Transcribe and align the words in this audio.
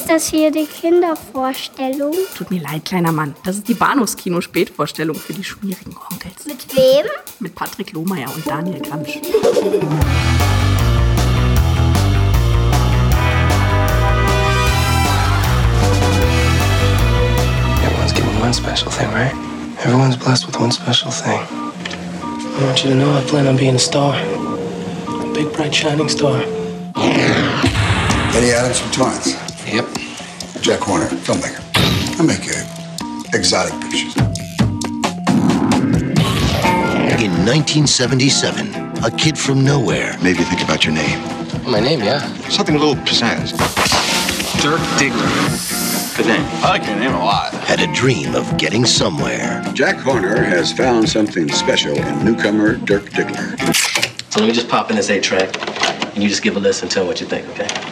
Ist 0.00 0.08
das 0.08 0.28
hier 0.30 0.50
die 0.50 0.64
Kindervorstellung? 0.64 2.14
Tut 2.34 2.50
mir 2.50 2.62
leid, 2.62 2.86
kleiner 2.86 3.12
Mann. 3.12 3.34
Das 3.44 3.56
ist 3.56 3.68
die 3.68 3.74
Bahnhofskino-Spätvorstellung 3.74 5.14
für 5.14 5.34
die 5.34 5.44
schmierigen 5.44 5.94
Onkels. 6.10 6.46
Mit 6.46 6.74
wem? 6.74 7.04
Mit 7.38 7.54
Patrick 7.54 7.92
Lohmeier 7.92 8.34
und 8.34 8.46
Daniel 8.46 8.80
Gramsch. 8.80 9.16
Everyone's 17.84 18.14
given 18.14 18.40
one 18.40 18.54
special 18.54 18.90
thing, 18.90 19.12
right? 19.12 19.34
Everyone's 19.84 20.16
blessed 20.16 20.46
with 20.46 20.58
one 20.58 20.72
special 20.72 21.10
thing. 21.10 21.40
I 22.58 22.64
want 22.64 22.82
you 22.82 22.88
to 22.88 22.96
know 22.96 23.14
I 23.14 23.20
plan 23.26 23.46
on 23.46 23.58
being 23.58 23.74
a 23.74 23.78
star. 23.78 24.14
A 24.16 25.32
big, 25.34 25.52
bright, 25.52 25.74
shining 25.74 26.08
star. 26.08 26.40
Eddie 28.34 28.52
Adams 28.52 28.80
from 28.80 28.90
Torrance. 28.92 29.49
Yep. 29.72 29.86
Jack 30.62 30.80
Horner, 30.80 31.06
filmmaker. 31.06 31.62
I 32.18 32.22
make 32.24 32.42
uh, 32.50 33.36
exotic 33.38 33.72
pictures. 33.80 34.16
In 37.22 37.30
1977, 37.46 39.04
a 39.04 39.10
kid 39.12 39.38
from 39.38 39.64
nowhere 39.64 40.16
Maybe 40.22 40.42
think 40.42 40.62
about 40.64 40.84
your 40.84 40.94
name. 40.94 41.20
My 41.70 41.78
name, 41.78 42.00
yeah. 42.00 42.26
Something 42.48 42.74
a 42.74 42.78
little 42.78 42.96
pizzazz. 42.96 43.52
Dirk 44.60 44.80
Diggler. 44.98 46.16
Good 46.16 46.26
name. 46.26 46.44
I 46.64 46.70
like 46.70 46.86
your 46.86 46.96
name 46.96 47.14
a 47.14 47.24
lot. 47.24 47.54
had 47.54 47.80
a 47.80 47.94
dream 47.94 48.34
of 48.34 48.56
getting 48.58 48.84
somewhere. 48.84 49.62
Jack 49.72 49.98
Horner 49.98 50.42
has 50.42 50.72
found 50.72 51.08
something 51.08 51.48
special 51.48 51.96
in 51.96 52.24
newcomer 52.24 52.74
Dirk 52.74 53.04
Diggler. 53.10 53.56
So 54.32 54.40
let 54.40 54.48
me 54.48 54.52
just 54.52 54.68
pop 54.68 54.90
in 54.90 54.96
this 54.96 55.10
eight 55.10 55.22
track, 55.22 55.56
and 56.14 56.22
you 56.22 56.28
just 56.28 56.42
give 56.42 56.56
a 56.56 56.60
listen 56.60 56.88
tell 56.88 57.04
me 57.04 57.08
what 57.08 57.20
you 57.20 57.26
think, 57.28 57.48
okay? 57.50 57.89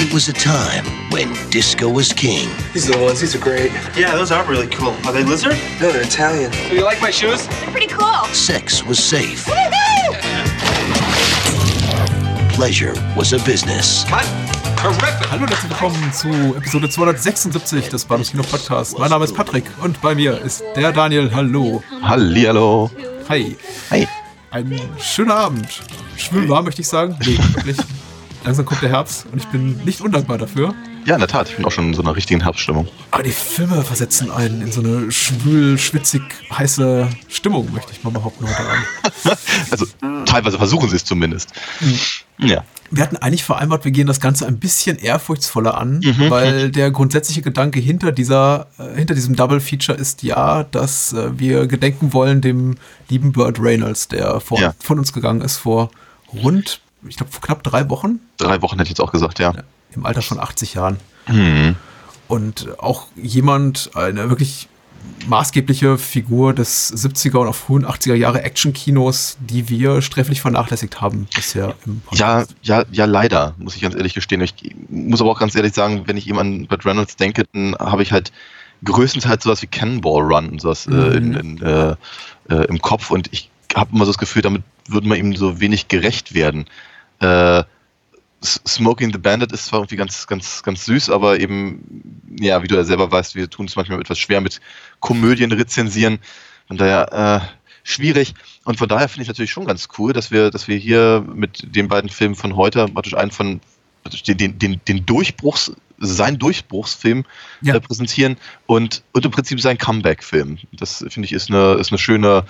It 0.00 0.14
was 0.14 0.28
a 0.28 0.32
time 0.32 0.84
when 1.10 1.34
disco 1.50 1.88
was 1.88 2.12
king. 2.12 2.48
These 2.72 2.88
are 2.88 2.92
the 2.92 3.02
ones. 3.02 3.20
These 3.20 3.34
are 3.34 3.40
great. 3.40 3.72
Yeah, 3.96 4.14
those 4.14 4.30
are 4.30 4.44
really 4.44 4.68
cool. 4.68 4.94
Are 5.04 5.12
they 5.12 5.24
lizard? 5.24 5.58
No, 5.80 5.90
they're 5.90 6.02
Italian. 6.02 6.52
Do 6.52 6.76
you 6.76 6.84
like 6.84 7.02
my 7.02 7.10
shoes? 7.10 7.48
Sex 8.32 8.86
was 8.86 9.02
safe. 9.02 9.44
Pleasure 12.54 12.94
was 13.16 13.32
a 13.32 13.38
business. 13.40 14.04
Cut. 14.04 14.24
Hallo 15.32 15.42
und 15.42 15.50
herzlich 15.50 15.70
willkommen 15.70 16.12
zu 16.12 16.28
Episode 16.56 16.88
276 16.88 17.88
des 17.88 18.04
Bahnhofs 18.04 18.30
Kino 18.30 18.44
Podcast. 18.44 18.96
Mein 19.00 19.10
Name 19.10 19.24
ist 19.24 19.34
Patrick 19.34 19.64
und 19.82 20.00
bei 20.00 20.14
mir 20.14 20.40
ist 20.40 20.62
der 20.76 20.92
Daniel. 20.92 21.28
Hallo. 21.34 21.82
Hallihallo. 22.02 22.88
Hi. 23.28 23.56
Hi. 23.90 24.06
Ein 24.52 24.80
schöner 25.00 25.34
Abend. 25.34 25.82
Schwül 26.16 26.48
warm, 26.48 26.66
möchte 26.66 26.82
ich 26.82 26.88
sagen. 26.88 27.16
Nee, 27.26 27.36
wirklich. 27.54 27.76
Langsam 28.44 28.64
kommt 28.64 28.82
der 28.82 28.90
Herbst 28.90 29.26
und 29.32 29.38
ich 29.38 29.46
bin 29.48 29.78
nicht 29.84 30.00
undankbar 30.00 30.38
dafür. 30.38 30.74
Ja, 31.04 31.14
in 31.14 31.20
der 31.20 31.28
Tat, 31.28 31.48
ich 31.48 31.56
bin 31.56 31.64
auch 31.64 31.70
schon 31.72 31.88
in 31.88 31.94
so 31.94 32.02
einer 32.02 32.14
richtigen 32.14 32.42
Herbststimmung. 32.42 32.86
Aber 33.10 33.22
die 33.22 33.30
Filme 33.30 33.82
versetzen 33.82 34.30
einen 34.30 34.60
in 34.62 34.72
so 34.72 34.80
eine 34.80 35.10
schwül, 35.10 35.78
schwitzig, 35.78 36.22
heiße 36.52 37.08
Stimmung, 37.28 37.72
möchte 37.72 37.92
ich 37.92 38.04
mal 38.04 38.10
behaupten 38.10 38.46
heute 38.46 38.58
Abend. 38.60 39.38
Also 39.70 39.86
teilweise 40.24 40.56
versuchen 40.58 40.88
sie 40.88 40.96
es 40.96 41.04
zumindest. 41.04 41.52
Ja. 42.38 42.64
Wir 42.90 43.02
hatten 43.02 43.16
eigentlich 43.18 43.44
vereinbart, 43.44 43.84
wir 43.84 43.92
gehen 43.92 44.06
das 44.06 44.20
Ganze 44.20 44.46
ein 44.46 44.58
bisschen 44.58 44.96
ehrfurchtsvoller 44.98 45.76
an, 45.76 46.00
Mhm. 46.02 46.30
weil 46.30 46.70
der 46.70 46.90
grundsätzliche 46.90 47.42
Gedanke 47.42 47.80
hinter 47.80 48.12
dieser, 48.12 48.68
äh, 48.78 48.96
hinter 48.96 49.14
diesem 49.14 49.36
Double 49.36 49.60
Feature 49.60 49.98
ist 49.98 50.22
ja, 50.22 50.64
dass 50.64 51.12
äh, 51.12 51.38
wir 51.38 51.66
gedenken 51.66 52.12
wollen 52.14 52.40
dem 52.40 52.76
lieben 53.10 53.32
Burt 53.32 53.58
Reynolds, 53.60 54.08
der 54.08 54.40
vor, 54.40 54.58
Ja. 54.60 54.74
von 54.78 54.98
uns 54.98 55.12
gegangen 55.12 55.42
ist 55.42 55.56
vor 55.58 55.90
rund, 56.32 56.80
ich 57.06 57.16
glaube, 57.16 57.32
vor 57.32 57.40
knapp 57.40 57.62
drei 57.62 57.88
Wochen, 57.88 58.20
Drei 58.38 58.62
Wochen 58.62 58.78
hätte 58.78 58.84
ich 58.84 58.90
jetzt 58.90 59.00
auch 59.00 59.12
gesagt, 59.12 59.38
ja. 59.38 59.52
im 59.94 60.06
Alter 60.06 60.22
von 60.22 60.38
80 60.38 60.74
Jahren. 60.74 60.96
Mhm. 61.26 61.76
Und 62.28 62.78
auch 62.78 63.06
jemand, 63.16 63.90
eine 63.94 64.28
wirklich 64.28 64.68
maßgebliche 65.26 65.98
Figur 65.98 66.54
des 66.54 66.92
70er 66.92 67.38
und 67.38 67.48
auch 67.48 67.54
frühen 67.54 67.86
80er 67.86 68.14
Jahre 68.14 68.42
Action-Kinos, 68.42 69.36
die 69.40 69.68
wir 69.68 70.02
sträflich 70.02 70.40
vernachlässigt 70.40 71.00
haben 71.00 71.26
bisher 71.34 71.74
im 71.86 72.02
Ja, 72.12 72.44
ja, 72.62 72.84
ja, 72.90 73.04
leider, 73.04 73.54
muss 73.58 73.76
ich 73.76 73.82
ganz 73.82 73.94
ehrlich 73.94 74.14
gestehen. 74.14 74.40
Ich 74.40 74.54
muss 74.88 75.20
aber 75.20 75.30
auch 75.30 75.40
ganz 75.40 75.54
ehrlich 75.54 75.74
sagen, 75.74 76.02
wenn 76.06 76.16
ich 76.16 76.28
eben 76.28 76.38
an 76.38 76.66
Burt 76.66 76.84
Reynolds 76.84 77.16
denke, 77.16 77.44
dann 77.52 77.74
habe 77.78 78.02
ich 78.02 78.12
halt 78.12 78.32
größtenteils 78.84 79.44
sowas 79.44 79.62
wie 79.62 79.66
Cannonball 79.66 80.22
Run 80.22 80.50
und 80.50 80.60
sowas 80.60 80.86
äh, 80.86 81.16
in, 81.16 81.34
in, 81.34 81.62
äh, 81.62 81.96
äh, 82.48 82.64
im 82.68 82.80
Kopf 82.80 83.10
und 83.10 83.28
ich 83.32 83.50
habe 83.74 83.90
immer 83.94 84.04
so 84.04 84.12
das 84.12 84.18
Gefühl, 84.18 84.42
damit 84.42 84.62
würde 84.90 85.08
man 85.08 85.18
ihm 85.18 85.36
so 85.36 85.60
wenig 85.60 85.88
gerecht 85.88 86.34
werden. 86.34 86.66
Äh, 87.20 87.64
Smoking 88.42 89.12
the 89.12 89.18
Bandit 89.18 89.50
ist 89.50 89.66
zwar 89.66 89.80
irgendwie 89.80 89.96
ganz, 89.96 90.26
ganz, 90.28 90.62
ganz 90.62 90.84
süß, 90.84 91.10
aber 91.10 91.40
eben, 91.40 92.22
ja, 92.38 92.62
wie 92.62 92.68
du 92.68 92.76
ja 92.76 92.84
selber 92.84 93.10
weißt, 93.10 93.34
wir 93.34 93.50
tun 93.50 93.66
es 93.66 93.74
manchmal 93.74 94.00
etwas 94.00 94.18
schwer 94.18 94.40
mit 94.40 94.60
Komödien 95.00 95.50
rezensieren. 95.50 96.20
Von 96.68 96.76
daher 96.76 97.42
äh, 97.42 97.58
schwierig. 97.82 98.34
Und 98.64 98.78
von 98.78 98.88
daher 98.88 99.08
finde 99.08 99.22
ich 99.22 99.28
natürlich 99.28 99.50
schon 99.50 99.66
ganz 99.66 99.88
cool, 99.98 100.12
dass 100.12 100.30
wir, 100.30 100.50
dass 100.50 100.68
wir 100.68 100.76
hier 100.76 101.24
mit 101.34 101.74
den 101.74 101.88
beiden 101.88 102.10
Filmen 102.10 102.36
von 102.36 102.54
heute 102.54 102.86
praktisch 102.86 103.14
einen 103.14 103.30
von 103.32 103.60
den, 104.26 104.58
den, 104.58 104.80
den, 104.86 105.06
Durchbruchs, 105.06 105.72
sein 105.98 106.38
Durchbruchsfilm 106.38 107.24
Ja. 107.60 107.80
präsentieren 107.80 108.36
und, 108.66 109.02
und 109.12 109.24
im 109.24 109.30
Prinzip 109.30 109.60
sein 109.60 109.78
Comeback-Film. 109.78 110.58
Das 110.72 111.04
finde 111.08 111.26
ich 111.26 111.32
ist 111.32 111.50
eine, 111.50 111.74
ist 111.74 111.90
eine 111.90 111.98
schöne 111.98 112.44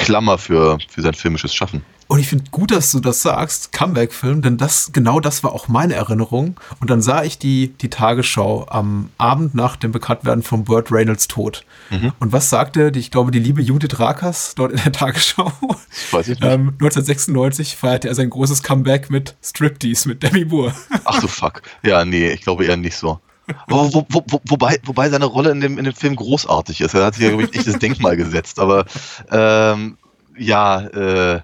Klammer 0.00 0.38
für, 0.38 0.78
für 0.88 1.02
sein 1.02 1.14
filmisches 1.14 1.54
Schaffen. 1.54 1.82
Und 2.08 2.18
ich 2.18 2.26
finde 2.26 2.44
gut, 2.50 2.72
dass 2.72 2.90
du 2.90 2.98
das 2.98 3.22
sagst, 3.22 3.72
Comeback-Film, 3.72 4.42
denn 4.42 4.56
das, 4.56 4.90
genau 4.92 5.20
das 5.20 5.44
war 5.44 5.52
auch 5.52 5.68
meine 5.68 5.94
Erinnerung. 5.94 6.58
Und 6.80 6.90
dann 6.90 7.00
sah 7.00 7.22
ich 7.22 7.38
die, 7.38 7.68
die 7.68 7.88
Tagesschau 7.88 8.66
am 8.68 9.10
Abend 9.16 9.54
nach 9.54 9.76
dem 9.76 9.92
Bekanntwerden 9.92 10.42
von 10.42 10.64
Burt 10.64 10.90
Reynolds 10.90 11.28
Tod. 11.28 11.64
Und 12.18 12.32
was 12.32 12.50
sagte, 12.50 12.90
die, 12.90 12.98
ich 12.98 13.12
glaube, 13.12 13.30
die 13.30 13.38
liebe 13.38 13.62
Judith 13.62 14.00
Rakers 14.00 14.56
dort 14.56 14.72
in 14.72 14.78
der 14.82 14.90
Tagesschau? 14.90 15.52
Weiß 16.10 16.26
ich 16.26 16.40
nicht. 16.40 16.52
Ähm, 16.52 16.70
1996 16.80 17.76
feierte 17.76 18.08
er 18.08 18.16
sein 18.16 18.30
großes 18.30 18.64
Comeback 18.64 19.08
mit 19.08 19.36
Striptease, 19.40 20.08
mit 20.08 20.20
Demi 20.24 20.46
Moore. 20.46 20.74
Ach 21.04 21.20
du 21.20 21.28
Fuck. 21.28 21.62
Ja, 21.84 22.04
nee, 22.04 22.30
ich 22.30 22.40
glaube 22.40 22.64
eher 22.64 22.76
nicht 22.76 22.96
so. 22.96 23.20
Wo, 23.68 23.92
wo, 23.92 24.06
wo, 24.08 24.40
wobei, 24.46 24.78
wobei 24.84 25.08
seine 25.08 25.26
Rolle 25.26 25.50
in 25.50 25.60
dem, 25.60 25.78
in 25.78 25.84
dem 25.84 25.94
Film 25.94 26.16
großartig 26.16 26.80
ist. 26.80 26.94
Er 26.94 27.06
hat 27.06 27.14
sich 27.14 27.24
ja, 27.24 27.30
glaube 27.30 27.44
ich, 27.44 27.50
ein 27.50 27.54
echtes 27.54 27.78
Denkmal 27.78 28.16
gesetzt. 28.16 28.58
Aber 28.58 28.84
ähm, 29.30 29.96
ja, 30.36 30.80
äh, 30.86 31.40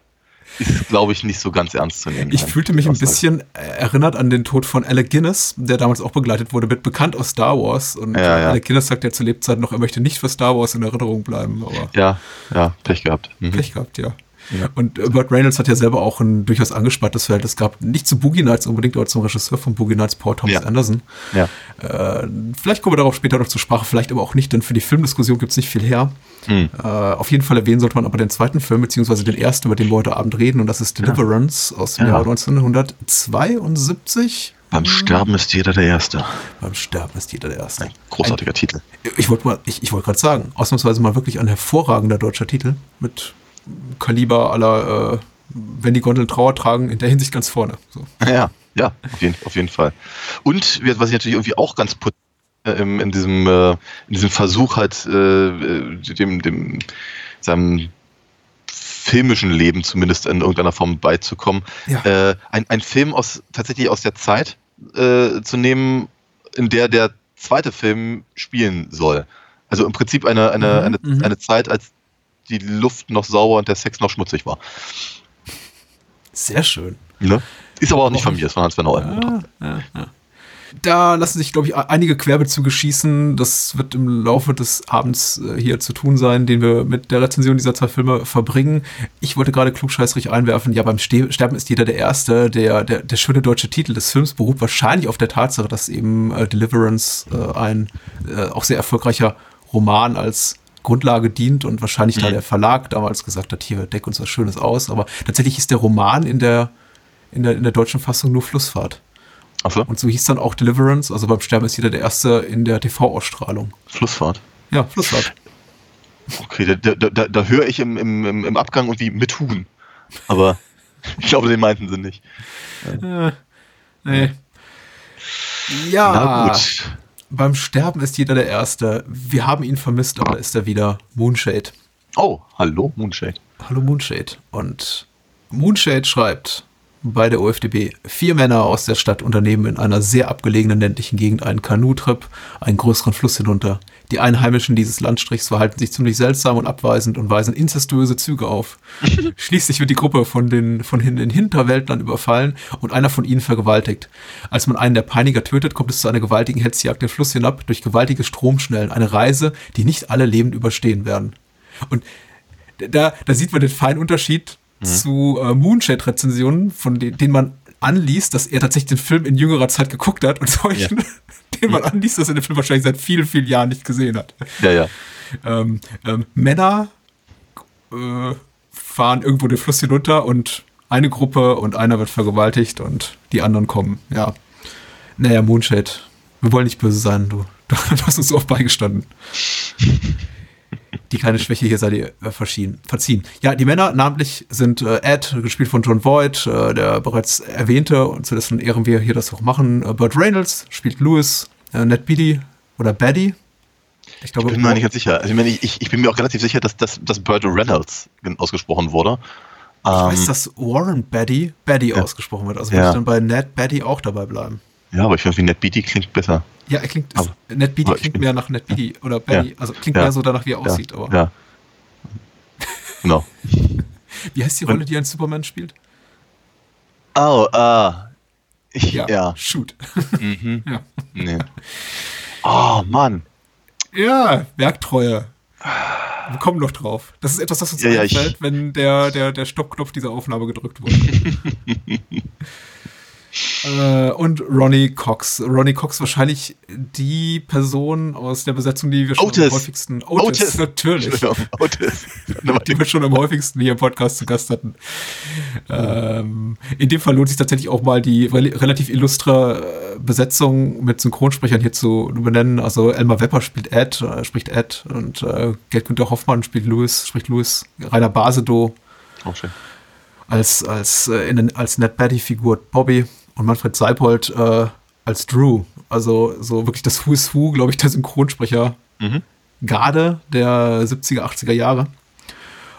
ist, 0.58 0.88
glaube 0.88 1.12
ich, 1.12 1.24
nicht 1.24 1.38
so 1.38 1.50
ganz 1.50 1.74
ernst 1.74 2.00
zu 2.02 2.10
nehmen. 2.10 2.30
Ich 2.32 2.44
fühlte 2.44 2.72
mich 2.72 2.88
ein 2.88 2.96
bisschen 2.96 3.42
erinnert 3.52 4.16
an 4.16 4.30
den 4.30 4.44
Tod 4.44 4.64
von 4.64 4.84
Alec 4.84 5.10
Guinness, 5.10 5.54
der 5.56 5.76
damals 5.76 6.00
auch 6.00 6.12
begleitet 6.12 6.52
wurde, 6.52 6.70
wird 6.70 6.82
bekannt 6.82 7.16
aus 7.16 7.30
Star 7.30 7.58
Wars. 7.58 7.96
Und 7.96 8.16
Ja, 8.16 8.38
ja. 8.38 8.50
Alec 8.50 8.64
Guinness 8.64 8.86
sagt 8.86 9.04
ja 9.04 9.10
zu 9.10 9.22
Lebzeiten 9.22 9.60
noch, 9.60 9.72
er 9.72 9.78
möchte 9.78 10.00
nicht 10.00 10.18
für 10.18 10.28
Star 10.28 10.56
Wars 10.56 10.74
in 10.74 10.82
Erinnerung 10.82 11.22
bleiben. 11.22 11.64
Aber 11.64 11.88
Ja, 11.94 12.18
ja, 12.54 12.74
Pech 12.84 13.04
gehabt. 13.04 13.30
Mhm. 13.40 13.50
Pech 13.50 13.74
gehabt, 13.74 13.98
ja. 13.98 14.14
Und 14.74 14.98
äh, 14.98 15.08
Burt 15.08 15.30
Reynolds 15.32 15.58
hat 15.58 15.68
ja 15.68 15.74
selber 15.74 16.02
auch 16.02 16.20
ein 16.20 16.46
durchaus 16.46 16.72
angespanntes 16.72 17.26
Verhältnis 17.26 17.56
gehabt. 17.56 17.82
Nicht 17.82 18.06
zu 18.06 18.18
Boogie 18.18 18.42
Nights 18.42 18.66
unbedingt, 18.66 18.96
aber 18.96 19.06
zum 19.06 19.22
Regisseur 19.22 19.58
von 19.58 19.74
Boogie 19.74 19.96
Nights, 19.96 20.14
Paul 20.14 20.36
Thomas 20.36 20.54
Ja. 20.54 20.60
Anderson. 20.62 21.02
Ja. 21.32 21.48
Äh, 21.78 22.28
vielleicht 22.60 22.82
kommen 22.82 22.92
wir 22.92 22.98
darauf 22.98 23.14
später 23.14 23.38
noch 23.38 23.48
zur 23.48 23.60
Sprache, 23.60 23.84
vielleicht 23.84 24.12
aber 24.12 24.22
auch 24.22 24.34
nicht, 24.34 24.52
denn 24.52 24.62
für 24.62 24.74
die 24.74 24.80
Filmdiskussion 24.80 25.38
gibt 25.38 25.50
es 25.50 25.56
nicht 25.56 25.68
viel 25.68 25.82
her. 25.82 26.12
Hm. 26.46 26.68
Äh, 26.78 26.86
auf 26.86 27.30
jeden 27.30 27.42
Fall 27.42 27.56
erwähnen 27.58 27.80
sollte 27.80 27.96
man 27.96 28.04
aber 28.06 28.18
den 28.18 28.30
zweiten 28.30 28.60
Film, 28.60 28.80
beziehungsweise 28.82 29.24
den 29.24 29.36
ersten, 29.36 29.68
über 29.68 29.76
den 29.76 29.88
wir 29.88 29.96
heute 29.96 30.16
Abend 30.16 30.38
reden, 30.38 30.60
und 30.60 30.66
das 30.68 30.80
ist 30.80 30.98
Deliverance 30.98 31.74
aus 31.76 31.94
dem 31.94 32.06
Ja. 32.06 32.12
Jahr 32.12 32.20
1972. 33.26 34.54
Beim 34.70 34.84
Sterben 34.84 35.34
ist 35.34 35.54
jeder 35.54 35.72
der 35.72 35.84
Erste. 35.84 36.24
Beim 36.60 36.74
Sterben 36.74 37.16
ist 37.16 37.32
jeder 37.32 37.48
der 37.48 37.58
Erste. 37.58 37.84
Ein 37.84 37.90
großartiger 38.10 38.52
Titel. 38.52 38.80
Ich 39.16 39.30
wollte 39.30 39.46
mal, 39.46 39.58
ich, 39.64 39.82
ich 39.82 39.92
wollte 39.92 40.06
gerade 40.06 40.18
sagen, 40.18 40.50
ausnahmsweise 40.54 41.00
mal 41.00 41.14
wirklich 41.14 41.38
ein 41.38 41.46
hervorragender 41.46 42.18
deutscher 42.18 42.46
Titel 42.46 42.74
mit 42.98 43.32
Kaliber 43.98 44.52
aller, 44.52 45.14
äh, 45.14 45.18
wenn 45.50 45.94
die 45.94 46.00
Gondeln 46.00 46.28
Trauer 46.28 46.54
tragen, 46.54 46.90
in 46.90 46.98
der 46.98 47.08
Hinsicht 47.08 47.32
ganz 47.32 47.48
vorne. 47.48 47.74
So. 47.90 48.06
Ja, 48.26 48.50
ja, 48.74 48.92
auf 49.12 49.22
jeden, 49.22 49.34
auf 49.44 49.56
jeden 49.56 49.68
Fall. 49.68 49.92
Und 50.42 50.80
was 50.98 51.08
ich 51.08 51.14
natürlich 51.14 51.34
irgendwie 51.34 51.56
auch 51.56 51.74
ganz 51.76 51.94
put 51.94 52.14
äh, 52.64 52.72
im- 52.72 53.00
in 53.00 53.10
diesem 53.10 53.46
äh, 53.46 53.70
in 53.70 53.78
diesem 54.10 54.30
Versuch 54.30 54.76
halt 54.76 55.06
äh, 55.06 55.48
äh, 55.48 55.96
dem 56.14 56.42
dem 56.42 56.78
seinem 57.40 57.88
filmischen 58.66 59.50
Leben 59.50 59.84
zumindest 59.84 60.26
in 60.26 60.40
irgendeiner 60.40 60.72
Form 60.72 60.98
beizukommen. 60.98 61.62
Ja. 61.86 62.04
Äh, 62.04 62.36
ein, 62.50 62.66
ein 62.68 62.80
Film 62.80 63.14
aus 63.14 63.42
tatsächlich 63.52 63.88
aus 63.88 64.02
der 64.02 64.14
Zeit 64.14 64.56
äh, 64.94 65.42
zu 65.42 65.56
nehmen, 65.56 66.08
in 66.56 66.68
der 66.68 66.88
der 66.88 67.12
zweite 67.36 67.70
Film 67.70 68.24
spielen 68.34 68.88
soll. 68.90 69.26
Also 69.68 69.86
im 69.86 69.92
Prinzip 69.92 70.24
eine 70.24 70.50
eine 70.50 70.82
eine, 70.82 70.98
mhm. 71.00 71.22
eine 71.22 71.38
Zeit, 71.38 71.68
als 71.68 71.92
die 72.48 72.58
Luft 72.58 73.10
noch 73.10 73.24
sauber 73.24 73.56
und 73.56 73.68
der 73.68 73.74
Sex 73.74 74.00
noch 74.00 74.10
schmutzig 74.10 74.46
war. 74.46 74.58
Sehr 76.32 76.62
schön. 76.62 76.96
Ne? 77.18 77.42
Ist 77.80 77.92
aber 77.92 78.04
auch 78.04 78.10
nicht 78.10 78.22
von 78.22 78.34
mir, 78.34 78.46
ist 78.46 78.52
von 78.52 78.62
Hans 78.62 78.76
Werner 78.76 78.90
Oldenburg. 78.90 79.44
Ja, 79.60 79.78
ja. 79.94 80.06
da 80.82 81.14
lassen 81.14 81.38
sich, 81.38 81.52
glaube 81.52 81.68
ich, 81.68 81.76
einige 81.76 82.16
Querbezüge 82.16 82.70
schießen. 82.70 83.36
Das 83.36 83.76
wird 83.76 83.94
im 83.94 84.24
Laufe 84.24 84.54
des 84.54 84.88
Abends 84.88 85.38
äh, 85.38 85.60
hier 85.60 85.80
zu 85.80 85.92
tun 85.92 86.16
sein, 86.16 86.46
den 86.46 86.60
wir 86.60 86.84
mit 86.84 87.10
der 87.10 87.22
Rezension 87.22 87.56
dieser 87.56 87.74
zwei 87.74 87.88
Filme 87.88 88.26
verbringen. 88.26 88.82
Ich 89.20 89.36
wollte 89.36 89.52
gerade 89.52 89.72
klugscheißerig 89.72 90.30
einwerfen, 90.30 90.72
ja, 90.72 90.82
beim 90.82 90.98
Ste 90.98 91.32
Sterben 91.32 91.56
ist 91.56 91.70
jeder 91.70 91.84
der 91.84 91.96
Erste. 91.96 92.50
Der, 92.50 92.84
der, 92.84 93.02
der 93.02 93.16
schöne 93.16 93.42
deutsche 93.42 93.68
Titel 93.68 93.94
des 93.94 94.10
Films 94.10 94.34
beruht 94.34 94.60
wahrscheinlich 94.60 95.08
auf 95.08 95.18
der 95.18 95.28
Tatsache, 95.28 95.68
dass 95.68 95.88
eben 95.88 96.32
äh, 96.32 96.46
Deliverance 96.46 97.26
äh, 97.30 97.58
ein 97.58 97.88
äh, 98.28 98.46
auch 98.46 98.64
sehr 98.64 98.76
erfolgreicher 98.76 99.36
Roman 99.72 100.16
als 100.16 100.56
Grundlage 100.86 101.30
dient 101.30 101.64
und 101.64 101.80
wahrscheinlich 101.80 102.16
da 102.16 102.30
der 102.30 102.42
Verlag 102.42 102.90
damals 102.90 103.24
gesagt 103.24 103.52
hat, 103.52 103.64
hier, 103.64 103.86
deck 103.86 104.06
uns 104.06 104.20
was 104.20 104.28
Schönes 104.28 104.56
aus. 104.56 104.88
Aber 104.88 105.04
tatsächlich 105.26 105.58
ist 105.58 105.72
der 105.72 105.78
Roman 105.78 106.22
in 106.22 106.38
der, 106.38 106.70
in 107.32 107.42
der, 107.42 107.56
in 107.56 107.64
der 107.64 107.72
deutschen 107.72 107.98
Fassung 107.98 108.30
nur 108.30 108.40
Flussfahrt. 108.40 109.02
Ach 109.64 109.72
so. 109.72 109.84
Und 109.84 109.98
so 109.98 110.08
hieß 110.08 110.24
dann 110.24 110.38
auch 110.38 110.54
Deliverance, 110.54 111.12
also 111.12 111.26
beim 111.26 111.40
Sterben 111.40 111.66
ist 111.66 111.76
jeder 111.76 111.90
der 111.90 112.00
Erste 112.00 112.46
in 112.48 112.64
der 112.64 112.80
TV-Ausstrahlung. 112.80 113.72
Flussfahrt. 113.86 114.40
Ja, 114.70 114.84
Flussfahrt. 114.84 115.34
Okay, 116.44 116.76
da, 116.80 116.94
da, 116.94 117.10
da, 117.10 117.28
da 117.28 117.44
höre 117.44 117.66
ich 117.66 117.80
im, 117.80 117.96
im, 117.96 118.44
im 118.44 118.56
Abgang 118.56 118.86
irgendwie 118.86 119.10
mit 119.10 119.40
Huhn. 119.40 119.66
Aber 120.28 120.56
ich 121.18 121.26
glaube, 121.26 121.48
den 121.48 121.58
meinten 121.58 121.88
sie 121.88 121.98
nicht. 121.98 122.22
Äh, 123.02 123.32
nee. 124.04 124.30
Ja. 125.90 126.12
Na 126.12 126.48
gut. 126.48 126.96
Beim 127.30 127.54
Sterben 127.54 128.00
ist 128.00 128.18
jeder 128.18 128.34
der 128.34 128.46
Erste. 128.46 129.04
Wir 129.08 129.46
haben 129.46 129.64
ihn 129.64 129.76
vermisst, 129.76 130.20
aber 130.20 130.38
ist 130.38 130.54
er 130.54 130.66
wieder. 130.66 130.98
Moonshade. 131.14 131.70
Oh, 132.16 132.40
hallo, 132.56 132.92
Moonshade. 132.96 133.40
Hallo 133.68 133.80
Moonshade. 133.80 134.36
Und 134.50 135.08
Moonshade 135.50 136.04
schreibt 136.04 136.65
bei 137.12 137.28
der 137.28 137.40
OFDB, 137.40 137.92
vier 138.04 138.34
Männer 138.34 138.64
aus 138.64 138.84
der 138.84 138.94
Stadt 138.94 139.22
unternehmen 139.22 139.66
in 139.66 139.76
einer 139.78 140.02
sehr 140.02 140.28
abgelegenen 140.28 140.80
ländlichen 140.80 141.16
Gegend 141.16 141.42
einen 141.42 141.62
Kanutrip, 141.62 142.28
einen 142.60 142.76
größeren 142.76 143.12
Fluss 143.12 143.36
hinunter. 143.36 143.80
Die 144.10 144.20
Einheimischen 144.20 144.76
dieses 144.76 145.00
Landstrichs 145.00 145.48
verhalten 145.48 145.78
sich 145.78 145.92
ziemlich 145.92 146.16
seltsam 146.16 146.56
und 146.56 146.66
abweisend 146.66 147.18
und 147.18 147.28
weisen 147.28 147.54
inzestuöse 147.54 148.16
Züge 148.16 148.46
auf. 148.46 148.78
Schließlich 149.36 149.80
wird 149.80 149.90
die 149.90 149.94
Gruppe 149.94 150.24
von 150.24 150.48
den, 150.48 150.84
von 150.84 151.00
den 151.00 151.30
Hinterwäldlern 151.30 152.00
überfallen 152.00 152.56
und 152.80 152.92
einer 152.92 153.10
von 153.10 153.24
ihnen 153.24 153.40
vergewaltigt. 153.40 154.08
Als 154.50 154.66
man 154.66 154.76
einen 154.76 154.94
der 154.94 155.02
Peiniger 155.02 155.44
tötet, 155.44 155.74
kommt 155.74 155.90
es 155.90 156.00
zu 156.00 156.08
einer 156.08 156.20
gewaltigen 156.20 156.60
Hetzjagd 156.60 157.02
den 157.02 157.08
Fluss 157.08 157.32
hinab 157.32 157.66
durch 157.66 157.82
gewaltige 157.82 158.24
Stromschnellen. 158.24 158.92
Eine 158.92 159.12
Reise, 159.12 159.52
die 159.76 159.84
nicht 159.84 160.10
alle 160.10 160.26
lebend 160.26 160.54
überstehen 160.54 161.04
werden. 161.04 161.34
Und 161.90 162.04
da, 162.78 163.14
da 163.24 163.34
sieht 163.34 163.52
man 163.52 163.60
den 163.60 163.70
feinen 163.70 163.98
Unterschied 163.98 164.58
zu 164.82 165.38
äh, 165.42 165.54
Moonshade-Rezensionen, 165.54 166.70
von 166.70 166.98
de 166.98 167.10
denen 167.10 167.32
man 167.32 167.52
anliest, 167.80 168.34
dass 168.34 168.46
er 168.46 168.60
tatsächlich 168.60 168.88
den 168.88 168.98
Film 168.98 169.24
in 169.24 169.36
jüngerer 169.36 169.68
Zeit 169.68 169.90
geguckt 169.90 170.24
hat 170.24 170.40
und 170.40 170.48
solchen, 170.62 171.02
denen 171.60 171.72
man 171.72 171.82
anliest, 171.82 172.18
dass 172.18 172.28
er 172.28 172.34
den 172.34 172.42
Film 172.42 172.56
wahrscheinlich 172.56 172.84
seit 172.84 172.96
vielen, 172.96 173.26
vielen 173.26 173.46
Jahren 173.46 173.68
nicht 173.68 173.84
gesehen 173.84 174.16
hat. 174.16 174.34
Ja, 174.60 174.72
ja. 174.72 174.88
Ähm, 175.44 175.80
ähm, 176.04 176.26
Männer 176.34 176.88
äh, 177.92 178.34
fahren 178.70 179.22
irgendwo 179.22 179.48
den 179.48 179.58
Fluss 179.58 179.80
hinunter 179.80 180.24
und 180.24 180.64
eine 180.88 181.10
Gruppe 181.10 181.56
und 181.56 181.76
einer 181.76 181.98
wird 181.98 182.10
vergewaltigt 182.10 182.80
und 182.80 183.16
die 183.32 183.42
anderen 183.42 183.66
kommen. 183.66 183.98
Ja. 184.10 184.34
Naja, 185.16 185.42
Moonshade. 185.42 185.90
Wir 186.42 186.52
wollen 186.52 186.64
nicht 186.64 186.78
böse 186.78 186.98
sein, 186.98 187.28
du. 187.28 187.44
Du 187.68 188.06
hast 188.06 188.18
uns 188.18 188.28
so 188.28 188.36
oft 188.36 188.46
beigestanden. 188.46 189.04
Die 191.12 191.18
kleine 191.18 191.38
Schwäche 191.38 191.66
hier 191.66 191.78
sei 191.78 191.90
dir 191.90 192.12
äh, 192.22 192.30
verziehen. 192.30 193.24
Ja, 193.42 193.54
die 193.54 193.64
Männer 193.64 193.92
namentlich 193.92 194.46
sind 194.48 194.82
äh, 194.82 195.00
Ed, 195.02 195.36
gespielt 195.42 195.68
von 195.68 195.82
John 195.82 196.04
Voight, 196.04 196.46
äh, 196.46 196.74
der 196.74 197.00
bereits 197.00 197.40
erwähnte, 197.40 198.06
und 198.06 198.26
zu 198.26 198.34
dessen 198.34 198.58
Ehren 198.60 198.86
wir 198.86 199.00
hier 199.00 199.14
das 199.14 199.32
auch 199.32 199.40
machen. 199.40 199.82
Äh, 199.82 199.92
Burt 199.92 200.16
Reynolds 200.16 200.64
spielt 200.70 201.00
Lewis, 201.00 201.48
äh, 201.72 201.84
Ned 201.84 202.06
Beatty 202.06 202.40
oder 202.78 202.92
Baddy. 202.92 203.34
Ich 204.22 204.32
glaube, 204.32 204.48
Ich 204.48 204.54
bin 204.54 204.62
mir 204.62 204.72
nicht 204.72 204.82
ganz 204.82 204.94
sicher. 204.94 205.16
Also 205.20 205.28
ich, 205.30 205.34
meine, 205.34 205.48
ich, 205.48 205.80
ich 205.80 205.90
bin 205.90 206.00
mir 206.00 206.08
auch 206.10 206.18
relativ 206.18 206.40
sicher, 206.40 206.60
dass, 206.60 206.76
dass, 206.76 207.00
dass 207.02 207.20
Burt 207.20 207.44
Reynolds 207.44 208.08
ausgesprochen 208.38 208.92
wurde. 208.92 209.18
ich 209.84 209.90
Ähm, 209.90 209.92
weiß, 210.06 210.24
dass 210.26 210.50
Warren 210.56 211.02
Baddy 211.02 211.52
Baddy 211.64 211.90
Ja. 211.90 212.02
ausgesprochen 212.02 212.46
wird. 212.46 212.58
Also 212.58 212.72
Ja. 212.72 212.78
würde 212.78 212.88
ich 212.88 212.94
dann 212.94 213.04
bei 213.04 213.20
Ned 213.20 213.54
Baddy 213.54 213.82
auch 213.82 214.00
dabei 214.00 214.26
bleiben. 214.26 214.60
Ja, 214.92 215.04
aber 215.04 215.14
ich 215.16 215.22
finde, 215.22 215.36
wie 215.38 215.42
Ned 215.42 215.60
Beatty 215.60 215.82
klingt 215.82 216.12
besser. 216.12 216.42
Ja, 216.68 216.80
er 216.80 216.88
klingt, 216.88 217.16
Aber- 217.16 217.34
Ned 217.48 217.74
Beatty 217.74 217.88
aber 217.90 217.96
ich 217.96 218.02
klingt 218.02 218.18
mehr 218.18 218.32
nach 218.32 218.48
Ned 218.48 218.66
Beatty 218.66 218.94
oder 219.02 219.20
Baddy. 219.20 219.54
Also 219.58 219.72
klingt 219.72 219.96
Ja. 219.96 220.02
mehr 220.04 220.12
so 220.12 220.22
danach, 220.22 220.44
wie 220.46 220.52
er 220.52 220.60
Ja, 220.60 220.66
aussieht. 220.66 220.92
Aber 220.92 221.14
ja. 221.14 221.30
Genau. 223.02 223.24
wie 224.34 224.42
heißt 224.44 224.60
die 224.60 224.64
Rolle, 224.64 224.84
die 224.84 224.96
ein 224.96 225.04
Superman 225.04 225.44
spielt? 225.44 225.74
Oh, 227.14 227.46
ah. 227.52 228.10
Ich, 228.72 228.92
ja. 228.92 229.34
Shoot. 229.36 229.74
Mhm. 230.20 230.62
Ja. 230.66 230.80
Nee. 231.14 231.38
Oh, 232.42 232.82
Mann. 232.86 233.22
Ja, 233.94 234.46
Werktreue. 234.56 235.26
Wir 236.28 236.38
kommen 236.38 236.58
noch 236.58 236.72
drauf. 236.72 237.12
Das 237.20 237.32
ist 237.32 237.38
etwas, 237.38 237.58
das 237.58 237.72
uns 237.72 237.82
Ja, 237.82 237.90
ja, 237.90 238.02
ich- 238.02 238.16
einfällt, 238.16 238.36
wenn 238.40 238.72
der, 238.72 239.10
der, 239.12 239.32
der 239.32 239.44
Stoppknopf 239.46 239.92
dieser 239.92 240.10
Aufnahme 240.10 240.46
gedrückt 240.46 240.82
wurde. 240.82 240.94
äh, 243.64 244.10
und 244.10 244.40
Ronnie 244.40 244.90
Cox. 244.90 245.40
Ronnie 245.46 245.72
Cox 245.74 246.00
wahrscheinlich 246.00 246.56
die 246.68 247.40
Person 247.40 248.14
aus 248.14 248.44
der 248.44 248.52
Besetzung, 248.52 248.90
die 248.90 249.08
wir 249.08 249.14
schon 249.14 249.24
am 249.24 249.28
Otis. 249.30 249.52
häufigsten. 249.52 250.02
Otis, 250.04 250.26
Otis. 250.42 250.58
natürlich. 250.58 251.24
Otis. 251.60 252.06
Die 252.66 252.78
wir 252.78 252.84
schon 252.84 253.04
am 253.04 253.12
häufigsten 253.14 253.60
hier 253.60 253.72
im 253.72 253.78
Podcast 253.78 254.18
zu 254.18 254.26
Gast 254.26 254.50
hatten. 254.50 254.74
Ähm, 255.68 256.56
in 256.78 256.88
dem 256.88 257.00
Fall 257.00 257.14
lohnt 257.14 257.28
sich 257.28 257.36
tatsächlich 257.36 257.68
auch 257.68 257.82
mal 257.82 258.00
die 258.02 258.26
rel 258.26 258.56
relativ 258.56 258.88
illustre 258.88 259.94
äh, 259.94 259.98
Besetzung 259.98 260.84
mit 260.84 261.00
Synchronsprechern 261.00 261.60
hier 261.60 261.72
zu 261.72 262.10
benennen. 262.14 262.60
Also 262.60 262.90
Elmar 262.90 263.20
Wepper 263.20 263.40
spielt 263.40 263.72
Ed, 263.72 264.00
äh, 264.02 264.24
spricht 264.24 264.48
Ed 264.48 264.84
und 264.88 265.22
äh, 265.22 265.54
Gerd 265.70 265.86
Günther 265.86 266.10
Hoffmann 266.10 266.42
spielt 266.42 266.66
Louis, 266.66 267.06
spricht 267.06 267.28
Louis. 267.28 267.64
Rainer 267.80 268.08
Basedow 268.08 268.74
Oh, 269.24 269.34
schön. 269.34 269.50
als, 270.28 270.62
als, 270.64 271.08
äh, 271.08 271.28
in, 271.28 271.54
als 271.56 271.78
Ned 271.78 271.96
Batty-Figur 271.96 272.58
Bobby 272.70 273.06
und 273.36 273.46
Manfred 273.46 273.76
Seipold 273.76 274.30
äh, 274.36 274.66
als 275.04 275.26
Drew. 275.26 275.64
Also 275.88 276.34
so 276.40 276.66
wirklich 276.66 276.82
das 276.82 277.06
Who 277.06 277.12
is 277.12 277.34
Who, 277.34 277.52
glaube 277.52 277.70
ich, 277.70 277.76
der 277.76 277.90
Synchronsprecher 277.90 278.74
Mhm. 278.98 279.22
Garde 279.64 280.20
der 280.32 280.82
70er, 280.86 281.20
80er 281.20 281.52
Jahre. 281.52 281.86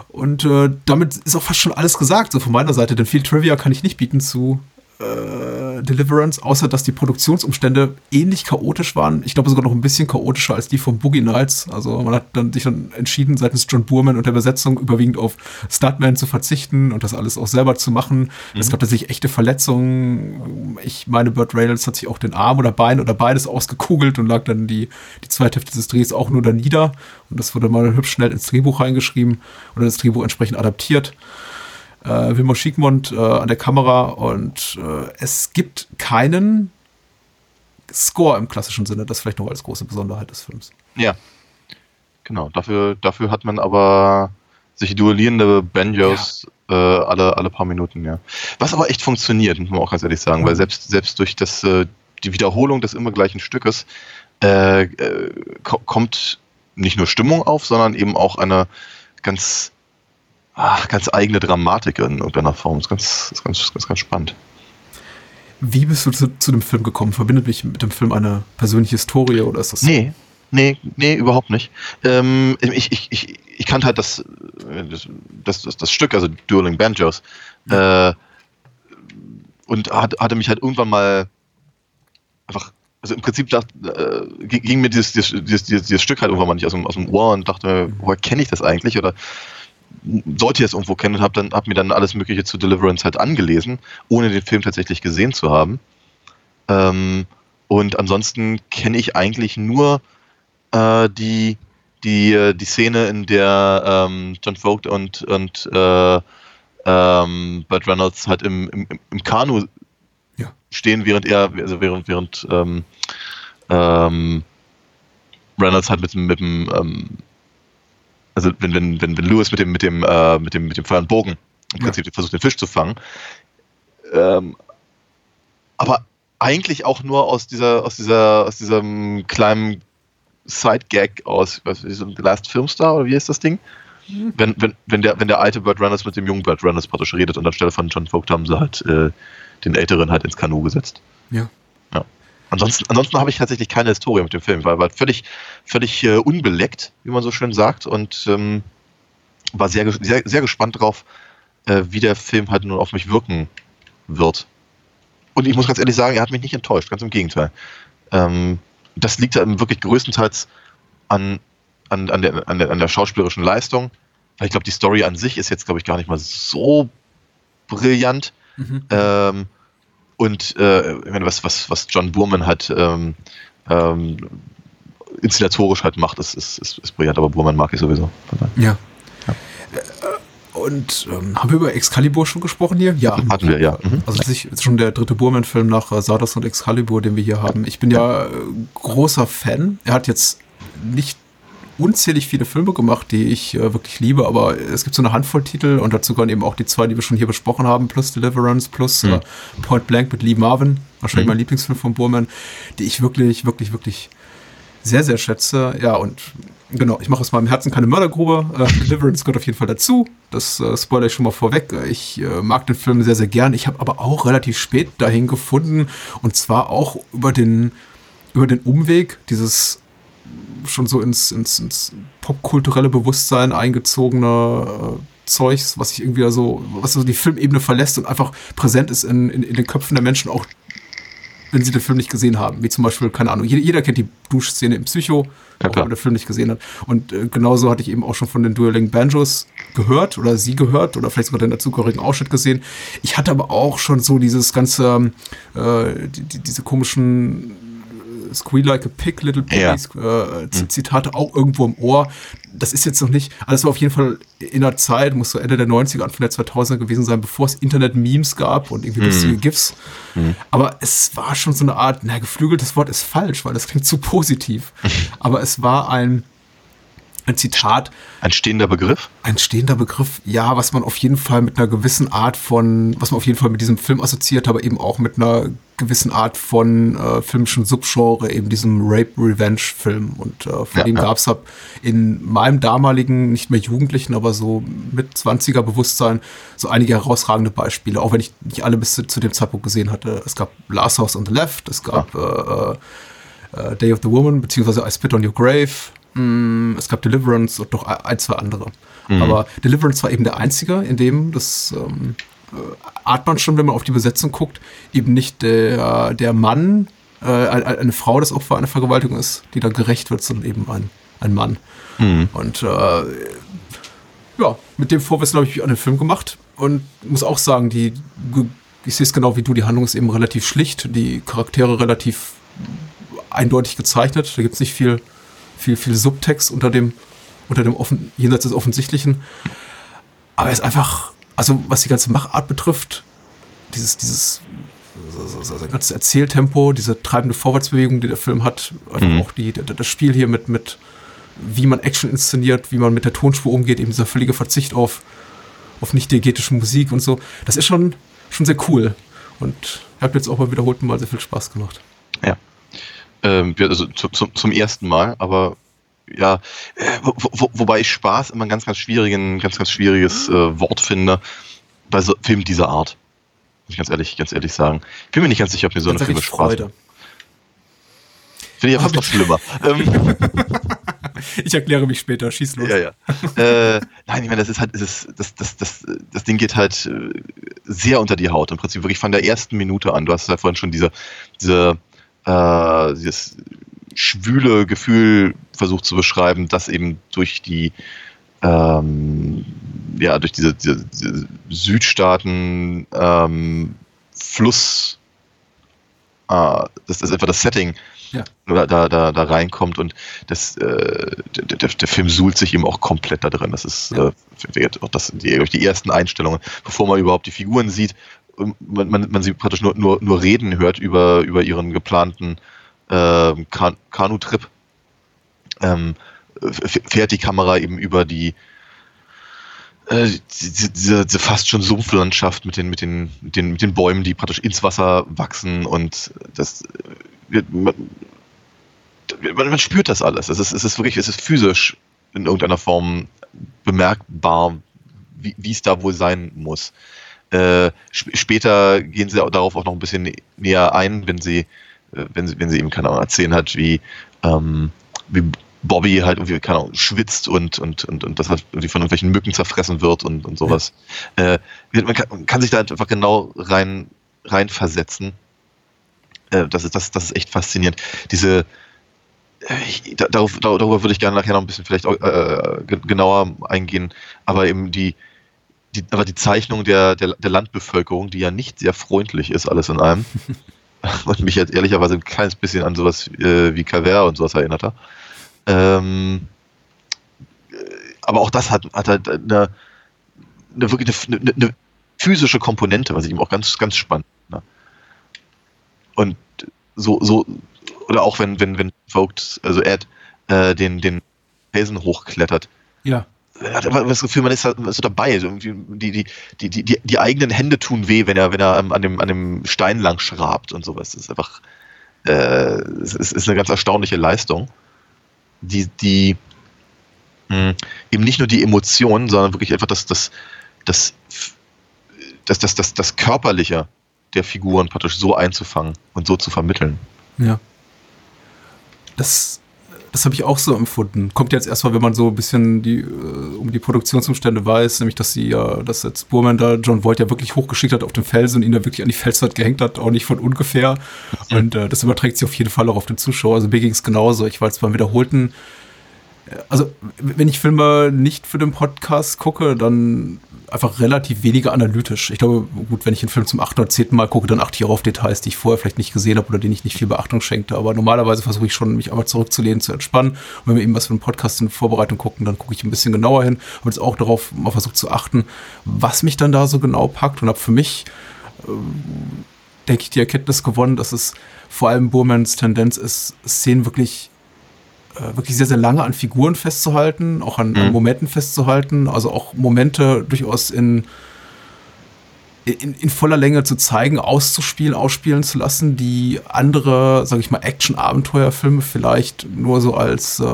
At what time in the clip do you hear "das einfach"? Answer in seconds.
397.00-397.28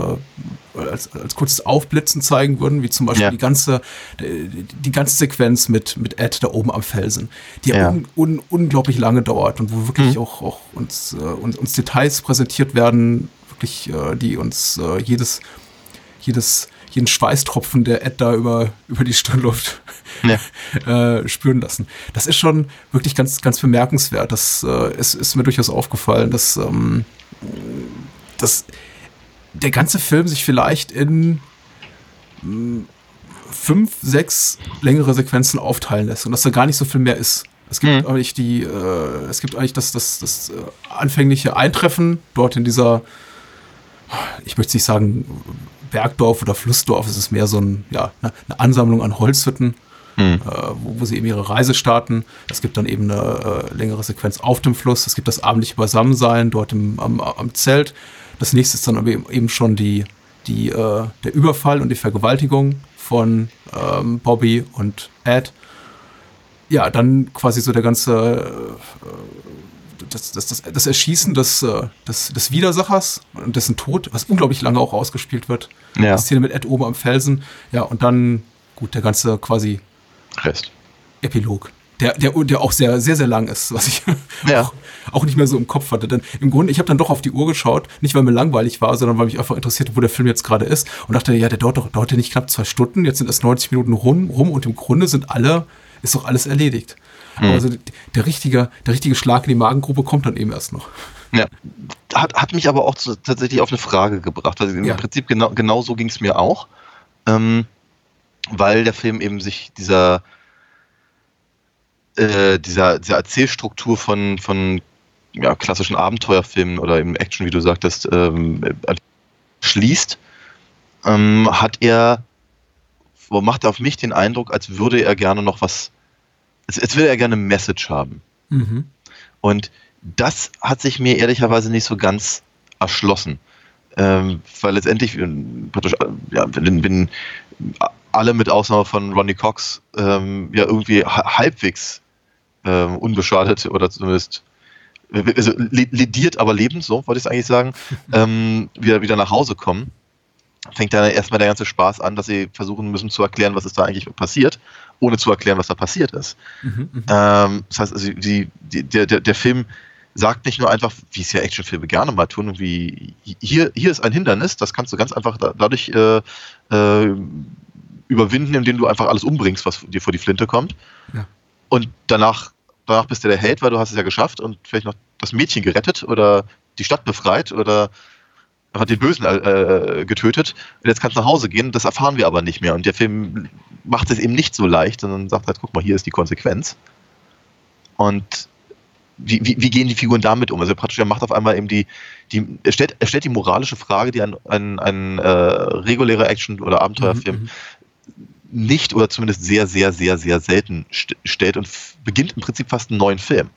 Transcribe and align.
als, 0.78 1.12
als 1.14 1.34
kurzes 1.36 1.66
Aufblitzen 1.66 2.22
zeigen 2.22 2.60
würden, 2.60 2.84
wie 2.84 2.90
zum 2.90 3.08
Beispiel 3.08 3.24
Ja. 3.24 3.32
die 3.32 3.38
ganze 3.38 3.82
die, 4.20 4.64
die 4.64 4.92
ganze 4.92 5.16
Sequenz 5.18 5.70
mit, 5.70 5.98
mit 5.98 6.20
Ed 6.20 6.44
da 6.44 6.50
oben 6.50 6.72
am 6.72 6.84
Felsen, 6.84 7.30
die 7.66 7.72
ja. 7.72 7.90
Un, 7.90 8.08
un, 8.16 8.42
unglaublich 8.50 9.00
lange 9.00 9.24
dauert 9.24 9.60
und 9.60 9.72
wo 9.72 9.88
wirklich 9.88 10.18
auch, 10.18 10.42
auch 10.44 10.60
uns, 10.74 11.16
äh, 11.20 11.24
uns, 11.24 11.58
uns 11.58 11.74
Details 11.74 12.22
präsentiert 12.22 12.76
werden, 12.76 13.30
wirklich, 13.54 13.90
äh, 13.90 14.16
die 14.16 14.38
uns 14.38 14.78
äh, 14.78 15.00
jedes, 15.02 15.42
jedes, 16.22 16.68
jeden 16.92 17.08
Schweißtropfen, 17.08 17.84
der 17.84 18.06
Ed 18.06 18.22
da 18.22 18.34
über, 18.34 18.72
über 18.88 19.04
die 19.04 19.14
Stirn 19.14 19.42
läuft, 19.42 19.82
äh, 20.86 21.28
spüren 21.28 21.62
lassen. 21.62 21.88
Das 22.14 22.28
ist 22.28 22.38
schon 22.38 22.68
wirklich 22.92 23.16
ganz, 23.16 23.42
ganz 23.42 23.60
bemerkenswert. 23.60 24.32
Das 24.32 24.64
äh, 24.68 24.96
ist, 24.96 25.16
ist 25.16 25.36
mir 25.36 25.44
durchaus 25.44 25.70
aufgefallen, 25.70 26.32
dass, 26.32 26.58
ähm, 26.58 27.06
dass 28.38 28.66
der 29.54 29.72
ganze 29.72 30.00
Film 30.00 30.28
sich 30.28 30.44
vielleicht 30.44 30.92
in 30.92 31.40
mh, 32.42 32.84
fünf, 33.52 33.96
sechs 34.02 34.58
längere 34.82 35.14
Sequenzen 35.14 35.60
aufteilen 35.60 36.08
lässt 36.08 36.26
und 36.26 36.32
dass 36.32 36.42
da 36.42 36.50
gar 36.50 36.66
nicht 36.66 36.78
so 36.78 36.86
viel 36.86 37.02
mehr 37.02 37.18
ist. 37.18 37.46
Es 37.70 37.80
gibt 37.80 38.06
eigentlich 38.06 38.34
die, 38.34 38.62
äh, 38.62 39.26
es 39.30 39.42
gibt 39.42 39.56
eigentlich 39.56 39.74
das, 39.74 39.92
das, 39.92 40.20
das 40.20 40.50
äh, 40.50 40.54
anfängliche 40.90 41.56
Eintreffen 41.56 42.20
dort 42.36 42.56
in 42.56 42.64
dieser, 42.64 43.02
ich 44.46 44.58
möchte 44.58 44.76
nicht 44.76 44.84
sagen 44.84 45.26
Bergdorf 45.92 46.42
oder 46.42 46.56
Flussdorf, 46.56 47.08
es 47.08 47.18
ist 47.18 47.32
mehr 47.32 47.48
so 47.48 47.60
ein, 47.60 47.86
ja, 47.92 48.12
eine 48.22 48.34
eine 48.48 48.60
Ansammlung 48.60 49.02
an 49.02 49.20
Holzhütten, 49.20 49.76
äh, 50.18 50.38
wo, 50.82 51.00
wo 51.00 51.06
sie 51.06 51.18
eben 51.18 51.26
ihre 51.26 51.50
Reise 51.50 51.74
starten. 51.74 52.26
Es 52.50 52.62
gibt 52.62 52.78
dann 52.78 52.86
eben 52.86 53.10
eine 53.10 53.22
äh, 53.72 53.74
längere 53.74 54.04
Sequenz 54.04 54.40
auf 54.40 54.62
dem 54.62 54.76
Fluss. 54.76 55.08
Es 55.08 55.16
gibt 55.16 55.28
das 55.28 55.44
abendliche 55.44 55.76
Beisammensein 55.76 56.52
dort 56.52 56.72
im, 56.72 57.00
am, 57.00 57.20
am 57.22 57.54
Zelt. 57.54 57.94
Das 58.40 58.54
nächste 58.54 58.76
ist 58.76 58.88
dann 58.88 58.98
aber 58.98 59.10
eben 59.10 59.26
eben 59.30 59.50
schon 59.50 59.76
die, 59.76 60.06
die, 60.48 60.70
äh, 60.70 61.06
der 61.24 61.34
Überfall 61.34 61.82
und 61.82 61.90
die 61.90 61.96
Vergewaltigung 61.96 62.76
von 62.98 63.50
ähm, 63.74 64.20
Bobby 64.20 64.66
und 64.74 65.10
Ed. 65.24 65.54
Ja, 66.70 66.90
dann 66.90 67.32
quasi 67.34 67.62
so 67.62 67.72
der 67.72 67.82
ganze 67.82 68.76
äh, 68.82 69.08
das, 70.10 70.32
das, 70.32 70.48
das, 70.48 70.62
das 70.62 70.88
Erschießen 70.88 71.34
des, 71.34 71.64
äh, 71.64 71.88
des, 72.08 72.30
des 72.30 72.52
Widersachers 72.52 73.22
und 73.34 73.56
dessen 73.56 73.76
Tod, 73.76 74.10
was 74.12 74.26
unglaublich 74.26 74.62
lange 74.62 74.80
auch 74.80 74.94
ausgespielt 74.94 75.50
wird. 75.50 75.70
Ja. 75.98 76.16
Die 76.16 76.22
Szene 76.22 76.40
mit 76.42 76.52
Ed 76.52 76.66
oben 76.66 76.84
am 76.84 76.96
Felsen. 76.96 77.44
Ja, 77.72 77.82
und 77.84 78.04
dann, 78.04 78.44
gut, 78.76 78.94
der 78.96 79.02
ganze 79.02 79.38
quasi 79.38 79.80
Rest. 80.42 80.72
Epilog. 81.22 81.72
Der, 82.00 82.14
der, 82.18 82.32
der 82.32 82.60
auch 82.60 82.72
sehr, 82.72 83.00
sehr, 83.00 83.16
sehr 83.16 83.28
lang 83.28 83.48
ist, 83.48 83.74
was 83.74 83.88
ich 83.88 84.02
Ja. 84.48 84.62
auch, 84.62 84.74
auch 85.12 85.26
nicht 85.26 85.38
mehr 85.38 85.48
so 85.48 85.58
im 85.58 85.68
Kopf 85.68 85.92
hatte. 85.92 86.08
Denn 86.08 86.22
im 86.42 86.50
Grunde, 86.50 86.72
ich 86.72 86.80
habe 86.80 86.88
dann 86.88 86.98
doch 86.98 87.10
auf 87.10 87.22
die 87.22 87.32
Uhr 87.32 87.46
geschaut, 87.48 87.88
nicht 88.02 88.16
weil 88.16 88.24
mir 88.24 88.32
langweilig 88.32 88.82
war, 88.82 88.98
sondern 88.98 89.18
weil 89.20 89.26
mich 89.28 89.40
einfach 89.40 89.56
interessiert, 89.56 89.96
wo 89.96 90.02
der 90.02 90.10
Film 90.10 90.28
jetzt 90.28 90.44
gerade 90.44 90.66
ist. 90.66 90.88
Und 91.08 91.14
dachte, 91.14 91.34
ja, 91.34 91.50
der 91.50 91.60
dauert 91.60 91.78
doch 91.78 91.90
dauert 91.90 92.12
ja 92.12 92.18
nicht 92.18 92.32
knapp 92.32 92.50
zwei 92.50 92.64
Stunden, 92.64 93.06
jetzt 93.06 93.20
sind 93.20 93.30
es 93.30 93.44
90 93.44 93.72
Minuten 93.72 93.94
rum, 93.94 94.30
rum 94.32 94.52
und 94.52 94.66
im 94.66 94.76
Grunde 94.76 95.08
sind 95.08 95.30
alle, 95.30 95.66
ist 96.02 96.16
doch 96.16 96.26
alles 96.26 96.48
erledigt. 96.48 96.96
Mhm. 97.40 97.52
Also 97.52 97.70
der 98.16 98.26
richtige, 98.26 98.70
der 98.86 98.94
richtige 98.94 99.16
Schlag 99.16 99.44
in 99.44 99.50
die 99.50 99.56
Magengrube 99.56 100.04
kommt 100.04 100.26
dann 100.26 100.38
eben 100.38 100.52
erst 100.52 100.74
noch. 100.74 100.90
Ja. 101.32 101.46
Hat, 102.14 102.36
hat 102.36 102.54
mich 102.54 102.70
aber 102.70 102.86
auch 102.86 102.96
zu, 102.96 103.16
tatsächlich 103.16 103.62
auf 103.62 103.70
eine 103.70 103.80
Frage 103.80 104.22
gebracht. 104.22 104.62
Also 104.62 104.76
im 104.76 104.84
Ja. 104.84 104.96
Prinzip 104.96 105.28
genau, 105.28 105.50
genau 105.50 105.82
so 105.82 105.96
ging 105.96 106.10
es 106.10 106.22
mir 106.22 106.38
auch. 106.38 106.68
Ähm, 107.26 107.66
weil 108.50 108.84
der 108.84 108.94
Film 108.94 109.22
eben 109.22 109.40
sich 109.40 109.72
dieser, 109.78 110.22
äh, 112.18 112.60
dieser, 112.60 113.00
dieser 113.00 113.16
Erzählstruktur 113.16 113.98
von, 113.98 114.38
von 114.38 114.82
ja, 115.34 115.56
klassischen 115.56 115.96
Abenteuerfilmen 115.96 116.78
oder 116.78 117.00
im 117.00 117.16
Action, 117.16 117.46
wie 117.46 117.52
du 117.52 117.60
sagtest, 117.60 118.08
ähm, 118.12 118.62
schließt, 119.62 120.18
ähm, 121.06 121.50
hat 121.52 121.78
er, 121.80 122.24
macht 123.30 123.64
er 123.64 123.72
auf 123.72 123.80
mich 123.80 123.98
den 123.98 124.14
Eindruck, 124.14 124.54
als 124.54 124.78
würde 124.78 125.04
er 125.04 125.16
gerne 125.16 125.42
noch 125.42 125.62
was, 125.62 125.92
als, 126.68 126.80
als 126.80 126.96
würde 126.96 127.10
er 127.10 127.18
gerne 127.18 127.36
eine 127.36 127.44
Message 127.44 127.90
haben. 127.90 128.22
Mhm. 128.50 128.86
Und 129.42 129.72
das 130.02 130.52
hat 130.62 130.82
sich 130.82 131.00
mir 131.00 131.18
ehrlicherweise 131.18 131.72
nicht 131.72 131.86
so 131.86 131.98
ganz 131.98 132.44
erschlossen. 132.80 133.40
Ähm, 133.96 134.42
weil 134.62 134.74
letztendlich, 134.74 135.18
äh, 135.18 135.28
praktisch, 135.72 135.94
äh, 135.94 136.36
ja, 136.36 136.46
wenn, 136.50 136.84
wenn 136.84 137.10
alle 138.12 138.34
mit 138.34 138.50
Ausnahme 138.50 138.86
von 138.86 139.14
Ronnie 139.14 139.36
Cox 139.36 139.82
ähm, 139.98 140.50
ja 140.54 140.66
irgendwie 140.66 141.04
halbwegs 141.06 142.02
ähm, 142.64 142.98
unbeschadet 142.98 143.66
oder 143.68 143.90
zumindest 143.90 144.44
also 145.12 145.54
lediert, 145.56 146.40
aber 146.40 146.56
lebend, 146.56 146.84
so 146.84 147.06
wollte 147.06 147.20
ich 147.20 147.26
es 147.26 147.28
eigentlich 147.28 147.46
sagen, 147.46 147.74
ähm, 148.14 148.70
wieder, 148.74 149.02
wieder 149.02 149.16
nach 149.16 149.30
Hause 149.30 149.54
kommen, 149.54 149.92
fängt 150.76 150.94
dann 150.94 151.12
erstmal 151.12 151.38
der 151.38 151.50
ganze 151.50 151.66
Spaß 151.66 152.00
an, 152.00 152.16
dass 152.16 152.26
sie 152.26 152.50
versuchen 152.52 152.90
müssen 152.90 153.12
zu 153.12 153.22
erklären, 153.22 153.54
was 153.54 153.66
ist 153.66 153.78
da 153.78 153.84
eigentlich 153.84 154.08
passiert, 154.16 154.60
ohne 155.00 155.18
zu 155.18 155.30
erklären, 155.32 155.58
was 155.58 155.68
da 155.68 155.76
passiert 155.76 156.12
ist. 156.14 156.38
Mhm, 156.62 156.90
mhm. 156.92 157.04
ähm, 157.10 157.64
das 157.70 157.80
heißt, 157.80 157.94
also 157.94 158.14
die, 158.14 158.50
die, 158.62 158.84
der, 158.84 159.06
der, 159.06 159.36
Film 159.36 159.66
sagt 160.16 160.46
nicht 160.46 160.60
nur 160.60 160.70
einfach, 160.70 160.92
wie 161.12 161.22
es 161.22 161.32
ja 161.34 161.42
Actionfilme 161.42 161.88
gerne 161.88 162.12
mal 162.12 162.28
tun, 162.28 162.58
wie 162.60 163.16
hier, 163.42 163.72
hier 163.76 163.92
ist 163.92 164.00
ein 164.02 164.12
Hindernis, 164.12 164.58
das 164.58 164.74
kannst 164.74 164.94
du 164.94 164.98
ganz 164.98 165.12
einfach 165.12 165.38
da, 165.38 165.54
dadurch 165.58 165.90
äh, 165.90 166.22
äh, 166.72 167.16
überwinden, 168.08 168.54
indem 168.54 168.78
du 168.78 168.88
einfach 168.88 169.08
alles 169.08 169.24
umbringst, 169.24 169.66
was 169.66 169.82
dir 169.88 170.02
vor 170.02 170.12
die 170.12 170.20
Flinte 170.20 170.48
kommt. 170.48 170.76
Ja. 171.14 171.28
Und 171.70 171.90
danach, 172.08 172.52
danach 172.86 173.06
bist 173.06 173.24
du 173.24 173.28
der 173.28 173.38
Held, 173.38 173.62
weil 173.62 173.72
du 173.72 173.80
hast 173.80 173.90
es 173.90 173.98
ja 173.98 174.04
geschafft 174.04 174.40
und 174.40 174.58
vielleicht 174.64 174.86
noch 174.86 174.96
das 175.20 175.34
Mädchen 175.34 175.64
gerettet 175.64 176.04
oder 176.04 176.46
die 176.78 176.84
Stadt 176.84 177.06
befreit 177.06 177.52
oder 177.52 177.90
hat 178.74 178.90
den 178.90 179.00
Bösen 179.00 179.26
äh, 179.26 180.06
getötet 180.06 180.56
und 180.82 180.88
jetzt 180.88 181.02
kannst 181.02 181.16
du 181.16 181.22
nach 181.22 181.28
Hause 181.28 181.50
gehen. 181.50 181.72
Das 181.72 181.86
erfahren 181.86 182.18
wir 182.18 182.28
aber 182.28 182.42
nicht 182.42 182.62
mehr. 182.62 182.74
Und 182.74 182.86
der 182.86 182.94
Film 182.94 183.50
macht 183.84 184.10
es 184.10 184.20
eben 184.20 184.34
nicht 184.34 184.56
so 184.56 184.66
leicht, 184.66 185.02
sondern 185.02 185.30
sagt 185.30 185.48
halt, 185.48 185.60
guck 185.62 185.74
mal, 185.74 185.84
hier 185.84 185.96
ist 185.96 186.06
die 186.06 186.12
Konsequenz. 186.12 186.76
Und 187.98 188.48
wie, 189.18 189.40
wie, 189.44 189.56
wie, 189.60 189.70
gehen 189.70 189.88
die 189.88 189.96
Figuren 189.96 190.22
damit 190.22 190.50
um? 190.50 190.60
Also 190.60 190.74
praktisch, 190.74 191.00
er 191.00 191.06
macht 191.06 191.22
auf 191.22 191.32
einmal 191.32 191.56
eben 191.56 191.68
die, 191.68 191.86
die 192.32 192.46
er, 192.64 192.72
stellt, 192.72 192.96
er 193.00 193.08
stellt 193.08 193.24
die 193.24 193.30
moralische 193.30 193.76
Frage, 193.76 194.12
die 194.12 194.22
ein, 194.22 194.36
ein, 194.46 194.80
ein 194.80 195.20
äh, 195.20 195.28
regulärer 195.28 196.30
Action- 196.30 196.60
oder 196.62 196.82
Abenteuerfilm 196.82 197.36
mhm, 197.36 197.42
mhm, 197.44 198.68
nicht 198.68 198.94
oder 198.94 199.10
zumindest 199.10 199.44
sehr, 199.44 199.68
sehr, 199.68 199.92
sehr, 199.92 200.18
sehr 200.18 200.40
selten 200.40 200.86
st 200.92 201.16
stellt 201.26 201.58
und 201.58 201.70
beginnt 202.04 202.34
im 202.34 202.42
Prinzip 202.42 202.70
fast 202.70 202.90
einen 202.90 203.00
neuen 203.00 203.20
Film. 203.20 203.50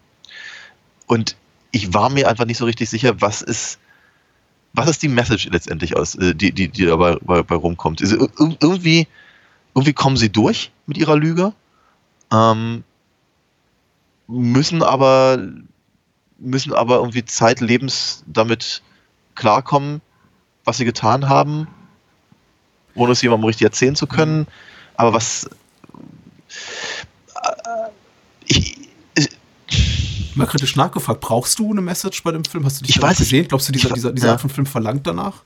Und 1.06 1.36
ich 1.70 1.92
war 1.94 2.10
mir 2.10 2.28
einfach 2.28 2.46
nicht 2.46 2.58
so 2.58 2.64
richtig 2.64 2.88
sicher, 2.88 3.20
was 3.20 3.42
ist, 3.42 3.78
was 4.76 4.88
ist 4.88 5.02
die 5.02 5.08
Message 5.08 5.48
letztendlich 5.50 5.96
aus, 5.96 6.14
äh, 6.16 6.34
die, 6.34 6.52
die, 6.52 6.68
die 6.68 6.84
dabei 6.84 7.16
bei, 7.22 7.42
bei 7.42 7.54
rumkommt. 7.54 8.00
Also, 8.02 8.28
irgendwie, 8.38 9.08
irgendwie 9.74 9.92
kommen 9.94 10.16
sie 10.16 10.30
durch 10.30 10.70
mit 10.86 10.98
ihrer 10.98 11.16
Lüge. 11.16 11.52
Ähm, 12.32 12.84
müssen 14.26 14.82
aber 14.82 15.38
müssen 16.38 16.74
aber 16.74 16.96
irgendwie 16.96 17.24
zeitlebens 17.24 18.22
damit 18.26 18.82
klarkommen, 19.34 20.02
was 20.64 20.76
sie 20.76 20.84
getan 20.84 21.28
haben, 21.28 21.66
ohne 22.94 23.12
es 23.12 23.22
jemandem 23.22 23.46
richtig 23.46 23.64
erzählen 23.64 23.96
zu 23.96 24.06
können. 24.06 24.46
Aber 24.96 25.14
was 25.14 25.48
äh, 27.34 27.90
ich, 28.44 28.85
Mal 30.36 30.46
kritisch 30.46 30.76
nachgefragt, 30.76 31.20
brauchst 31.20 31.58
du 31.58 31.70
eine 31.70 31.80
Message 31.80 32.22
bei 32.22 32.32
dem 32.32 32.44
Film? 32.44 32.64
Hast 32.64 32.80
du 32.80 32.84
dich 32.84 32.96
ich 32.96 33.02
weiß 33.02 33.18
gesehen? 33.18 33.48
Glaubst 33.48 33.68
du, 33.68 33.72
dieser, 33.72 33.92
dieser, 33.92 34.12
dieser 34.12 34.26
ja. 34.26 34.32
Art 34.32 34.40
von 34.40 34.50
Film 34.50 34.66
verlangt 34.66 35.06
danach? 35.06 35.42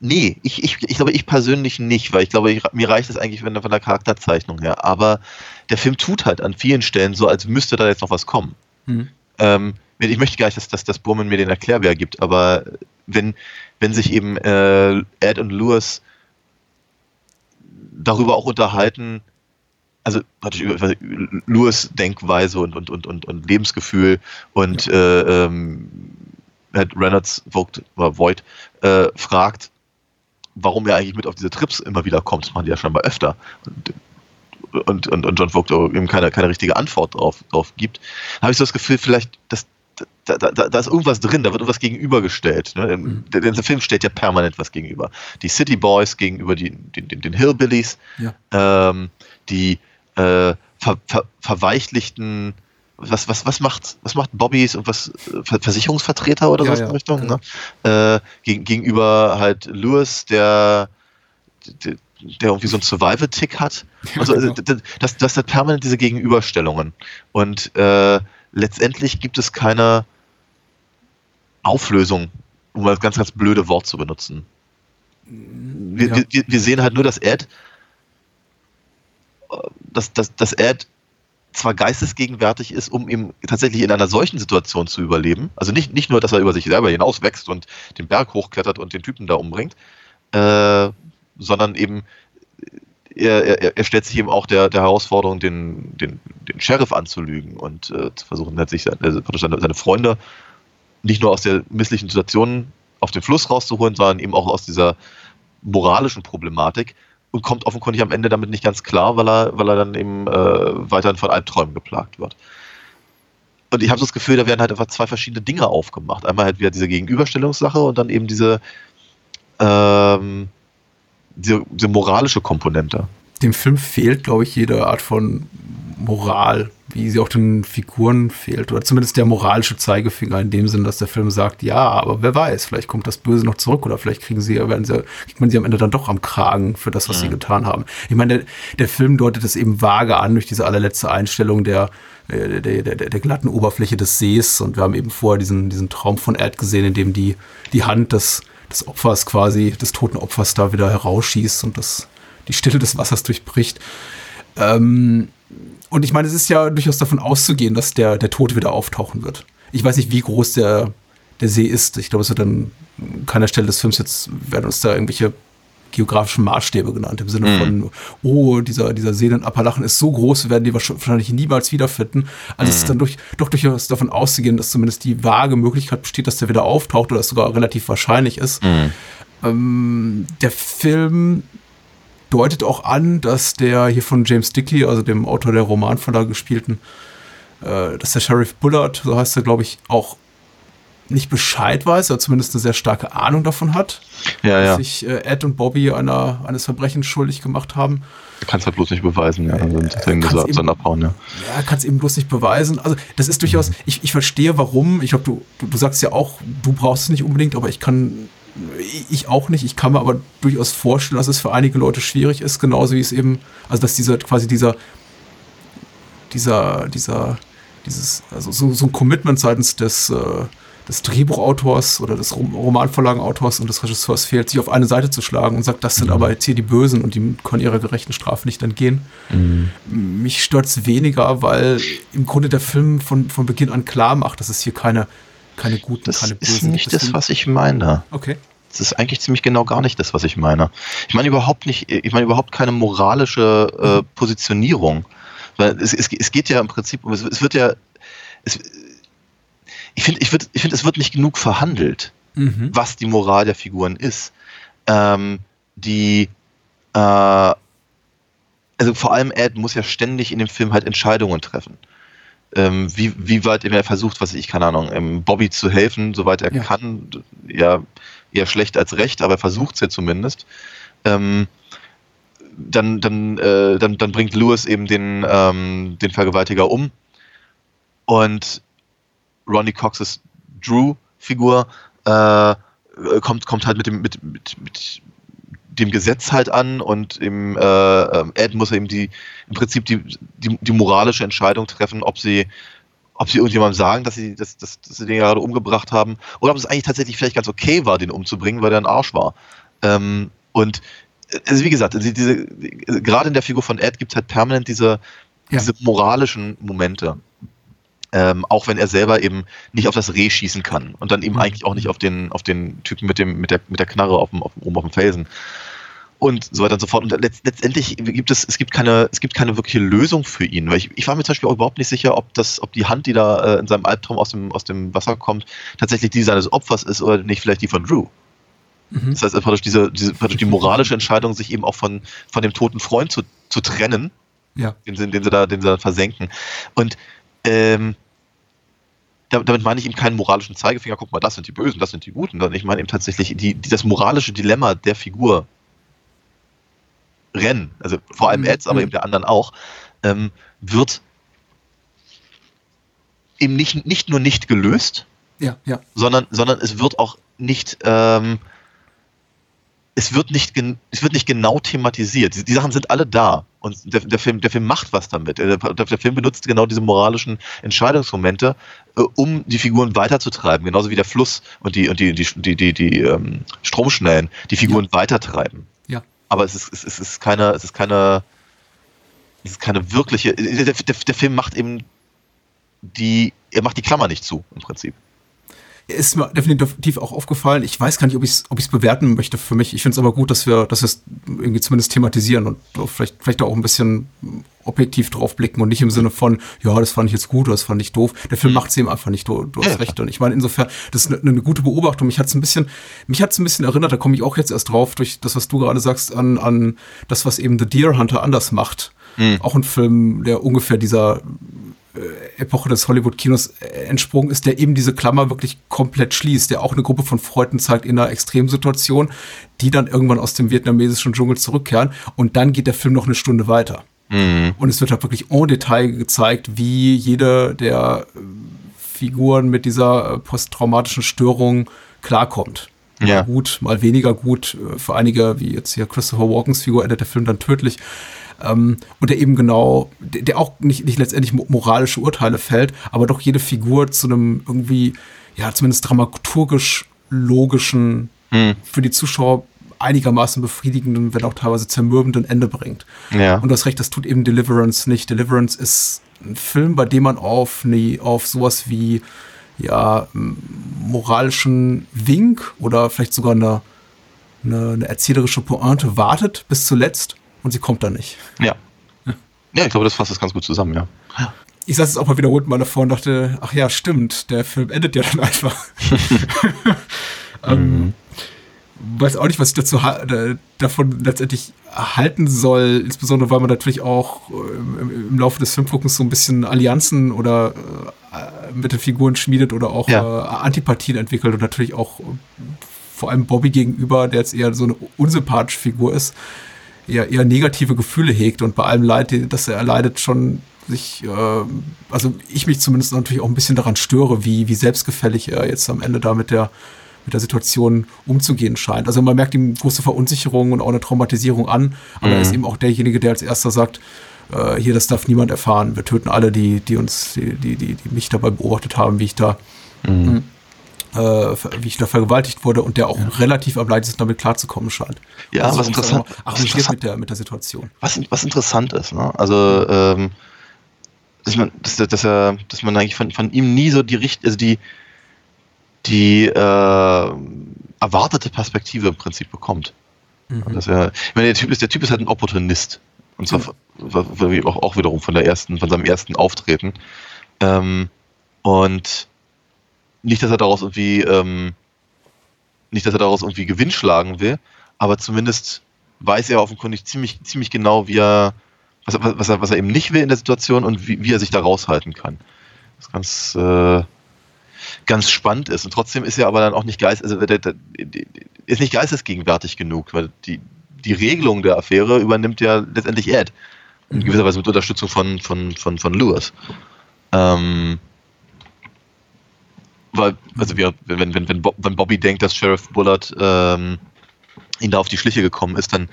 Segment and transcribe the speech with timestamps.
[0.00, 3.16] Nee, ich, ich, ich glaube, ich persönlich nicht, weil ich glaube, ich, mir reicht es
[3.16, 4.84] eigentlich von der, von der Charakterzeichnung her.
[4.84, 5.20] Aber
[5.70, 8.54] der Film tut halt an vielen Stellen so, als müsste da jetzt noch was kommen.
[8.86, 9.08] Mhm.
[9.38, 12.64] Ähm, ich möchte gar nicht, dass, dass, dass Burman mir den Erklärbär gibt, aber
[13.06, 13.34] wenn,
[13.80, 16.02] wenn sich eben äh, Ed und Lewis
[17.90, 19.22] darüber auch unterhalten,
[20.08, 20.94] also natürlich über
[21.46, 24.18] Lewis Denkweise und, und, und, und, und Lebensgefühl
[24.54, 25.90] und äh, ähm,
[26.72, 28.42] Reynolds Vogt, Voigt
[28.80, 29.70] äh, fragt,
[30.54, 32.46] warum er eigentlich mit auf diese Trips immer wieder kommt.
[32.46, 33.36] Das machen die ja schon mal öfter.
[34.72, 38.00] Und, und, und, und John Vogt eben keine, keine richtige Antwort drauf, drauf gibt,
[38.40, 39.66] habe ich so das Gefühl, vielleicht, dass
[40.24, 42.74] da, da, da, ist irgendwas drin, da wird irgendwas gegenübergestellt.
[42.76, 42.96] Ne?
[42.96, 43.24] Mhm.
[43.30, 45.10] Der, der, Film steht ja permanent was gegenüber.
[45.42, 48.34] Die City Boys gegenüber die, den, den, den Hillbillies, ja.
[48.52, 49.10] ähm,
[49.48, 49.78] die
[50.18, 52.54] äh, ver, ver, verweichlichten
[52.98, 55.12] was, was, was macht, was macht Bobbys und was
[55.44, 57.20] Versicherungsvertreter oder ja, so ja, in Richtung?
[57.20, 57.38] genau.
[57.84, 58.20] Ne?
[58.20, 60.88] Äh, geg gegenüber halt Lewis, der,
[61.84, 63.86] der, der irgendwie so einen Survival-Tick hat.
[64.14, 64.80] Ja, also genau.
[64.98, 66.92] das, das hat permanent diese Gegenüberstellungen.
[67.30, 68.18] Und äh,
[68.50, 70.04] letztendlich gibt es keine
[71.62, 72.32] Auflösung,
[72.72, 74.44] um mal das ganz, ganz blöde Wort zu benutzen.
[75.24, 77.46] Wir, wir, wir sehen halt nur, dass Ed, äh,
[79.80, 80.86] dass, dass, dass Ed
[81.52, 85.50] zwar geistesgegenwärtig ist, um ihm tatsächlich in einer solchen Situation zu überleben.
[85.56, 87.66] Also nicht, nicht nur, dass er über sich selber hinauswächst und
[87.98, 89.74] den Berg hochklettert und den Typen da umbringt,
[90.32, 90.90] äh,
[91.38, 92.04] sondern eben
[93.14, 97.56] er, er, er stellt sich eben auch der, der Herausforderung, den, den, den Sheriff anzulügen
[97.56, 100.18] und äh, zu versuchen, sich seine, seine, seine Freunde
[101.02, 104.96] nicht nur aus der misslichen Situation auf den Fluss rauszuholen, sondern eben auch aus dieser
[105.62, 106.94] moralischen Problematik
[107.30, 110.26] und kommt offenkundig am Ende damit nicht ganz klar, weil er, weil er dann eben
[110.26, 110.30] äh,
[110.90, 112.36] weiterhin von Albträumen geplagt wird.
[113.70, 116.24] Und ich habe das Gefühl, da werden halt einfach zwei verschiedene Dinge aufgemacht.
[116.24, 118.60] Einmal halt wieder diese Gegenüberstellungssache und dann eben diese,
[119.58, 120.48] ähm,
[121.36, 123.08] diese, diese moralische Komponente.
[123.42, 125.46] Dem Film fehlt, glaube ich, jede Art von
[125.98, 128.72] Moral, wie sie auch den Figuren fehlt.
[128.72, 132.34] Oder zumindest der moralische Zeigefinger in dem Sinn, dass der Film sagt, ja, aber wer
[132.34, 135.50] weiß, vielleicht kommt das Böse noch zurück oder vielleicht kriegen sie, werden sie, kriegt man
[135.50, 137.84] sie am Ende dann doch am Kragen für das, was sie getan haben.
[138.08, 138.46] Ich meine, der,
[138.78, 141.90] der Film deutet es eben vage an durch diese allerletzte Einstellung der,
[142.28, 145.70] äh, der, der, der, der glatten Oberfläche des Sees und wir haben eben vorher diesen,
[145.70, 147.36] diesen Traum von Erd gesehen, in dem die,
[147.72, 152.08] die Hand des, des Opfers quasi, des toten Opfers da wieder herausschießt und das,
[152.46, 153.80] die Stille des Wassers durchbricht.
[154.56, 155.28] Ähm,
[155.90, 159.22] und ich meine, es ist ja durchaus davon auszugehen, dass der, der Tod wieder auftauchen
[159.22, 159.44] wird.
[159.72, 160.92] Ich weiß nicht, wie groß der,
[161.40, 161.98] der See ist.
[161.98, 162.70] Ich glaube, es wird an
[163.26, 165.32] keiner Stelle des Films jetzt, werden uns da irgendwelche
[165.90, 167.58] geografischen Maßstäbe genannt, im Sinne Mhm.
[167.58, 167.90] von,
[168.22, 172.28] oh, dieser, dieser See in Appalachen ist so groß, wir werden die wahrscheinlich niemals wiederfinden.
[172.58, 176.26] Also es ist dann durch, doch durchaus davon auszugehen, dass zumindest die vage Möglichkeit besteht,
[176.26, 178.62] dass der wieder auftaucht oder es sogar relativ wahrscheinlich ist.
[179.42, 181.42] Ähm, der Film
[182.30, 186.78] deutet auch an, dass der hier von James Dickey, also dem Autor der Romanvorlage gespielten,
[187.62, 190.16] äh, dass der Sheriff Bullard, so heißt er, glaube ich, auch
[191.10, 194.02] nicht Bescheid weiß, oder zumindest eine sehr starke Ahnung davon hat,
[194.42, 194.76] Ja, dass ja.
[194.76, 198.02] sich äh, Ed und Bobby einer, eines Verbrechens schuldig gemacht haben.
[198.40, 199.56] Du kannst halt bloß nicht beweisen, ja.
[199.56, 201.14] Dann deswegen muss er eben- dann abhauen, ja.
[201.56, 202.78] Ja, kann es eben bloß nicht beweisen.
[202.78, 205.00] Also, das ist durchaus, ich, ich verstehe warum.
[205.00, 207.80] Ich glaube, du, du, du sagst ja auch, du brauchst es nicht unbedingt, aber ich
[207.80, 208.28] kann,
[209.10, 209.64] ich auch nicht.
[209.64, 213.00] Ich kann mir aber durchaus vorstellen, dass es für einige Leute schwierig ist, genauso wie
[213.00, 214.76] es eben, also, dass dieser, quasi dieser,
[216.32, 217.38] dieser, dieser,
[217.86, 220.44] dieses, also so, so ein Commitment seitens des, äh,
[220.88, 225.20] des Drehbuchautors oder des Rom Romanvorlagenautors und des Regisseurs fehlt, sich auf eine Seite zu
[225.20, 228.12] schlagen und sagt, das sind aber jetzt hier die Bösen und die können ihrer gerechten
[228.14, 229.02] Strafe nicht entgehen.
[229.86, 231.78] Mich stört es weniger, weil
[232.12, 235.06] im Grunde der Film von, von Beginn an klar macht, dass es hier keine,
[235.58, 236.94] keine guten, Das keine ist bösen nicht gibt.
[236.94, 238.02] das, Deswegen- was ich meine.
[238.10, 238.36] Okay.
[238.70, 240.70] Das ist eigentlich ziemlich genau gar nicht das, was ich meine.
[241.08, 245.04] Ich meine überhaupt nicht, ich meine überhaupt keine moralische äh, Positionierung.
[245.56, 247.72] Weil es, es, es geht ja im Prinzip um, es, es wird ja,
[249.94, 252.70] ich finde, ich, würd- ich finde, es wird nicht genug verhandelt, Mhm.
[252.72, 254.32] was die Moral der Figuren ist.
[254.86, 255.40] Ähm,
[255.76, 256.28] die,
[256.94, 261.76] äh, also vor allem Ed muss ja ständig in dem Film halt Entscheidungen treffen.
[262.54, 266.40] Ähm, wie, wie weit er versucht, was ich, keine Ahnung, ähm, Bobby zu helfen, soweit
[266.42, 266.62] er Ja.
[266.62, 267.10] kann.
[267.46, 267.82] Ja,
[268.32, 270.46] eher schlecht als recht, aber er versucht es ja zumindest.
[271.04, 271.46] Ähm,
[272.56, 276.90] dann, dann, äh, dann, dann bringt Lewis eben den, ähm, den Vergewaltiger um.
[278.06, 278.62] Und
[279.46, 280.20] Ronnie Coxes
[280.64, 281.68] Drew-Figur
[282.04, 282.54] äh,
[283.20, 285.02] kommt, kommt halt mit dem, mit, mit, mit
[285.78, 289.10] dem Gesetz halt an und im äh, ähm, Ed muss eben die
[289.48, 290.02] im Prinzip die,
[290.38, 292.46] die, die moralische Entscheidung treffen, ob sie
[293.20, 296.52] ob sie irgendjemandem sagen, dass sie, dass, dass, dass sie den gerade umgebracht haben, oder
[296.52, 299.34] ob es eigentlich tatsächlich vielleicht ganz okay war, den umzubringen, weil der ein Arsch war.
[299.82, 300.82] Ähm, und
[301.32, 302.46] äh, also wie gesagt, diese, diese,
[303.02, 305.00] gerade in der Figur von Ed gibt es halt permanent diese,
[305.50, 305.58] Ja.
[305.58, 307.16] diese moralischen Momente.
[308.12, 311.34] Ähm, auch wenn er selber eben nicht auf das Reh schießen kann und dann eben
[311.34, 311.40] Mhm.
[311.40, 314.16] eigentlich auch nicht auf den, auf den Typen mit, dem, mit, der, mit der Knarre
[314.16, 315.26] auf dem, auf, oben auf dem Felsen
[316.18, 317.04] und so weiter und so fort.
[317.04, 320.68] Und letzt, letztendlich gibt es, es gibt keine, es gibt keine wirkliche Lösung für ihn.
[320.70, 322.86] Weil ich, ich war mir zum Beispiel auch überhaupt nicht sicher, ob das, ob die
[322.86, 325.46] Hand, die da äh, in seinem Albtraum aus dem, aus dem Wasser kommt,
[325.78, 328.06] tatsächlich die seines Opfers ist oder nicht vielleicht die von Drew.
[328.90, 329.10] Mhm.
[329.10, 332.00] Das heißt, praktisch diese, diese praktisch die moralische Entscheidung, sich eben auch von,
[332.32, 334.10] von dem toten Freund zu, zu trennen,
[334.56, 334.74] Ja.
[334.86, 336.30] den, sie- den, sie da, den sie da versenken.
[336.74, 336.96] Und
[337.44, 337.94] ähm,
[339.28, 341.90] da- damit meine ich eben keinen moralischen Zeigefinger, guck mal, das sind die Bösen, das
[341.90, 345.46] sind die Guten, sondern ich meine eben tatsächlich die, die, das moralische Dilemma der Figur
[347.34, 348.46] Rennen, also vor allem Mhm.
[348.48, 348.82] Eds, aber Mhm.
[348.82, 349.52] eben der anderen auch,
[350.02, 351.00] ähm, wird
[353.38, 355.06] eben nicht, nicht nur nicht gelöst,
[355.38, 355.80] Ja, ja.
[355.94, 358.38] sondern, sondern es wird auch nicht, ähm,
[359.94, 362.34] es wird nicht, gen- es wird nicht genau thematisiert.
[362.36, 365.38] Die, die Sachen sind alle da und der, der, Film, der Film macht was damit.
[365.38, 368.54] Der, der, Film benutzt genau diese moralischen Entscheidungsmomente,
[368.96, 372.56] äh, um die Figuren weiterzutreiben, genauso wie der Fluss und die, und die, die, die,
[372.56, 375.66] die, die ähm, Stromschnellen die Figuren weitertreiben.
[376.28, 378.22] Aber es ist, es, ist- es ist keine, es ist keine,
[379.44, 381.84] es ist keine wirkliche, der, der, der Film macht eben
[382.82, 384.94] die, er macht die Klammer nicht zu, im Prinzip.
[385.88, 387.62] Ist mir definitiv auch aufgefallen.
[387.62, 389.72] Ich weiß gar nicht, ob ich es ob ich's bewerten möchte für mich.
[389.72, 393.16] Ich finde es aber gut, dass wir dass wir es irgendwie zumindest thematisieren und vielleicht,
[393.20, 394.06] vielleicht auch ein bisschen
[394.64, 397.54] objektiv drauf blicken und nicht im Sinne von, ja, das fand ich jetzt gut oder
[397.54, 398.12] das fand ich doof.
[398.30, 399.98] Der Film macht es eben einfach nicht, du, du hast Ja, recht.
[399.98, 402.06] Und ich meine, insofern, das ist eine, eine gute Beobachtung.
[402.06, 402.68] Mich hat es ein bisschen,
[403.06, 405.48] mich hat ein bisschen erinnert, da komme ich auch jetzt erst drauf, durch das, was
[405.48, 406.76] du gerade sagst, an, an
[407.08, 408.92] das, was eben The Deer Hunter anders macht.
[409.40, 411.22] Auch ein Film, der ungefähr dieser
[412.38, 416.72] Epoche des Hollywood-Kinos äh, entsprungen ist, der eben diese Klammer wirklich komplett schließt, der auch
[416.72, 419.10] eine Gruppe von Freunden zeigt in einer Extremsituation,
[419.60, 423.14] die dann irgendwann aus dem vietnamesischen Dschungel zurückkehren und dann geht der Film noch eine
[423.14, 423.84] Stunde weiter.
[424.10, 428.20] Und es wird halt wirklich en Detail gezeigt, wie jede der äh,
[428.78, 431.68] Figuren mit dieser äh, posttraumatischen Störung
[432.00, 432.70] klarkommt.
[433.00, 433.22] Mal Ja.
[433.22, 434.56] gut, mal weniger gut.
[434.74, 437.76] Äh, Für einige, wie jetzt hier Christopher Walkens Figur, endet der Film dann tödlich.
[438.42, 442.72] Ähm, und der eben genau, der, der auch nicht, nicht letztendlich mo- moralische Urteile fällt,
[442.90, 444.92] aber doch jede Figur zu einem irgendwie,
[445.36, 448.10] ja, zumindest dramaturgisch logischen,
[448.62, 449.44] für die Zuschauer
[449.78, 452.84] einigermaßen befriedigenden, wenn auch teilweise zermürbenden Ende bringt.
[453.10, 453.38] Ja.
[453.38, 455.08] Und du hast recht, das tut eben Deliverance nicht.
[455.08, 459.00] Deliverance ist ein Film, bei dem man auf, nee, auf sowas wie
[459.56, 463.62] ja, moralischen Wink oder vielleicht sogar eine,
[464.44, 468.16] eine, eine erzählerische Pointe wartet bis zuletzt und sie kommt dann nicht.
[468.40, 468.54] Ja.
[469.54, 470.86] Ja, ich glaube, das fasst das ganz gut zusammen, ja.
[471.66, 474.70] Ich saß jetzt auch mal wiederholt mal davor und dachte, ach ja, stimmt, der Film
[474.70, 475.56] endet ja dann einfach.
[477.44, 477.94] ähm,
[478.98, 479.80] weiß auch nicht, was ich dazu
[480.58, 485.96] davon letztendlich halten soll, insbesondere weil man natürlich auch äh, im, im Laufe des Filmguckens
[485.96, 487.54] so ein bisschen Allianzen oder
[488.12, 490.24] äh, mit den Figuren schmiedet oder auch Ja.
[490.24, 492.04] äh, Antipathien entwickelt und natürlich auch äh,
[492.94, 496.14] vor allem Bobby gegenüber, der jetzt eher so eine unsympathische Figur ist,
[496.88, 501.08] eher, eher negative Gefühle hegt und bei allem Leid, das er erleidet, schon sich, äh,
[501.90, 505.68] also ich mich zumindest natürlich auch ein bisschen daran störe, wie, wie selbstgefällig er jetzt
[505.70, 506.50] am Ende da mit der,
[507.06, 508.86] mit der Situation umzugehen scheint.
[508.86, 512.44] Also man merkt ihm große Verunsicherung und auch eine Traumatisierung an, aber er ist eben
[512.44, 513.80] auch derjenige, der als erster sagt,
[514.32, 515.74] äh, hier, das darf niemand erfahren.
[515.76, 519.04] Wir töten alle, die, die uns, die, die, die, die mich dabei beobachtet haben, wie
[519.04, 519.38] ich da
[520.94, 525.00] äh, wie ich da vergewaltigt wurde und der auch relativ am leichtesten damit klarzukommen scheint.
[525.32, 527.70] Ja, also was interessant- Arrangiert interessant- mit der, mit der Situation.
[527.80, 529.12] was, was interessant ist, ne?
[529.18, 530.10] Also, ähm,
[531.24, 534.24] dass man, dass, dass, er, dass man eigentlich von, von ihm nie so die Richt,
[534.24, 534.58] also die,
[535.86, 537.12] die äh,
[537.80, 539.72] erwartete Perspektive im Prinzip bekommt.
[540.28, 542.80] Dass er, ich meine, der Typ ist, der Typ ist halt ein Opportunist.
[543.16, 543.40] Und zwar
[543.78, 544.46] mhm.
[544.46, 546.74] auch, auch wiederum von der ersten, von seinem ersten Auftreten.
[547.40, 547.88] Ähm,
[548.42, 549.08] und
[550.08, 551.54] nicht, dass er daraus irgendwie, ähm,
[552.70, 554.38] nicht, dass er daraus irgendwie Gewinn schlagen will,
[554.78, 555.62] aber zumindest
[556.00, 558.34] weiß er offenkundig ziemlich, ziemlich genau, wie er,
[558.84, 561.12] was, er- was, er, was er eben nicht will in der Situation und wie, wie
[561.12, 562.18] er sich da raushalten kann.
[562.78, 563.82] Das ganz, äh,
[564.86, 565.64] ganz spannend ist.
[565.64, 567.54] Und trotzdem ist er aber dann auch nicht geist, also der, der,
[568.46, 570.40] ist nicht geistesgegenwärtig genug, weil die,
[570.84, 573.32] die Regelung der Affäre übernimmt ja letztendlich Ed.
[573.90, 576.32] In gewisser Weise mit Unterstützung von, von, von, von Lewis.
[577.12, 577.78] Ähm,
[579.92, 583.78] weil, also wir, wenn, wenn, wenn, Bob, wenn Bobby denkt, dass Sheriff Bullard ähm,
[584.60, 585.88] ihn da auf die Schliche gekommen ist, dann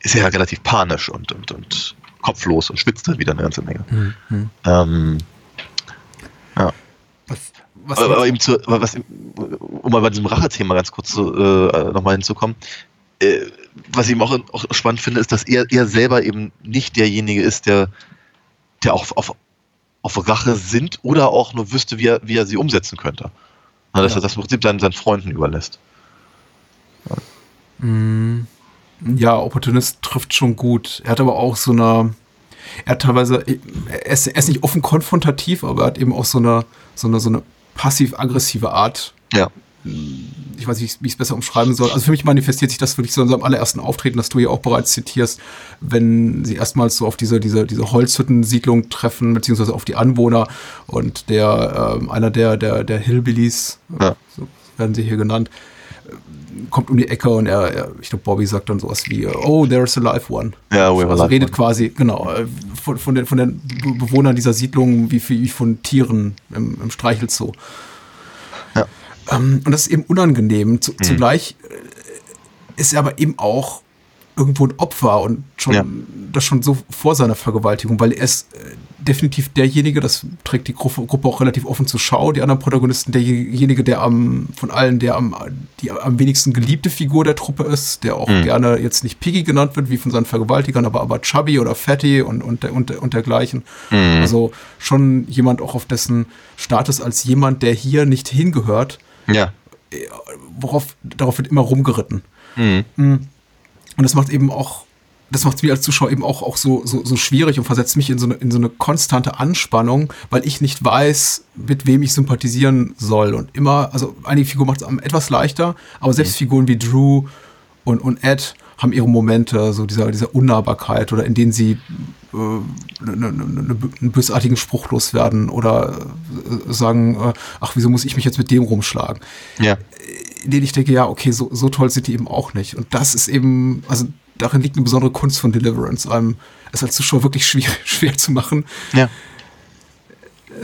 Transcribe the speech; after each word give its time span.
ist 0.00 0.14
er 0.14 0.22
ja 0.22 0.28
relativ 0.28 0.62
panisch 0.62 1.08
und, 1.08 1.32
und, 1.32 1.52
und 1.52 1.96
kopflos 2.20 2.70
und 2.70 2.78
schwitzt 2.78 3.08
dann 3.08 3.18
wieder 3.18 3.32
eine 3.32 3.42
ganze 3.42 3.62
Menge. 3.62 3.84
Ähm, 4.64 5.18
ja. 6.56 6.72
Was, 7.26 7.52
was 7.86 7.98
Aber, 7.98 8.16
aber 8.16 8.26
eben 8.26 8.40
zu, 8.40 8.60
aber 8.66 8.80
was, 8.80 8.96
um 9.36 9.92
mal 9.92 10.00
bei 10.00 10.10
diesem 10.10 10.26
Rache-Thema 10.26 10.74
ganz 10.74 10.90
kurz 10.90 11.10
zu, 11.10 11.34
äh, 11.34 11.92
nochmal 11.92 12.14
hinzukommen, 12.14 12.56
äh, 13.20 13.46
was 13.92 14.06
ich 14.06 14.12
eben 14.12 14.22
auch, 14.22 14.38
auch 14.52 14.64
spannend 14.72 15.00
finde, 15.00 15.20
ist, 15.20 15.32
dass 15.32 15.44
er, 15.44 15.66
er 15.70 15.86
selber 15.86 16.22
eben 16.22 16.52
nicht 16.62 16.96
derjenige 16.96 17.42
ist, 17.42 17.66
der, 17.66 17.88
der 18.84 18.94
auch 18.94 19.06
auf, 19.16 19.34
auf 20.02 20.28
Rache 20.28 20.54
sinnt 20.54 20.98
oder 21.02 21.28
auch 21.30 21.54
nur 21.54 21.72
wüsste, 21.72 21.98
wie 21.98 22.06
er, 22.06 22.20
wie 22.22 22.36
er 22.36 22.46
sie 22.46 22.56
umsetzen 22.56 22.96
könnte. 22.96 23.30
Na, 23.94 24.02
dass 24.02 24.12
Ja. 24.12 24.18
er 24.18 24.22
das 24.22 24.34
im 24.36 24.42
Prinzip 24.42 24.62
seinen, 24.62 24.78
seinen 24.78 24.92
Freunden 24.92 25.30
überlässt. 25.30 25.78
Ja, 29.16 29.36
Opportunist 29.38 30.02
trifft 30.02 30.34
schon 30.34 30.56
gut. 30.56 31.00
Er 31.04 31.12
hat 31.12 31.20
aber 31.20 31.36
auch 31.36 31.56
so 31.56 31.70
eine, 31.70 32.14
er 32.84 32.92
hat 32.92 33.02
teilweise, 33.02 33.44
er 33.88 34.06
ist, 34.06 34.26
er 34.26 34.36
ist 34.36 34.48
nicht 34.48 34.62
offen 34.64 34.82
konfrontativ, 34.82 35.62
aber 35.62 35.82
er 35.82 35.86
hat 35.88 35.98
eben 35.98 36.12
auch 36.12 36.24
so 36.24 36.38
eine, 36.38 36.64
so 36.94 37.06
eine, 37.06 37.20
so 37.20 37.28
eine 37.28 37.42
passiv-aggressive 37.74 38.72
Art. 38.72 39.14
Ja. 39.32 39.48
Ich 39.84 40.66
weiß 40.66 40.80
nicht, 40.80 40.98
wie 41.00 41.06
ich 41.06 41.12
es 41.12 41.16
besser 41.18 41.34
umschreiben 41.34 41.72
soll. 41.74 41.90
Also 41.90 42.04
für 42.04 42.10
mich 42.10 42.24
manifestiert 42.24 42.70
sich 42.70 42.78
das 42.78 42.98
wirklich 42.98 43.14
so 43.14 43.22
in 43.22 43.28
seinem 43.28 43.44
allerersten 43.44 43.78
Auftreten, 43.80 44.16
das 44.16 44.28
du 44.28 44.38
ja 44.40 44.48
auch 44.48 44.58
bereits 44.58 44.92
zitierst, 44.92 45.40
wenn 45.80 46.44
sie 46.44 46.56
erstmals 46.56 46.96
so 46.96 47.06
auf 47.06 47.16
diese, 47.16 47.38
diese, 47.40 47.64
diese 47.64 47.92
Holzhüttensiedlung 47.92 48.88
treffen, 48.90 49.34
beziehungsweise 49.34 49.72
auf 49.72 49.84
die 49.84 49.94
Anwohner 49.94 50.48
und 50.86 51.28
der, 51.30 51.96
ähm, 52.00 52.10
einer 52.10 52.30
der, 52.30 52.56
der, 52.56 52.82
der 52.84 52.98
Hillbillies, 52.98 53.78
Ja. 54.00 54.16
so 54.36 54.48
werden 54.76 54.94
sie 54.94 55.02
hier 55.02 55.16
genannt, 55.16 55.48
kommt 56.70 56.90
um 56.90 56.96
die 56.96 57.08
Ecke 57.08 57.30
und 57.30 57.46
er, 57.46 57.72
er 57.72 57.92
ich 58.00 58.10
glaube, 58.10 58.24
Bobby 58.24 58.46
sagt 58.46 58.68
dann 58.70 58.80
sowas 58.80 59.04
wie, 59.08 59.26
oh, 59.26 59.64
there's 59.66 59.96
a 59.96 60.00
live 60.00 60.28
one. 60.28 60.52
Ja, 60.72 60.92
we 60.94 61.02
have 61.02 61.10
also 61.10 61.22
live 61.22 61.30
redet 61.30 61.48
one. 61.50 61.56
quasi, 61.56 61.88
genau, 61.90 62.30
äh, 62.32 62.46
von, 62.82 62.98
von, 62.98 63.14
den, 63.14 63.26
von 63.26 63.38
den 63.38 63.60
Be- 63.60 64.06
Bewohnern 64.06 64.34
dieser 64.34 64.52
Siedlung 64.52 65.10
wie, 65.10 65.22
wie 65.28 65.48
von 65.48 65.82
Tieren 65.82 66.34
im, 66.54 66.78
im 66.82 66.90
Streichelzoo. 66.90 67.52
Ähm, 69.30 69.60
und 69.64 69.72
das 69.72 69.82
ist 69.82 69.92
eben 69.92 70.02
unangenehm. 70.04 70.80
Zu, 70.80 70.92
Zugleich 70.94 71.56
äh, 71.68 72.80
ist 72.80 72.92
er 72.92 73.00
aber 73.00 73.18
eben 73.18 73.34
auch 73.38 73.82
irgendwo 74.36 74.66
ein 74.66 74.74
Opfer 74.76 75.20
und 75.22 75.42
schon 75.56 75.74
Ja. 75.74 75.84
das 76.32 76.44
schon 76.44 76.62
so 76.62 76.78
vor 76.90 77.16
seiner 77.16 77.34
Vergewaltigung, 77.34 77.98
weil 77.98 78.12
er 78.12 78.22
ist 78.22 78.46
äh, 78.54 78.58
definitiv 79.00 79.48
derjenige, 79.48 79.98
das 79.98 80.24
trägt 80.44 80.68
die 80.68 80.74
Gruppe, 80.74 81.04
Gruppe 81.06 81.26
auch 81.26 81.40
relativ 81.40 81.64
offen 81.66 81.88
zur 81.88 81.98
Schau, 81.98 82.30
die 82.30 82.40
anderen 82.40 82.60
Protagonisten, 82.60 83.10
derjenige, 83.10 83.82
der 83.82 84.00
am, 84.00 84.46
von 84.56 84.70
allen, 84.70 85.00
der 85.00 85.16
am, 85.16 85.34
die 85.80 85.90
am 85.90 86.20
wenigsten 86.20 86.52
geliebte 86.52 86.88
Figur 86.88 87.24
der 87.24 87.34
Truppe 87.34 87.64
ist, 87.64 88.04
der 88.04 88.14
auch 88.16 88.26
gerne 88.28 88.78
jetzt 88.78 89.02
nicht 89.02 89.18
Piggy 89.18 89.42
genannt 89.42 89.74
wird, 89.74 89.90
wie 89.90 89.96
von 89.96 90.12
seinen 90.12 90.24
Vergewaltigern, 90.26 90.84
aber, 90.84 91.00
aber 91.00 91.20
Chubby 91.20 91.58
oder 91.58 91.74
Fatty 91.74 92.22
und, 92.22 92.40
und, 92.44 92.62
der- 92.62 92.72
und, 92.74 92.90
der- 92.90 93.02
und 93.02 93.14
dergleichen. 93.14 93.64
Also 93.90 94.52
schon 94.78 95.26
jemand 95.28 95.60
auch 95.60 95.74
auf 95.74 95.84
dessen 95.86 96.26
Status 96.56 97.00
als 97.00 97.24
jemand, 97.24 97.62
der 97.64 97.72
hier 97.72 98.06
nicht 98.06 98.28
hingehört, 98.28 98.98
Ja. 99.30 99.52
worauf, 100.58 100.96
darauf 101.02 101.38
wird 101.38 101.48
immer 101.48 101.60
rumgeritten. 101.60 102.22
Mhm. 102.56 102.84
Und 102.96 104.02
das 104.02 104.14
macht 104.14 104.30
eben 104.30 104.50
auch, 104.50 104.84
das 105.30 105.44
macht 105.44 105.56
es 105.56 105.62
mir 105.62 105.72
als 105.72 105.82
Zuschauer 105.82 106.10
eben 106.10 106.24
auch, 106.24 106.42
auch 106.42 106.56
so, 106.56 106.86
so, 106.86 107.04
so 107.04 107.16
schwierig 107.16 107.58
und 107.58 107.64
versetzt 107.64 107.96
mich 107.96 108.10
in 108.10 108.18
so, 108.18 108.26
eine, 108.26 108.34
in 108.34 108.50
so 108.50 108.58
eine 108.58 108.68
konstante 108.68 109.38
Anspannung, 109.38 110.12
weil 110.30 110.46
ich 110.46 110.60
nicht 110.60 110.82
weiß, 110.82 111.44
mit 111.56 111.86
wem 111.86 112.02
ich 112.02 112.12
sympathisieren 112.12 112.94
soll. 112.96 113.34
Und 113.34 113.50
immer, 113.54 113.90
also 113.92 114.16
einige 114.24 114.48
Figuren 114.48 114.68
macht 114.68 114.82
es 114.82 114.88
etwas 115.02 115.30
leichter, 115.30 115.74
aber 116.00 116.12
selbst 116.12 116.36
Figuren 116.36 116.68
wie 116.68 116.78
Drew 116.78 117.24
und, 117.84 118.00
und 118.00 118.22
Ed 118.24 118.54
haben 118.78 118.92
ihre 118.92 119.08
Momente, 119.08 119.72
so 119.72 119.86
dieser, 119.86 120.10
dieser 120.10 120.34
Unnahbarkeit 120.34 121.12
oder 121.12 121.24
in 121.24 121.34
denen 121.34 121.52
sie 121.52 121.78
äh, 122.32 122.36
ne, 122.36 123.16
ne, 123.16 123.32
ne, 123.32 123.44
ne, 123.62 123.76
einen 124.00 124.12
bösartigen 124.12 124.56
Spruch 124.56 124.90
loswerden 124.90 125.48
oder 125.48 125.98
äh, 126.68 126.72
sagen, 126.72 127.14
äh, 127.16 127.32
ach, 127.60 127.72
wieso 127.74 127.88
muss 127.88 128.04
ich 128.04 128.16
mich 128.16 128.24
jetzt 128.24 128.38
mit 128.38 128.50
dem 128.50 128.62
rumschlagen? 128.62 129.20
Ja. 129.58 129.78
in 130.44 130.50
denen 130.50 130.64
ich 130.64 130.72
denke, 130.72 130.92
ja, 130.92 131.06
okay, 131.06 131.30
so, 131.32 131.48
so 131.52 131.68
toll 131.68 131.90
sind 131.90 132.06
die 132.06 132.12
eben 132.12 132.28
auch 132.28 132.54
nicht. 132.54 132.76
Und 132.76 132.86
das 132.94 133.14
ist 133.14 133.28
eben, 133.28 133.82
also 133.88 134.06
darin 134.36 134.62
liegt 134.62 134.76
eine 134.76 134.84
besondere 134.84 135.10
Kunst 135.10 135.40
von 135.40 135.52
Deliverance, 135.52 136.08
einem 136.10 136.36
es 136.72 136.82
als 136.84 136.94
Zuschauer 136.96 137.22
wirklich 137.22 137.46
schwer, 137.46 137.70
schwer 137.84 138.16
zu 138.16 138.30
machen, 138.32 138.64
Ja. 138.92 139.08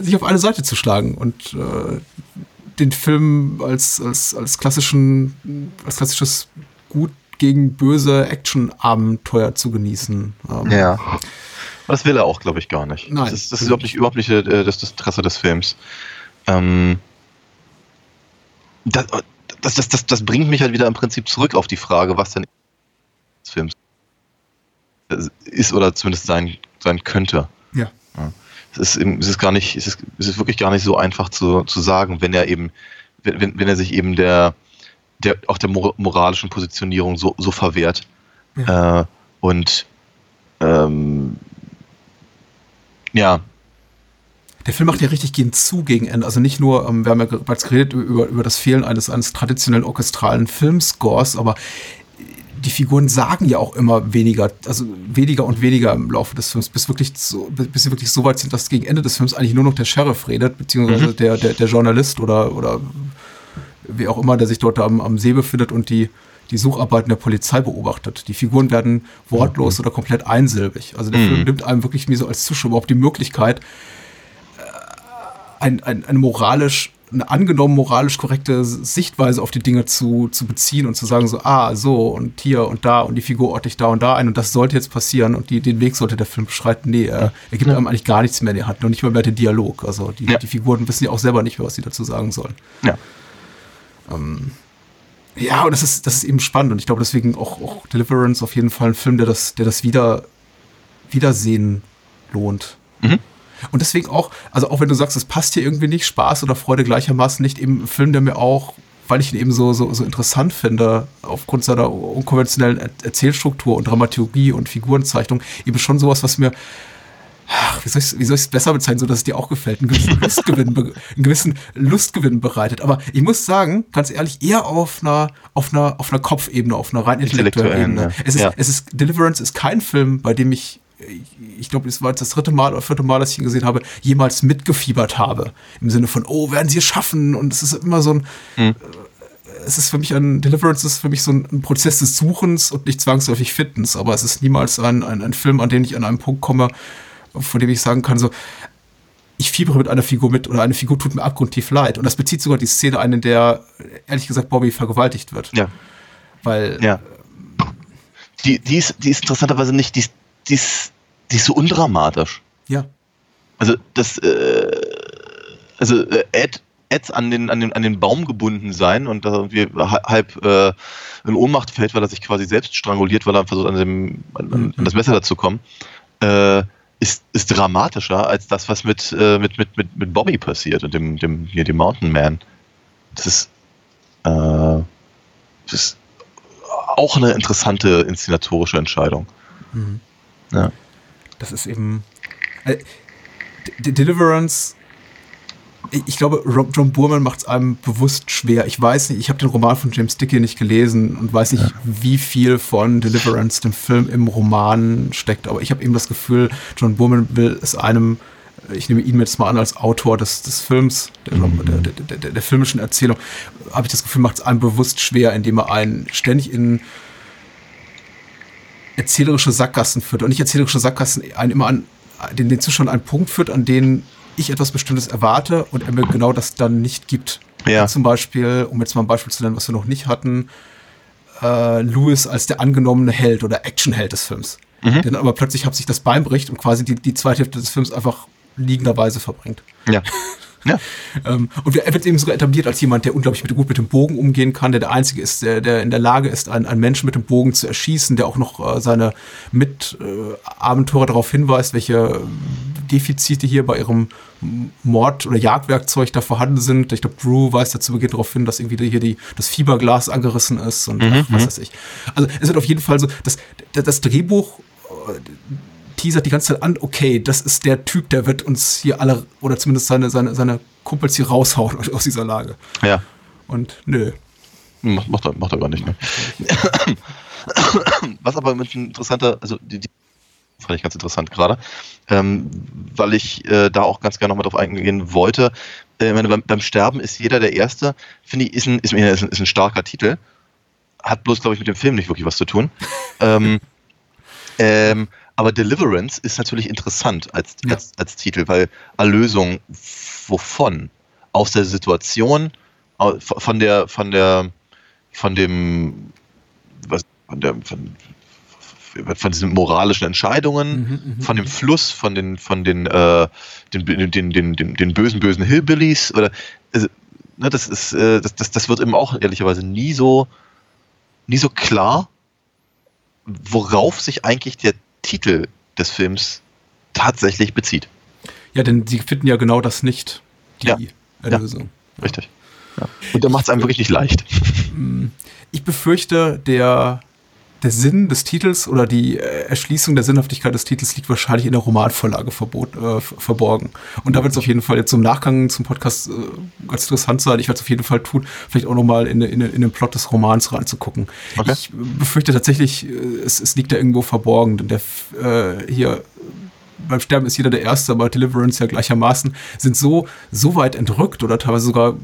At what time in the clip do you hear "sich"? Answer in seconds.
0.00-0.14, 33.76-33.92, 64.46-64.58, 172.08-172.20, 235.74-235.86, 324.00-324.24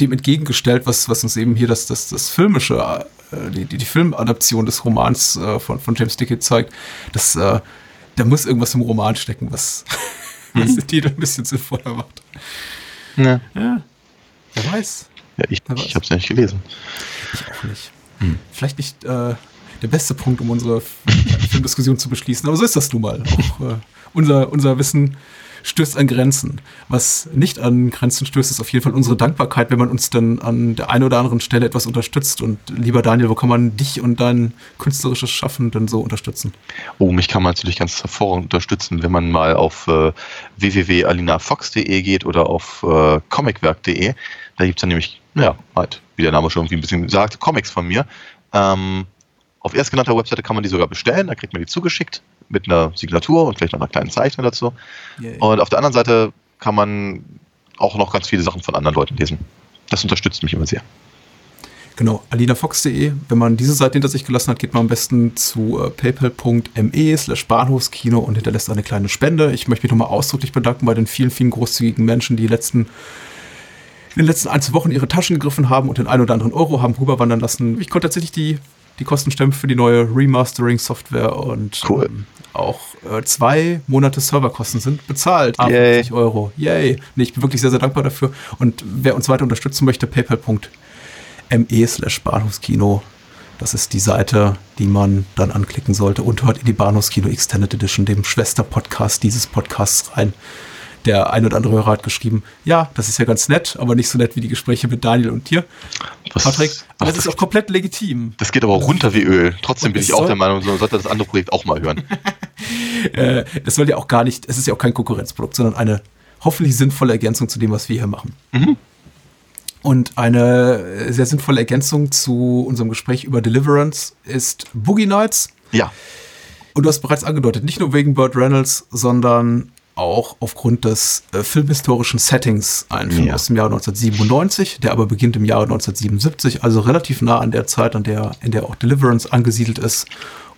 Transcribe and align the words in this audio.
dem 0.00 0.12
entgegengestellt, 0.12 0.86
was, 0.86 1.08
was 1.08 1.22
uns 1.22 1.36
eben 1.36 1.54
hier 1.54 1.68
das, 1.68 1.86
das, 1.86 2.08
das 2.08 2.28
filmische, 2.28 2.74
äh, 2.74 3.04
die, 3.50 3.64
die, 3.64 3.78
die 3.78 3.84
Filmadaption 3.84 4.66
des 4.66 4.84
Romans 4.84 5.36
äh, 5.36 5.58
von, 5.60 5.80
von 5.80 5.94
James 5.94 6.16
Dickey 6.16 6.38
zeigt, 6.38 6.72
dass 7.12 7.36
äh, 7.36 7.60
da 8.16 8.24
muss 8.24 8.46
irgendwas 8.46 8.74
im 8.74 8.80
Roman 8.80 9.14
stecken, 9.16 9.48
was, 9.50 9.84
was 10.54 10.74
den 10.74 10.86
Titel 10.86 11.08
ein 11.08 11.16
bisschen 11.16 11.44
sinnvoller 11.44 11.94
macht. 11.94 12.22
Ja, 13.16 13.40
Ja, 13.54 13.82
wer 14.54 14.72
weiß. 14.72 15.08
ja 15.36 15.44
ich, 15.48 15.60
Wer 15.66 15.76
weiß. 15.76 15.86
ich 15.86 15.94
habe 15.94 16.02
es 16.02 16.08
ja 16.08 16.16
nicht 16.16 16.28
gelesen. 16.28 16.62
Ich 17.32 17.40
auch 17.46 17.64
nicht. 17.64 17.90
Vielleicht 18.52 18.78
nicht 18.78 19.04
äh, 19.04 19.34
der 19.82 19.88
beste 19.88 20.14
Punkt, 20.14 20.40
um 20.40 20.50
unsere 20.50 20.80
Filmdiskussion 21.50 21.98
zu 21.98 22.08
beschließen, 22.08 22.48
aber 22.48 22.56
so 22.56 22.64
ist 22.64 22.74
das 22.74 22.92
nun 22.92 23.02
mal. 23.02 23.22
Auch, 23.22 23.60
äh, 23.60 23.74
unser, 24.14 24.50
unser 24.50 24.78
Wissen 24.78 25.16
stößt 25.62 25.96
an 25.96 26.06
Grenzen. 26.06 26.60
Was 26.88 27.28
nicht 27.32 27.58
an 27.58 27.90
Grenzen 27.90 28.26
stößt, 28.26 28.50
ist 28.50 28.60
auf 28.60 28.72
jeden 28.72 28.82
Fall 28.82 28.92
unsere 28.92 29.16
Dankbarkeit, 29.16 29.70
wenn 29.70 29.78
man 29.78 29.88
uns 29.88 30.10
dann 30.10 30.38
an 30.38 30.76
der 30.76 30.90
einen 30.90 31.04
oder 31.04 31.18
anderen 31.18 31.40
Stelle 31.40 31.66
etwas 31.66 31.86
unterstützt. 31.86 32.42
Und 32.42 32.58
lieber 32.68 33.02
Daniel, 33.02 33.28
wo 33.28 33.34
kann 33.34 33.48
man 33.48 33.76
dich 33.76 34.00
und 34.00 34.20
dein 34.20 34.52
künstlerisches 34.78 35.30
Schaffen 35.30 35.70
denn 35.70 35.88
so 35.88 36.00
unterstützen? 36.00 36.52
Oh, 36.98 37.12
mich 37.12 37.28
kann 37.28 37.42
man 37.42 37.50
natürlich 37.50 37.78
ganz 37.78 38.02
hervorragend 38.02 38.44
unterstützen, 38.44 39.02
wenn 39.02 39.12
man 39.12 39.30
mal 39.30 39.54
auf 39.54 39.86
äh, 39.88 40.12
www.alinafox.de 40.56 42.02
geht 42.02 42.24
oder 42.24 42.46
auf 42.46 42.82
äh, 42.82 43.20
comicwerk.de. 43.28 44.14
Da 44.56 44.64
gibt 44.64 44.78
es 44.78 44.80
dann 44.80 44.88
nämlich, 44.88 45.20
ja, 45.34 45.56
halt, 45.76 46.00
wie 46.16 46.22
der 46.22 46.32
Name 46.32 46.50
schon 46.50 46.62
irgendwie 46.62 46.76
ein 46.76 46.80
bisschen 46.80 47.08
sagt, 47.08 47.38
Comics 47.40 47.70
von 47.70 47.86
mir. 47.86 48.06
Ähm, 48.52 49.06
auf 49.60 49.74
erstgenannter 49.74 50.16
Webseite 50.16 50.42
kann 50.42 50.56
man 50.56 50.62
die 50.62 50.68
sogar 50.68 50.86
bestellen, 50.86 51.26
da 51.26 51.34
kriegt 51.34 51.52
man 51.52 51.60
die 51.60 51.66
zugeschickt 51.66 52.22
mit 52.48 52.66
einer 52.66 52.92
Signatur 52.94 53.46
und 53.46 53.58
vielleicht 53.58 53.72
noch 53.72 53.80
einer 53.80 53.88
kleinen 53.88 54.10
Zeichnung 54.10 54.44
dazu. 54.44 54.72
Und 55.40 55.60
auf 55.60 55.68
der 55.68 55.78
anderen 55.78 55.92
Seite 55.92 56.32
kann 56.58 56.74
man 56.74 57.24
auch 57.78 57.96
noch 57.96 58.12
ganz 58.12 58.28
viele 58.28 58.42
Sachen 58.42 58.62
von 58.62 58.74
anderen 58.74 58.94
Leuten 58.94 59.16
lesen. 59.16 59.38
Das 59.90 60.02
unterstützt 60.02 60.42
mich 60.42 60.52
immer 60.52 60.66
sehr. 60.66 60.82
Genau, 61.98 62.22
alinafox.de. 62.30 63.12
Wenn 63.28 63.38
man 63.38 63.56
diese 63.56 63.74
Seite 63.74 63.94
hinter 63.94 64.06
sich 64.06 64.24
gelassen 64.24 64.52
hat, 64.52 64.60
geht 64.60 64.72
man 64.72 64.82
am 64.82 64.86
besten 64.86 65.34
zu 65.34 65.82
äh, 65.82 65.90
paypal.me 65.90 67.16
slash 67.18 67.46
Bahnhofskino 67.46 68.20
und 68.20 68.36
hinterlässt 68.36 68.70
eine 68.70 68.84
kleine 68.84 69.08
Spende. 69.08 69.52
Ich 69.52 69.66
möchte 69.66 69.84
mich 69.84 69.90
nochmal 69.90 70.06
ausdrücklich 70.06 70.52
bedanken 70.52 70.86
bei 70.86 70.94
den 70.94 71.08
vielen, 71.08 71.32
vielen 71.32 71.50
großzügigen 71.50 72.04
Menschen, 72.04 72.36
die 72.36 72.46
letzten, 72.46 72.82
in 72.82 74.18
den 74.18 74.26
letzten 74.26 74.48
ein, 74.48 74.62
zwei 74.62 74.74
Wochen 74.74 74.92
ihre 74.92 75.08
Taschen 75.08 75.34
gegriffen 75.34 75.70
haben 75.70 75.88
und 75.88 75.98
den 75.98 76.06
ein 76.06 76.20
oder 76.20 76.34
anderen 76.34 76.52
Euro 76.52 76.80
haben 76.80 76.94
rüberwandern 76.94 77.40
lassen. 77.40 77.80
Ich 77.80 77.90
konnte 77.90 78.06
tatsächlich 78.06 78.30
die, 78.30 78.58
die 78.98 79.04
Kosten 79.04 79.30
stemmen 79.30 79.52
für 79.52 79.66
die 79.66 79.74
neue 79.74 80.02
Remastering-Software 80.14 81.36
und 81.36 81.80
Cool. 81.88 82.06
ähm, 82.06 82.26
auch 82.52 82.80
äh, 83.10 83.22
zwei 83.22 83.80
Monate 83.86 84.20
Serverkosten 84.20 84.80
sind 84.80 85.06
bezahlt. 85.06 85.54
Ah, 85.58 85.68
Yay. 85.68 85.94
50 85.96 86.12
Euro. 86.12 86.52
Yay. 86.56 87.00
Nee, 87.14 87.22
ich 87.22 87.34
bin 87.34 87.42
wirklich 87.42 87.60
sehr, 87.60 87.70
sehr 87.70 87.78
dankbar 87.78 88.02
dafür. 88.02 88.32
Und 88.58 88.82
wer 88.84 89.14
uns 89.14 89.28
weiter 89.28 89.44
unterstützen 89.44 89.84
möchte, 89.84 90.06
paypal.me 90.06 90.60
me 91.50 91.86
slash 91.86 92.20
Bahnhofskino. 92.22 93.02
Das 93.58 93.74
ist 93.74 93.92
die 93.92 94.00
Seite, 94.00 94.56
die 94.78 94.86
man 94.86 95.26
dann 95.34 95.50
anklicken 95.50 95.94
sollte 95.94 96.22
und 96.22 96.44
hört 96.44 96.58
in 96.58 96.64
die 96.66 96.72
Bahnhofskino 96.72 97.28
Extended 97.28 97.74
Edition, 97.74 98.06
dem 98.06 98.22
Schwesterpodcast 98.24 99.22
dieses 99.22 99.46
Podcasts 99.46 100.16
rein. 100.16 100.32
Der 101.08 101.32
ein 101.32 101.44
oder 101.46 101.56
andere 101.56 101.72
Hörer 101.72 101.86
hat 101.92 102.02
geschrieben, 102.04 102.42
ja, 102.64 102.90
das 102.94 103.08
ist 103.08 103.18
ja 103.18 103.24
ganz 103.24 103.48
nett, 103.48 103.76
aber 103.80 103.94
nicht 103.96 104.08
so 104.08 104.18
nett 104.18 104.36
wie 104.36 104.40
die 104.40 104.48
Gespräche 104.48 104.86
mit 104.88 105.04
Daniel 105.04 105.30
und 105.30 105.48
dir, 105.50 105.64
Was- 106.34 106.44
Patrick. 106.44 106.70
Aber 106.98 107.08
Ach, 107.10 107.14
das 107.14 107.24
ist 107.24 107.28
auch 107.28 107.36
komplett 107.36 107.70
legitim. 107.70 108.34
Das 108.38 108.52
geht 108.52 108.62
aber 108.62 108.74
auch 108.74 108.86
runter 108.86 109.14
wie 109.14 109.22
Öl. 109.22 109.54
Trotzdem 109.62 109.92
bin 109.92 110.02
ich 110.02 110.12
auch 110.12 110.26
der 110.26 110.36
Meinung, 110.36 110.60
so 110.62 110.76
sollte 110.76 110.96
das 110.96 111.06
andere 111.06 111.28
Projekt 111.28 111.52
auch 111.52 111.64
mal 111.64 111.80
hören. 111.80 112.04
Äh, 113.12 113.44
das 113.64 113.76
soll 113.76 113.88
ja 113.88 113.96
auch 113.96 114.08
gar 114.08 114.24
nicht, 114.24 114.48
es 114.48 114.58
ist 114.58 114.66
ja 114.66 114.74
auch 114.74 114.78
kein 114.78 114.92
Konkurrenzprodukt, 114.92 115.54
sondern 115.54 115.76
eine 115.76 116.02
hoffentlich 116.44 116.76
sinnvolle 116.76 117.12
Ergänzung 117.12 117.48
zu 117.48 117.60
dem, 117.60 117.70
was 117.70 117.88
wir 117.88 117.96
hier 117.96 118.08
machen. 118.08 118.34
Und 119.82 120.18
eine 120.18 121.12
sehr 121.12 121.24
sinnvolle 121.26 121.60
Ergänzung 121.60 122.10
zu 122.10 122.64
unserem 122.66 122.88
Gespräch 122.88 123.22
über 123.22 123.40
Deliverance 123.40 124.14
ist 124.24 124.66
Boogie 124.74 125.06
Nights. 125.06 125.48
Ja, 125.70 125.92
Und 126.74 126.82
du 126.82 126.88
hast 126.88 127.00
bereits 127.00 127.22
angedeutet, 127.22 127.62
nicht 127.64 127.78
nur 127.78 127.92
wegen 127.92 128.14
Burt 128.14 128.34
Reynolds, 128.34 128.88
sondern 128.90 129.70
auch 129.98 130.36
aufgrund 130.40 130.84
des 130.84 131.24
äh, 131.32 131.42
filmhistorischen 131.42 132.18
Settings. 132.18 132.86
Ein 132.88 133.10
Film 133.10 133.26
Ja. 133.26 133.34
aus 133.34 133.46
dem 133.46 133.56
Jahr 133.56 133.66
1997, 133.66 134.78
der 134.80 134.92
aber 134.92 135.06
beginnt 135.06 135.36
im 135.36 135.44
Jahre 135.44 135.64
1977, 135.64 136.62
also 136.64 136.80
relativ 136.80 137.20
nah 137.22 137.38
an 137.38 137.50
der 137.50 137.66
Zeit, 137.66 137.96
an 137.96 138.04
der, 138.04 138.32
in 138.42 138.50
der 138.52 138.64
auch 138.64 138.74
Deliverance 138.76 139.30
angesiedelt 139.32 139.78
ist. 139.78 140.06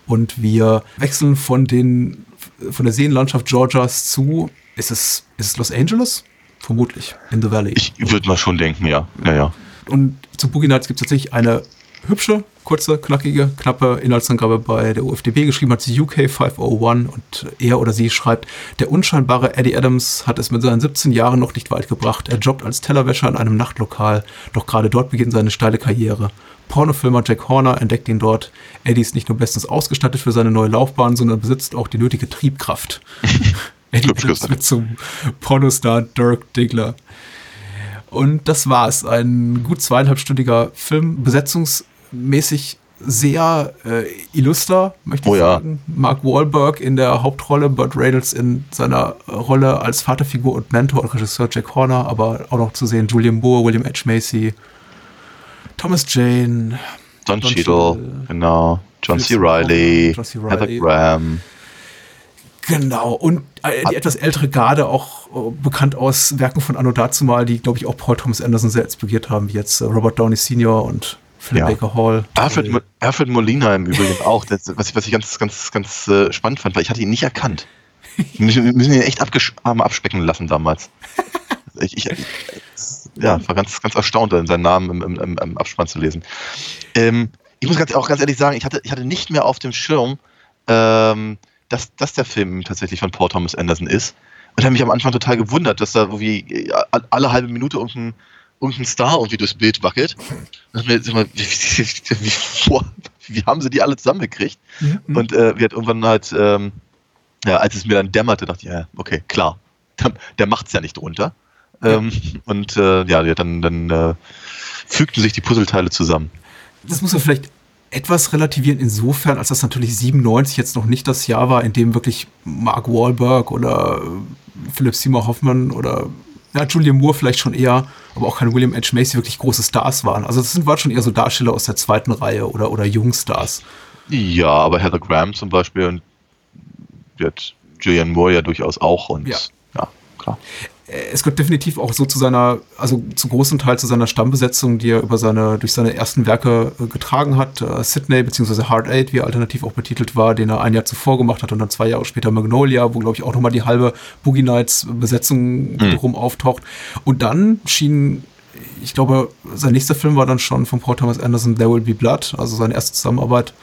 Und 0.07 0.41
wir 0.41 0.83
wechseln 0.97 1.35
von 1.35 1.65
den, 1.65 2.25
von 2.71 2.85
der 2.85 2.93
Seenlandschaft 2.93 3.45
Georgias 3.47 4.11
zu, 4.11 4.49
ist 4.75 4.91
es, 4.91 5.23
ist 5.37 5.47
es 5.47 5.57
Los 5.57 5.71
Angeles? 5.71 6.23
Vermutlich, 6.59 7.15
in 7.31 7.41
the 7.41 7.49
Valley. 7.49 7.73
ich 7.73 7.93
würde 8.11 8.27
mal 8.27 8.37
schon 8.37 8.57
denken, 8.57 8.85
ja. 8.85 9.07
Ja, 9.25 9.33
ja. 9.33 9.53
Und 9.89 10.17
zu 10.37 10.47
Boogie 10.47 10.67
Nights 10.67 10.87
gibt 10.87 10.99
es 10.99 11.05
tatsächlich 11.07 11.33
eine 11.33 11.63
hübsche, 12.07 12.43
kurze, 12.71 12.97
knackige, 12.97 13.49
knappe 13.57 13.99
Inhaltsangabe 14.01 14.57
bei 14.57 14.93
der 14.93 15.03
UFDB. 15.03 15.45
Geschrieben 15.45 15.73
hat 15.73 15.81
sie 15.81 15.99
UK 15.99 16.29
501 16.29 17.09
und 17.13 17.51
er 17.59 17.77
oder 17.81 17.91
sie 17.91 18.09
schreibt, 18.09 18.47
der 18.79 18.89
unscheinbare 18.89 19.57
Eddie 19.57 19.75
Adams 19.75 20.25
hat 20.25 20.39
es 20.39 20.51
mit 20.51 20.61
seinen 20.61 20.79
17 20.79 21.11
Jahren 21.11 21.41
noch 21.41 21.53
nicht 21.53 21.69
weit 21.69 21.89
gebracht. 21.89 22.29
Er 22.29 22.37
jobbt 22.37 22.63
als 22.63 22.79
Tellerwäscher 22.79 23.27
in 23.27 23.35
einem 23.35 23.57
Nachtlokal, 23.57 24.23
doch 24.53 24.67
gerade 24.67 24.89
dort 24.89 25.09
beginnt 25.09 25.33
seine 25.33 25.51
steile 25.51 25.79
Karriere. 25.79 26.31
Pornofilmer 26.69 27.23
Jack 27.27 27.49
Horner 27.49 27.81
entdeckt 27.81 28.07
ihn 28.07 28.19
dort. 28.19 28.53
Eddie 28.85 29.01
ist 29.01 29.15
nicht 29.15 29.27
nur 29.27 29.37
bestens 29.37 29.65
ausgestattet 29.65 30.21
für 30.21 30.31
seine 30.31 30.49
neue 30.49 30.69
Laufbahn, 30.69 31.17
sondern 31.17 31.41
besitzt 31.41 31.75
auch 31.75 31.89
die 31.89 31.97
nötige 31.97 32.29
Triebkraft. 32.29 33.01
Eddie 33.91 34.11
Adams 34.11 34.49
wird 34.49 34.63
zum 34.63 34.95
Pornostar 35.41 36.03
Dirk 36.03 36.53
Diggler. 36.53 36.95
Und 38.11 38.47
das 38.47 38.69
war's. 38.69 39.05
Ein 39.05 39.63
gut 39.63 39.81
zweieinhalbstündiger 39.81 40.71
Film, 40.73 41.23
besetzungsmäßig 42.11 42.77
sehr 43.03 43.73
äh, 43.83 44.03
illuster, 44.33 44.93
möchte 45.05 45.27
ich 45.27 45.33
Oh 45.33 45.35
ja. 45.35 45.53
sagen. 45.53 45.81
Mark 45.87 46.23
Wahlberg 46.23 46.79
in 46.79 46.95
der 46.95 47.23
Hauptrolle, 47.23 47.67
Burt 47.69 47.95
Reynolds 47.95 48.31
in 48.31 48.63
seiner 48.69 49.15
Rolle 49.27 49.81
als 49.81 50.03
Vaterfigur 50.03 50.53
und 50.53 50.71
Mentor 50.71 51.01
und 51.01 51.13
Regisseur 51.13 51.49
Jack 51.51 51.73
Horner, 51.73 52.07
aber 52.07 52.45
auch 52.51 52.59
noch 52.59 52.73
zu 52.73 52.85
sehen 52.85 53.07
Julian 53.07 53.35
Moore, 53.35 53.65
William 53.65 53.83
H. 53.85 54.03
Macy, 54.05 54.53
Thomas 55.77 56.05
Jane, 56.07 56.77
Don 57.25 57.39
Don 57.39 57.49
Cheadle, 57.49 57.93
Cheadle, 57.93 58.25
genau. 58.27 58.79
John 59.01 59.19
C. 59.19 59.35
Riley. 59.35 60.13
Heather. 60.15 60.67
Graham. 60.67 61.41
Genau, 62.67 63.13
und 63.13 63.41
äh, 63.63 63.83
die 63.89 63.95
etwas 63.95 64.15
ältere 64.15 64.47
Garde, 64.47 64.85
auch 64.87 65.27
äh, 65.27 65.51
bekannt 65.63 65.95
aus 65.95 66.37
Werken 66.37 66.61
von 66.61 66.77
Anno 66.77 66.91
dazumal, 66.91 67.45
die, 67.45 67.59
glaube 67.59 67.79
ich, 67.79 67.87
auch 67.87 67.97
Paul 67.97 68.15
Thomas 68.15 68.41
Anderson 68.41 68.69
sehr 68.69 68.83
inspiriert 68.83 69.31
haben, 69.31 69.49
wie 69.49 69.53
jetzt 69.53 69.81
äh, 69.81 69.85
Robert 69.85 70.19
Downey 70.19 70.35
Sr. 70.35 70.85
und 70.85 71.17
Philip 71.41 71.61
Ja. 71.61 71.65
Baker 71.69 71.93
Hall. 71.95 72.23
Alfred, 72.35 72.67
Äh, 72.67 72.69
Mo- 72.69 72.79
Alfred 72.99 73.27
Molina 73.29 73.73
im 73.75 73.87
Übrigen 73.87 74.21
auch. 74.23 74.45
Das, 74.45 74.71
was, 74.75 74.89
ich, 74.89 74.95
was 74.95 75.05
ich 75.07 75.11
ganz, 75.11 75.39
ganz, 75.39 75.71
ganz 75.71 76.07
äh, 76.07 76.31
spannend 76.31 76.59
fand, 76.59 76.75
weil 76.75 76.83
ich 76.83 76.89
hatte 76.91 77.01
ihn 77.01 77.09
nicht 77.09 77.23
erkannt. 77.23 77.67
Wir 78.15 78.25
müssen, 78.45 78.63
wir 78.65 78.73
müssen 78.73 78.93
ihn 78.93 79.01
echt 79.01 79.19
Arme 79.63 79.83
abspecken 79.83 80.21
lassen 80.21 80.47
damals. 80.47 80.89
Ich, 81.79 81.97
ich, 81.97 82.05
ich 82.11 82.25
ja, 83.15 83.45
war 83.47 83.55
ganz, 83.55 83.81
ganz 83.81 83.95
erstaunt, 83.95 84.31
seinen 84.47 84.61
Namen 84.61 84.89
im, 84.91 85.01
im, 85.01 85.19
im, 85.19 85.37
im 85.39 85.57
Abspann 85.57 85.87
zu 85.87 85.99
lesen. 85.99 86.23
Ähm, 86.95 87.29
ich 87.59 87.67
muss 87.67 87.77
ganz, 87.77 87.93
auch 87.93 88.07
ganz 88.07 88.21
ehrlich 88.21 88.37
sagen, 88.37 88.55
ich 88.55 88.63
hatte, 88.65 88.79
ich 88.83 88.91
hatte 88.91 89.05
nicht 89.05 89.29
mehr 89.31 89.45
auf 89.45 89.57
dem 89.59 89.71
Schirm, 89.73 90.19
ähm, 90.67 91.37
dass, 91.69 91.95
dass 91.95 92.13
der 92.13 92.25
Film 92.25 92.63
tatsächlich 92.63 92.99
von 92.99 93.11
Paul 93.11 93.29
Thomas 93.29 93.55
Anderson 93.55 93.87
ist. 93.87 94.15
Und 94.57 94.63
habe 94.65 94.73
mich 94.73 94.81
am 94.83 94.91
Anfang 94.91 95.11
total 95.13 95.37
gewundert, 95.37 95.79
dass 95.79 95.93
da 95.93 96.01
irgendwie 96.01 96.39
äh, 96.67 96.73
alle 97.09 97.31
halbe 97.31 97.47
Minute 97.47 97.77
irgendein, 97.77 98.13
irgendein 98.61 98.85
Star 98.85 99.15
irgendwie 99.15 99.37
durchs 99.37 99.55
Bild 99.55 99.81
wackelt. 99.83 100.15
Und 100.73 100.87
jetzt 100.87 101.09
immer, 101.09 101.25
wie, 101.33 101.39
wie, 101.39 101.85
wie, 102.19 102.81
wie, 103.27 103.43
haben 103.43 103.61
sie 103.61 103.69
die 103.69 103.81
alle 103.81 103.95
zusammengekriegt? 103.95 104.59
Mhm. 104.79 105.15
Und 105.15 105.33
äh, 105.33 105.57
wir 105.57 105.65
hat 105.65 105.73
irgendwann 105.73 106.05
halt, 106.05 106.33
ähm, 106.37 106.71
ja, 107.45 107.57
als 107.57 107.75
es 107.75 107.85
mir 107.85 107.95
dann 107.95 108.11
dämmerte, 108.11 108.45
dachte 108.45 108.67
ich, 108.67 108.71
ja, 108.71 108.87
okay, 108.95 109.23
klar, 109.27 109.59
der, 109.99 110.13
der 110.37 110.47
macht's 110.47 110.73
ja 110.73 110.81
nicht 110.81 110.97
drunter. 110.97 111.33
Ähm, 111.83 112.11
und 112.45 112.77
äh, 112.77 113.03
ja, 113.05 113.23
dann, 113.33 113.61
dann 113.63 113.89
äh, 113.89 114.13
fügten 114.85 115.21
sich 115.23 115.33
die 115.33 115.41
Puzzleteile 115.41 115.89
zusammen. 115.89 116.29
das 116.83 117.01
muss 117.01 117.13
man 117.13 117.21
vielleicht 117.21 117.49
etwas 117.89 118.31
relativieren, 118.31 118.79
insofern, 118.79 119.37
als 119.37 119.49
das 119.49 119.63
natürlich 119.63 119.97
97 119.97 120.55
jetzt 120.57 120.75
noch 120.75 120.85
nicht 120.85 121.07
das 121.07 121.27
Jahr 121.27 121.49
war, 121.49 121.63
in 121.63 121.73
dem 121.73 121.93
wirklich 121.93 122.27
Mark 122.45 122.87
Wahlberg 122.87 123.51
oder 123.51 124.01
äh, 124.01 124.71
Philip 124.71 124.95
Seymour 124.95 125.27
Hoffman 125.27 125.71
oder 125.71 126.07
ja, 126.53 126.65
Julian 126.65 126.97
Moore 126.97 127.13
vielleicht 127.13 127.39
schon 127.39 127.53
eher, 127.53 127.87
aber 128.15 128.27
auch 128.27 128.37
kein 128.37 128.53
William 128.53 128.73
H. 128.73 128.93
Macy 128.93 129.15
wirklich 129.15 129.37
große 129.37 129.63
Stars 129.63 130.03
waren. 130.03 130.25
Also 130.25 130.41
das 130.41 130.53
sind 130.53 130.65
waren 130.65 130.77
schon 130.77 130.91
eher 130.91 131.01
so 131.01 131.11
Darsteller 131.11 131.53
aus 131.53 131.65
der 131.65 131.75
zweiten 131.75 132.11
Reihe 132.11 132.49
oder, 132.49 132.71
oder 132.71 132.85
Jungstars. 132.85 133.63
Ja, 134.09 134.49
aber 134.49 134.79
Heather 134.79 134.99
Graham 134.99 135.33
zum 135.33 135.49
Beispiel 135.49 135.85
und 135.85 136.01
wird 137.17 137.55
Julian 137.79 138.09
Moore 138.09 138.33
ja 138.33 138.41
durchaus 138.41 138.79
auch 138.79 139.09
und 139.09 139.27
Ja. 139.27 139.37
ja 139.75 139.87
klar. 140.17 140.37
Es 141.13 141.23
gehört 141.23 141.39
definitiv 141.39 141.77
auch 141.77 141.93
so 141.93 142.05
zu 142.05 142.19
seiner, 142.19 142.59
also 142.77 143.01
zu 143.15 143.29
großen 143.29 143.57
Teil 143.59 143.79
zu 143.79 143.87
seiner 143.87 144.07
Stammbesetzung, 144.07 144.77
die 144.77 144.89
er 144.89 145.01
über 145.01 145.17
seine, 145.17 145.57
durch 145.57 145.71
seine 145.73 145.95
ersten 145.95 146.25
Werke 146.25 146.73
äh, 146.79 146.85
getragen 146.85 147.37
hat. 147.37 147.61
Äh, 147.61 147.83
Sydney 147.83 148.23
bzw. 148.23 148.63
Hard 148.63 148.87
Eight, 148.87 149.13
wie 149.13 149.19
er 149.19 149.25
alternativ 149.25 149.63
auch 149.63 149.71
betitelt 149.71 150.15
war, 150.15 150.35
den 150.35 150.49
er 150.49 150.61
ein 150.61 150.73
Jahr 150.73 150.83
zuvor 150.83 151.17
gemacht 151.17 151.43
hat 151.43 151.51
und 151.51 151.59
dann 151.59 151.69
zwei 151.69 151.87
Jahre 151.87 152.03
später 152.03 152.31
Magnolia, 152.31 152.93
wo 152.93 152.99
glaube 152.99 153.15
ich 153.15 153.23
auch 153.23 153.33
nochmal 153.33 153.51
die 153.51 153.63
halbe 153.63 153.93
Boogie 154.23 154.43
Nights 154.43 154.87
Besetzung 154.91 155.77
rum 156.01 156.15
auftaucht. 156.15 156.63
Und 157.05 157.21
dann 157.21 157.61
schien, 157.65 158.23
ich 158.83 158.93
glaube, 158.93 159.29
sein 159.55 159.71
nächster 159.71 159.95
Film 159.95 160.15
war 160.17 160.25
dann 160.25 160.39
schon 160.39 160.65
von 160.65 160.79
Paul 160.79 160.95
Thomas 160.97 161.19
Anderson, 161.19 161.55
There 161.55 161.71
Will 161.71 161.81
Be 161.81 161.93
Blood, 161.93 162.35
also 162.37 162.55
seine 162.55 162.73
erste 162.73 162.93
Zusammenarbeit 162.93 163.53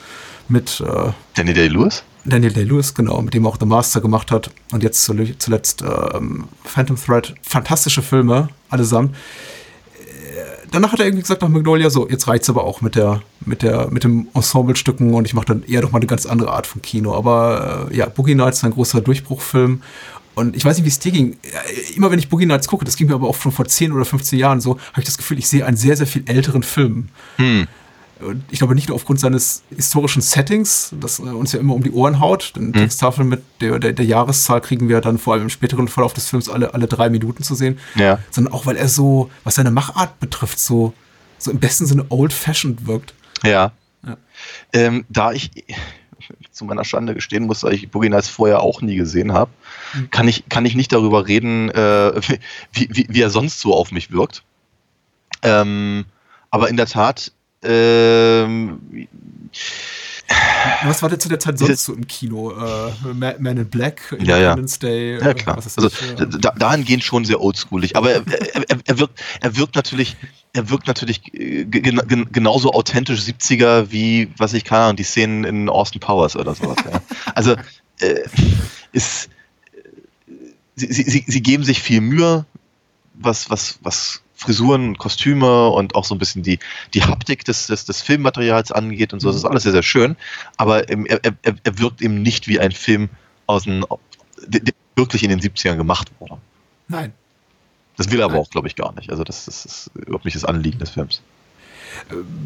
mit 0.48 0.80
äh, 0.80 1.10
Danny 1.34 1.52
Day-Lewis? 1.52 2.02
Daniel 2.24 2.52
Day-Lewis, 2.52 2.92
genau, 2.94 3.22
mit 3.22 3.32
dem 3.32 3.44
er 3.46 3.48
auch 3.50 3.56
The 3.58 3.64
Master 3.66 4.00
gemacht 4.02 4.30
hat. 4.30 4.50
Und 4.72 4.82
jetzt 4.82 5.08
zule- 5.08 5.38
zuletzt 5.38 5.82
ähm, 5.82 6.44
Phantom 6.64 6.96
Thread. 6.96 7.34
Fantastische 7.42 8.02
Filme, 8.02 8.48
allesamt. 8.68 9.14
Äh, 9.14 10.66
Danach 10.70 10.92
hat 10.92 11.00
er 11.00 11.06
irgendwie 11.06 11.22
gesagt 11.22 11.40
nach 11.40 11.48
Magnolia, 11.48 11.88
so, 11.88 12.08
jetzt 12.08 12.28
reicht's 12.28 12.50
aber 12.50 12.64
auch 12.64 12.80
mit 12.82 12.94
der, 12.96 13.22
mit 13.46 13.62
der, 13.62 13.88
mit 13.90 14.04
dem 14.04 14.28
Ensemblestücken 14.34 15.14
und 15.14 15.24
ich 15.26 15.32
mache 15.32 15.46
dann 15.46 15.62
eher 15.66 15.80
doch 15.80 15.90
mal 15.92 15.98
eine 15.98 16.06
ganz 16.06 16.26
andere 16.26 16.52
Art 16.52 16.66
von 16.66 16.82
Kino. 16.82 17.14
Aber 17.14 17.88
äh, 17.90 17.96
ja, 17.96 18.06
Boogie 18.06 18.34
Nights 18.34 18.58
ist 18.58 18.64
ein 18.64 18.72
großer 18.72 19.00
Durchbruchfilm. 19.00 19.82
Und 20.34 20.54
ich 20.54 20.64
weiß 20.64 20.76
nicht, 20.76 20.84
wie 20.84 20.90
es 20.90 20.98
dir 20.98 21.12
ging. 21.12 21.32
Äh, 21.32 21.94
Immer 21.96 22.10
wenn 22.10 22.18
ich 22.18 22.28
Boogie 22.28 22.46
Nights 22.46 22.68
gucke, 22.68 22.84
das 22.84 22.96
ging 22.96 23.06
mir 23.08 23.14
aber 23.14 23.28
auch 23.28 23.40
schon 23.40 23.52
vor 23.52 23.64
10 23.64 23.92
oder 23.92 24.04
15 24.04 24.38
Jahren 24.38 24.60
so, 24.60 24.72
habe 24.92 25.00
ich 25.00 25.06
das 25.06 25.16
Gefühl, 25.16 25.38
ich 25.38 25.48
sehe 25.48 25.64
einen 25.64 25.76
sehr, 25.78 25.96
sehr 25.96 26.06
viel 26.06 26.24
älteren 26.26 26.62
Film. 26.62 27.08
Und 28.20 28.44
ich 28.50 28.58
glaube 28.58 28.74
nicht 28.74 28.88
nur 28.88 28.96
aufgrund 28.96 29.20
seines 29.20 29.62
historischen 29.74 30.22
Settings, 30.22 30.94
das 31.00 31.18
äh, 31.18 31.22
uns 31.22 31.52
ja 31.52 31.60
immer 31.60 31.74
um 31.74 31.82
die 31.82 31.92
Ohren 31.92 32.20
haut. 32.20 32.52
Denn 32.56 32.72
Texttafel 32.72 33.24
mit 33.24 33.42
der, 33.60 33.78
der, 33.78 33.92
der 33.92 34.04
Jahreszahl 34.04 34.60
kriegen 34.60 34.88
wir 34.88 35.00
dann 35.00 35.18
vor 35.18 35.34
allem 35.34 35.44
im 35.44 35.50
späteren 35.50 35.88
Verlauf 35.88 36.14
des 36.14 36.28
Films 36.28 36.48
alle, 36.48 36.74
alle 36.74 36.86
drei 36.86 37.10
Minuten 37.10 37.42
zu 37.42 37.54
sehen. 37.54 37.78
Ja. 37.94 38.18
Sondern 38.30 38.52
auch, 38.52 38.66
weil 38.66 38.76
er 38.76 38.88
so, 38.88 39.30
was 39.44 39.54
seine 39.54 39.70
Machart 39.70 40.18
betrifft, 40.20 40.58
so, 40.58 40.92
so 41.38 41.50
im 41.50 41.58
besten 41.58 41.86
Sinne 41.86 42.06
old-fashioned 42.08 42.86
wirkt. 42.86 43.14
Ja. 43.44 43.72
Ja. 44.06 44.16
Ähm, 44.72 45.04
da 45.08 45.32
ich 45.32 45.50
zu 46.50 46.64
meiner 46.64 46.84
Schande 46.84 47.14
gestehen 47.14 47.46
muss, 47.46 47.60
dass 47.60 47.72
ich 47.72 47.90
Boogie 47.90 48.08
Nights 48.08 48.28
vorher 48.28 48.60
auch 48.60 48.82
nie 48.82 48.96
gesehen 48.96 49.32
habe, 49.32 49.50
kann, 50.10 50.28
ich, 50.28 50.48
kann 50.48 50.66
ich 50.66 50.74
nicht 50.74 50.92
darüber 50.92 51.26
reden, 51.26 51.70
äh, 51.70 52.20
wie, 52.72 52.88
wie, 52.90 53.06
wie 53.08 53.22
er 53.22 53.30
sonst 53.30 53.60
so 53.60 53.74
auf 53.74 53.92
mich 53.92 54.10
wirkt. 54.10 54.42
Ähm, 55.42 56.04
aber 56.50 56.68
in 56.68 56.76
der 56.76 56.86
Tat, 56.86 57.32
ähm, 57.62 59.08
Was 60.84 61.02
war 61.02 61.08
denn 61.08 61.18
zu 61.20 61.28
der 61.28 61.40
Zeit 61.40 61.58
sonst 61.58 61.84
so 61.84 61.94
im 61.94 62.06
Kino? 62.06 62.52
Äh, 62.52 62.92
Ma- 63.14 63.34
Man 63.38 63.56
in 63.56 63.68
Black, 63.68 64.14
Ja, 64.20 64.36
ja. 64.36 64.52
Independence 64.52 64.78
Day, 64.78 65.18
Ja, 65.18 65.34
klar. 65.34 65.56
was 65.56 65.66
ist 65.66 65.78
Also 65.78 65.88
da, 66.38 66.50
dahingehend 66.52 67.02
schon 67.02 67.24
sehr 67.24 67.40
oldschoolig. 67.40 67.96
Aber 67.96 68.12
er, 68.12 68.22
er, 68.54 68.78
er, 68.84 68.98
wirkt, 68.98 69.20
er 69.40 69.56
wirkt 69.56 69.74
natürlich, 69.74 70.16
er 70.52 70.70
wirkt 70.70 70.86
natürlich 70.86 71.32
äh, 71.34 71.64
gen, 71.64 72.00
gen, 72.06 72.28
genauso 72.30 72.72
authentisch 72.72 73.20
70er 73.20 73.90
wie, 73.90 74.30
was 74.36 74.52
ich 74.54 74.64
keine 74.64 74.84
Ahnung, 74.84 74.96
die 74.96 75.04
Szenen 75.04 75.44
in 75.44 75.68
Austin 75.68 76.00
Powers 76.00 76.36
oder 76.36 76.54
sowas. 76.54 76.76
Ja. 76.90 77.00
Also 77.34 77.56
äh, 78.00 78.20
ist, 78.92 79.30
äh, 80.26 80.30
sie, 80.76 80.92
sie, 80.92 81.02
sie- 81.10 81.24
sie 81.26 81.42
geben 81.42 81.64
sich 81.64 81.80
viel 81.82 82.00
Mühe, 82.02 82.44
was, 83.14 83.50
was, 83.50 83.78
was 83.82 84.22
Frisuren, 84.38 84.96
Kostüme 84.96 85.68
und 85.68 85.96
auch 85.96 86.04
so 86.04 86.14
ein 86.14 86.18
bisschen 86.18 86.44
die, 86.44 86.60
die 86.94 87.02
Haptik 87.02 87.44
des, 87.44 87.66
des, 87.66 87.84
des 87.84 88.02
Filmmaterials 88.02 88.70
angeht 88.70 89.12
und 89.12 89.18
so. 89.18 89.28
Das 89.28 89.36
ist 89.36 89.44
alles 89.44 89.64
sehr, 89.64 89.72
sehr 89.72 89.82
schön. 89.82 90.16
Aber 90.56 90.88
er, 90.88 91.20
er, 91.24 91.34
er 91.42 91.78
wirkt 91.78 92.00
eben 92.00 92.22
nicht 92.22 92.46
wie 92.46 92.60
ein 92.60 92.70
Film 92.70 93.08
aus 93.46 93.64
den, 93.64 93.84
der 94.46 94.72
wirklich 94.94 95.24
in 95.24 95.30
den 95.30 95.40
70ern 95.40 95.76
gemacht 95.76 96.12
wurde. 96.20 96.38
Nein. 96.86 97.12
Das 97.96 98.12
will 98.12 98.20
er 98.20 98.26
aber 98.26 98.34
Nein. 98.34 98.42
auch, 98.42 98.50
glaube 98.50 98.68
ich, 98.68 98.76
gar 98.76 98.94
nicht. 98.94 99.10
Also 99.10 99.24
das, 99.24 99.46
das 99.46 99.64
ist 99.64 99.90
überhaupt 99.94 100.24
nicht 100.24 100.36
das 100.36 100.44
Anliegen 100.44 100.78
des 100.78 100.90
Films. 100.90 101.20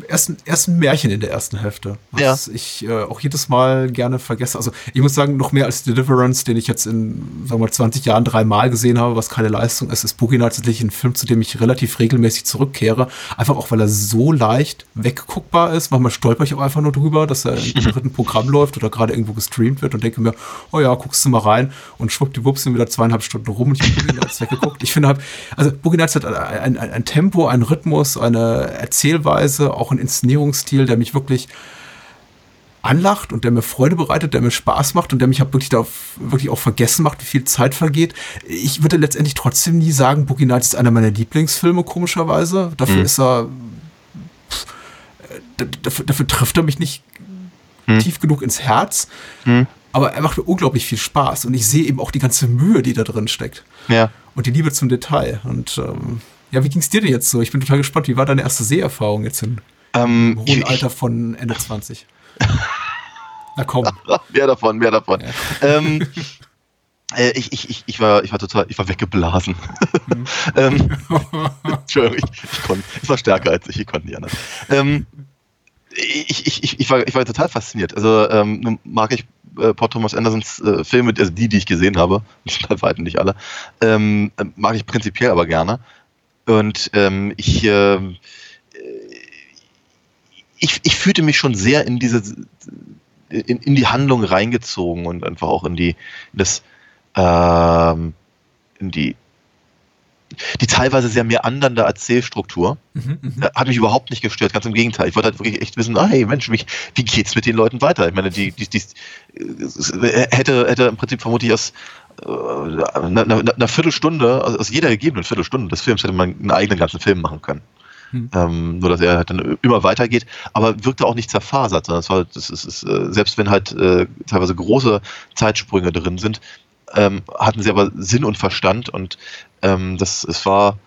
Erst, 0.08 0.30
ein- 0.30 0.36
erst 0.44 0.68
ein 0.68 0.78
Märchen 0.78 1.10
in 1.10 1.20
der 1.20 1.30
ersten 1.30 1.58
Hälfte, 1.58 1.96
was 2.10 2.48
ich 2.48 2.84
äh, 2.86 3.02
auch 3.02 3.20
jedes 3.20 3.48
Mal 3.48 3.90
gerne 3.90 4.18
vergesse. 4.18 4.58
Also 4.58 4.72
ich 4.94 5.00
muss 5.00 5.14
sagen, 5.14 5.36
noch 5.36 5.52
mehr 5.52 5.66
als 5.66 5.82
Deliverance, 5.84 6.44
den 6.44 6.56
ich 6.56 6.66
jetzt 6.66 6.86
in, 6.86 7.22
sagen 7.46 7.60
wir 7.60 7.66
mal, 7.66 7.70
20 7.72 8.04
Jahren 8.04 8.24
dreimal 8.24 8.70
gesehen 8.70 8.98
habe, 8.98 9.16
was 9.16 9.28
keine 9.28 9.48
Leistung 9.48 9.90
ist, 9.90 10.04
ist 10.04 10.14
Boogie 10.16 10.38
Nights 10.38 10.56
tatsächlich 10.56 10.82
ein 10.86 10.90
Film, 10.90 11.14
zu 11.14 11.26
dem 11.26 11.40
ich 11.40 11.60
relativ 11.60 11.98
regelmäßig 11.98 12.44
zurückkehre. 12.44 13.08
Einfach 13.36 13.56
auch, 13.56 13.70
weil 13.70 13.80
er 13.80 13.88
so 13.88 14.32
leicht 14.32 14.86
wegguckbar 14.94 15.72
ist. 15.74 15.90
Manchmal 15.90 16.10
stolper 16.12 16.44
ich 16.44 16.54
auch 16.54 16.60
einfach 16.60 16.80
nur 16.80 16.92
drüber, 16.92 17.26
dass 17.26 17.44
er 17.44 17.56
im 17.56 17.74
dritten 17.74 18.12
Programm 18.12 18.48
läuft 18.48 18.76
oder 18.76 18.90
gerade 18.90 19.12
irgendwo 19.12 19.32
gestreamt 19.32 19.82
wird 19.82 19.94
und 19.94 20.02
denke 20.04 20.20
mir, 20.20 20.34
oh 20.70 20.80
ja, 20.80 20.94
guckst 20.94 21.24
du 21.24 21.28
mal 21.28 21.38
rein 21.38 21.72
und 21.98 22.12
schwuppdiwupps 22.12 22.64
sind 22.64 22.74
wieder 22.74 22.86
zweieinhalb 22.86 23.22
Stunden 23.22 23.50
rum 23.50 23.68
und 23.70 23.80
ich 23.80 23.88
habe 23.90 24.02
Boogie 24.06 24.18
Nights 24.20 24.40
weggeguckt. 24.40 24.82
Ich 24.82 24.92
finde 24.92 25.08
halt, 25.08 25.20
also 25.56 25.70
Boogie 25.72 25.96
Nights 25.96 26.14
hat 26.14 26.24
ein, 26.24 26.76
ein, 26.76 26.90
ein 26.92 27.04
Tempo, 27.04 27.46
einen 27.46 27.62
Rhythmus, 27.62 28.16
eine 28.16 28.70
Erzählweise, 28.72 29.31
auch 29.60 29.90
einen 29.90 30.00
Inszenierungsstil, 30.00 30.86
der 30.86 30.96
mich 30.96 31.14
wirklich 31.14 31.48
anlacht 32.82 33.32
und 33.32 33.44
der 33.44 33.52
mir 33.52 33.62
Freude 33.62 33.94
bereitet, 33.94 34.34
der 34.34 34.40
mir 34.40 34.50
Spaß 34.50 34.94
macht 34.94 35.12
und 35.12 35.20
der 35.20 35.28
mich 35.28 35.40
halt 35.40 35.52
wirklich 35.52 35.68
darauf 35.68 36.16
wirklich 36.18 36.50
auch 36.50 36.58
vergessen 36.58 37.04
macht, 37.04 37.20
wie 37.20 37.26
viel 37.26 37.44
Zeit 37.44 37.74
vergeht. 37.76 38.12
Ich 38.46 38.82
würde 38.82 38.96
letztendlich 38.96 39.34
trotzdem 39.34 39.78
nie 39.78 39.92
sagen, 39.92 40.26
Boogie 40.26 40.46
Nights 40.46 40.68
ist 40.68 40.74
einer 40.74 40.90
meiner 40.90 41.10
Lieblingsfilme, 41.10 41.84
komischerweise. 41.84 42.72
Dafür 42.76 42.96
Mhm. 42.96 43.02
ist 43.04 43.20
er, 43.20 43.48
pff, 44.50 44.66
äh, 45.60 45.66
dafür, 45.82 46.04
dafür 46.06 46.26
trifft 46.26 46.56
er 46.56 46.64
mich 46.64 46.80
nicht 46.80 47.04
Mhm. 47.86 48.00
tief 48.00 48.18
genug 48.18 48.42
ins 48.42 48.60
Herz. 48.60 49.06
Mhm. 49.44 49.68
Aber 49.92 50.12
er 50.14 50.22
macht 50.22 50.38
mir 50.38 50.44
unglaublich 50.44 50.86
viel 50.86 50.98
Spaß 50.98 51.44
und 51.44 51.54
ich 51.54 51.66
sehe 51.66 51.84
eben 51.84 52.00
auch 52.00 52.10
die 52.10 52.18
ganze 52.18 52.48
Mühe, 52.48 52.82
die 52.82 52.94
da 52.94 53.04
drin 53.04 53.28
steckt. 53.28 53.62
Ja. 53.88 54.10
Und 54.34 54.46
die 54.46 54.50
Liebe 54.50 54.72
zum 54.72 54.88
Detail. 54.88 55.40
Und 55.44 55.78
ähm, 55.78 56.20
ja, 56.52 56.62
wie 56.62 56.68
ging 56.68 56.80
es 56.80 56.90
dir 56.90 57.00
denn 57.00 57.10
jetzt 57.10 57.30
so? 57.30 57.40
Ich 57.40 57.50
bin 57.50 57.60
total 57.60 57.78
gespannt. 57.78 58.08
Wie 58.08 58.16
war 58.16 58.26
deine 58.26 58.42
erste 58.42 58.62
Seherfahrung 58.62 59.24
jetzt 59.24 59.42
im 59.42 59.58
Ähm, 59.94 60.36
hohen 60.38 60.46
ich, 60.46 60.66
Alter 60.66 60.90
von 60.90 61.34
Ende 61.34 61.56
20? 61.56 62.06
Na 63.56 63.64
komm. 63.64 63.86
mehr 64.28 64.46
davon, 64.46 64.76
mehr 64.78 64.90
davon. 64.90 65.22
Ähm, 65.62 66.06
äh, 67.16 67.30
ich, 67.32 67.52
ich, 67.52 67.70
ich, 67.70 67.84
ich, 67.86 68.00
war, 68.00 68.22
ich 68.22 68.32
war 68.32 68.38
total, 68.38 68.66
ich 68.68 68.78
war 68.78 68.86
weggeblasen. 68.86 69.56
ähm, 70.56 70.90
Entschuldigung, 71.64 72.18
ich, 72.18 72.44
ich 72.44 72.62
konnte, 72.62 72.84
es 73.02 73.08
war 73.08 73.18
stärker 73.18 73.50
als 73.50 73.66
ich, 73.68 73.80
ich 73.80 73.86
konnte 73.86 74.06
nicht 74.06 74.16
anders. 74.16 74.32
Ähm, 74.68 75.06
ich, 75.94 76.46
ich, 76.46 76.62
ich, 76.62 76.80
ich, 76.80 76.90
war, 76.90 77.06
ich 77.06 77.14
war 77.14 77.24
total 77.24 77.48
fasziniert. 77.48 77.96
Also 77.96 78.28
ähm, 78.30 78.60
nun 78.60 78.78
mag 78.84 79.12
ich 79.12 79.24
äh, 79.58 79.74
Paul 79.74 79.88
Thomas 79.88 80.14
Andersons 80.14 80.60
äh, 80.60 80.84
Filme, 80.84 81.12
also 81.18 81.30
die, 81.30 81.48
die 81.48 81.58
ich 81.58 81.66
gesehen 81.66 81.96
habe, 81.96 82.22
bei 82.68 82.80
weitem 82.80 83.04
nicht 83.04 83.18
alle, 83.18 83.34
ähm, 83.80 84.32
äh, 84.36 84.44
mag 84.56 84.76
ich 84.76 84.86
prinzipiell 84.86 85.30
aber 85.30 85.46
gerne. 85.46 85.80
Und 86.46 86.90
ähm, 86.94 87.34
ich, 87.36 87.64
ähm, 87.64 88.16
äh, 88.74 88.78
ich, 90.58 90.80
ich 90.82 90.96
fühlte 90.96 91.22
mich 91.22 91.38
schon 91.38 91.54
sehr 91.54 91.86
in 91.86 91.98
diese 91.98 92.22
in, 93.28 93.58
in 93.58 93.74
die 93.74 93.86
Handlung 93.86 94.24
reingezogen 94.24 95.06
und 95.06 95.24
einfach 95.24 95.48
auch 95.48 95.64
in 95.64 95.76
die 95.76 95.90
in 95.90 96.38
das 96.38 96.62
ähm, 97.16 98.14
in 98.78 98.90
die 98.90 99.16
die 100.60 100.66
teilweise 100.66 101.08
sehr 101.08 101.24
meandernde 101.24 101.82
Erzählstruktur 101.82 102.78
Mhm, 102.94 103.18
mhm. 103.22 103.42
äh, 103.42 103.50
hat 103.54 103.68
mich 103.68 103.76
überhaupt 103.76 104.10
nicht 104.10 104.22
gestört, 104.22 104.52
ganz 104.52 104.66
im 104.66 104.74
Gegenteil. 104.74 105.08
Ich 105.08 105.16
wollte 105.16 105.30
halt 105.30 105.38
wirklich 105.38 105.62
echt 105.62 105.76
wissen, 105.76 105.96
ah, 105.96 106.06
hey 106.06 106.26
Mensch, 106.26 106.48
mich, 106.48 106.66
wie 106.94 107.04
geht's 107.04 107.34
mit 107.34 107.46
den 107.46 107.56
Leuten 107.56 107.80
weiter? 107.80 108.06
Ich 108.06 108.14
meine, 108.14 108.30
die, 108.30 108.52
die, 108.52 108.68
die 108.68 108.82
äh, 109.34 110.26
hätte, 110.30 110.66
hätte 110.68 110.84
im 110.84 110.96
Prinzip 110.96 111.22
vermutlich 111.22 111.52
aus 111.52 111.72
äh, 112.22 112.28
einer, 112.28 113.22
einer, 113.22 113.54
einer 113.54 113.68
Viertelstunde, 113.68 114.44
also 114.44 114.58
aus 114.58 114.68
jeder 114.68 114.90
gegebenen 114.90 115.24
Viertelstunde 115.24 115.68
des 115.68 115.80
Films 115.80 116.02
hätte 116.02 116.12
man 116.12 116.34
einen 116.38 116.50
eigenen 116.50 116.78
ganzen 116.78 117.00
Film 117.00 117.22
machen 117.22 117.40
können. 117.40 117.62
Hm. 118.10 118.28
Ähm, 118.34 118.78
nur 118.80 118.90
dass 118.90 119.00
er 119.00 119.16
halt 119.16 119.30
dann 119.30 119.56
immer 119.62 119.82
weitergeht, 119.82 120.26
aber 120.52 120.84
wirkte 120.84 121.06
auch 121.06 121.14
nicht 121.14 121.30
zerfasert, 121.30 121.86
sondern 121.86 122.00
es 122.00 122.10
war, 122.10 122.26
das 122.26 122.50
ist, 122.50 122.64
ist, 122.66 122.82
äh, 122.82 123.10
selbst 123.10 123.38
wenn 123.38 123.48
halt 123.48 123.72
äh, 123.72 124.06
teilweise 124.26 124.54
große 124.54 125.00
Zeitsprünge 125.34 125.92
drin 125.92 126.18
sind, 126.18 126.42
ähm, 126.94 127.22
hatten 127.38 127.62
sie 127.62 127.70
aber 127.70 127.90
Sinn 127.94 128.24
und 128.24 128.36
Verstand 128.36 128.90
und 128.90 129.16
ähm, 129.62 129.98
das 129.98 130.24
es 130.24 130.44
war 130.46 130.78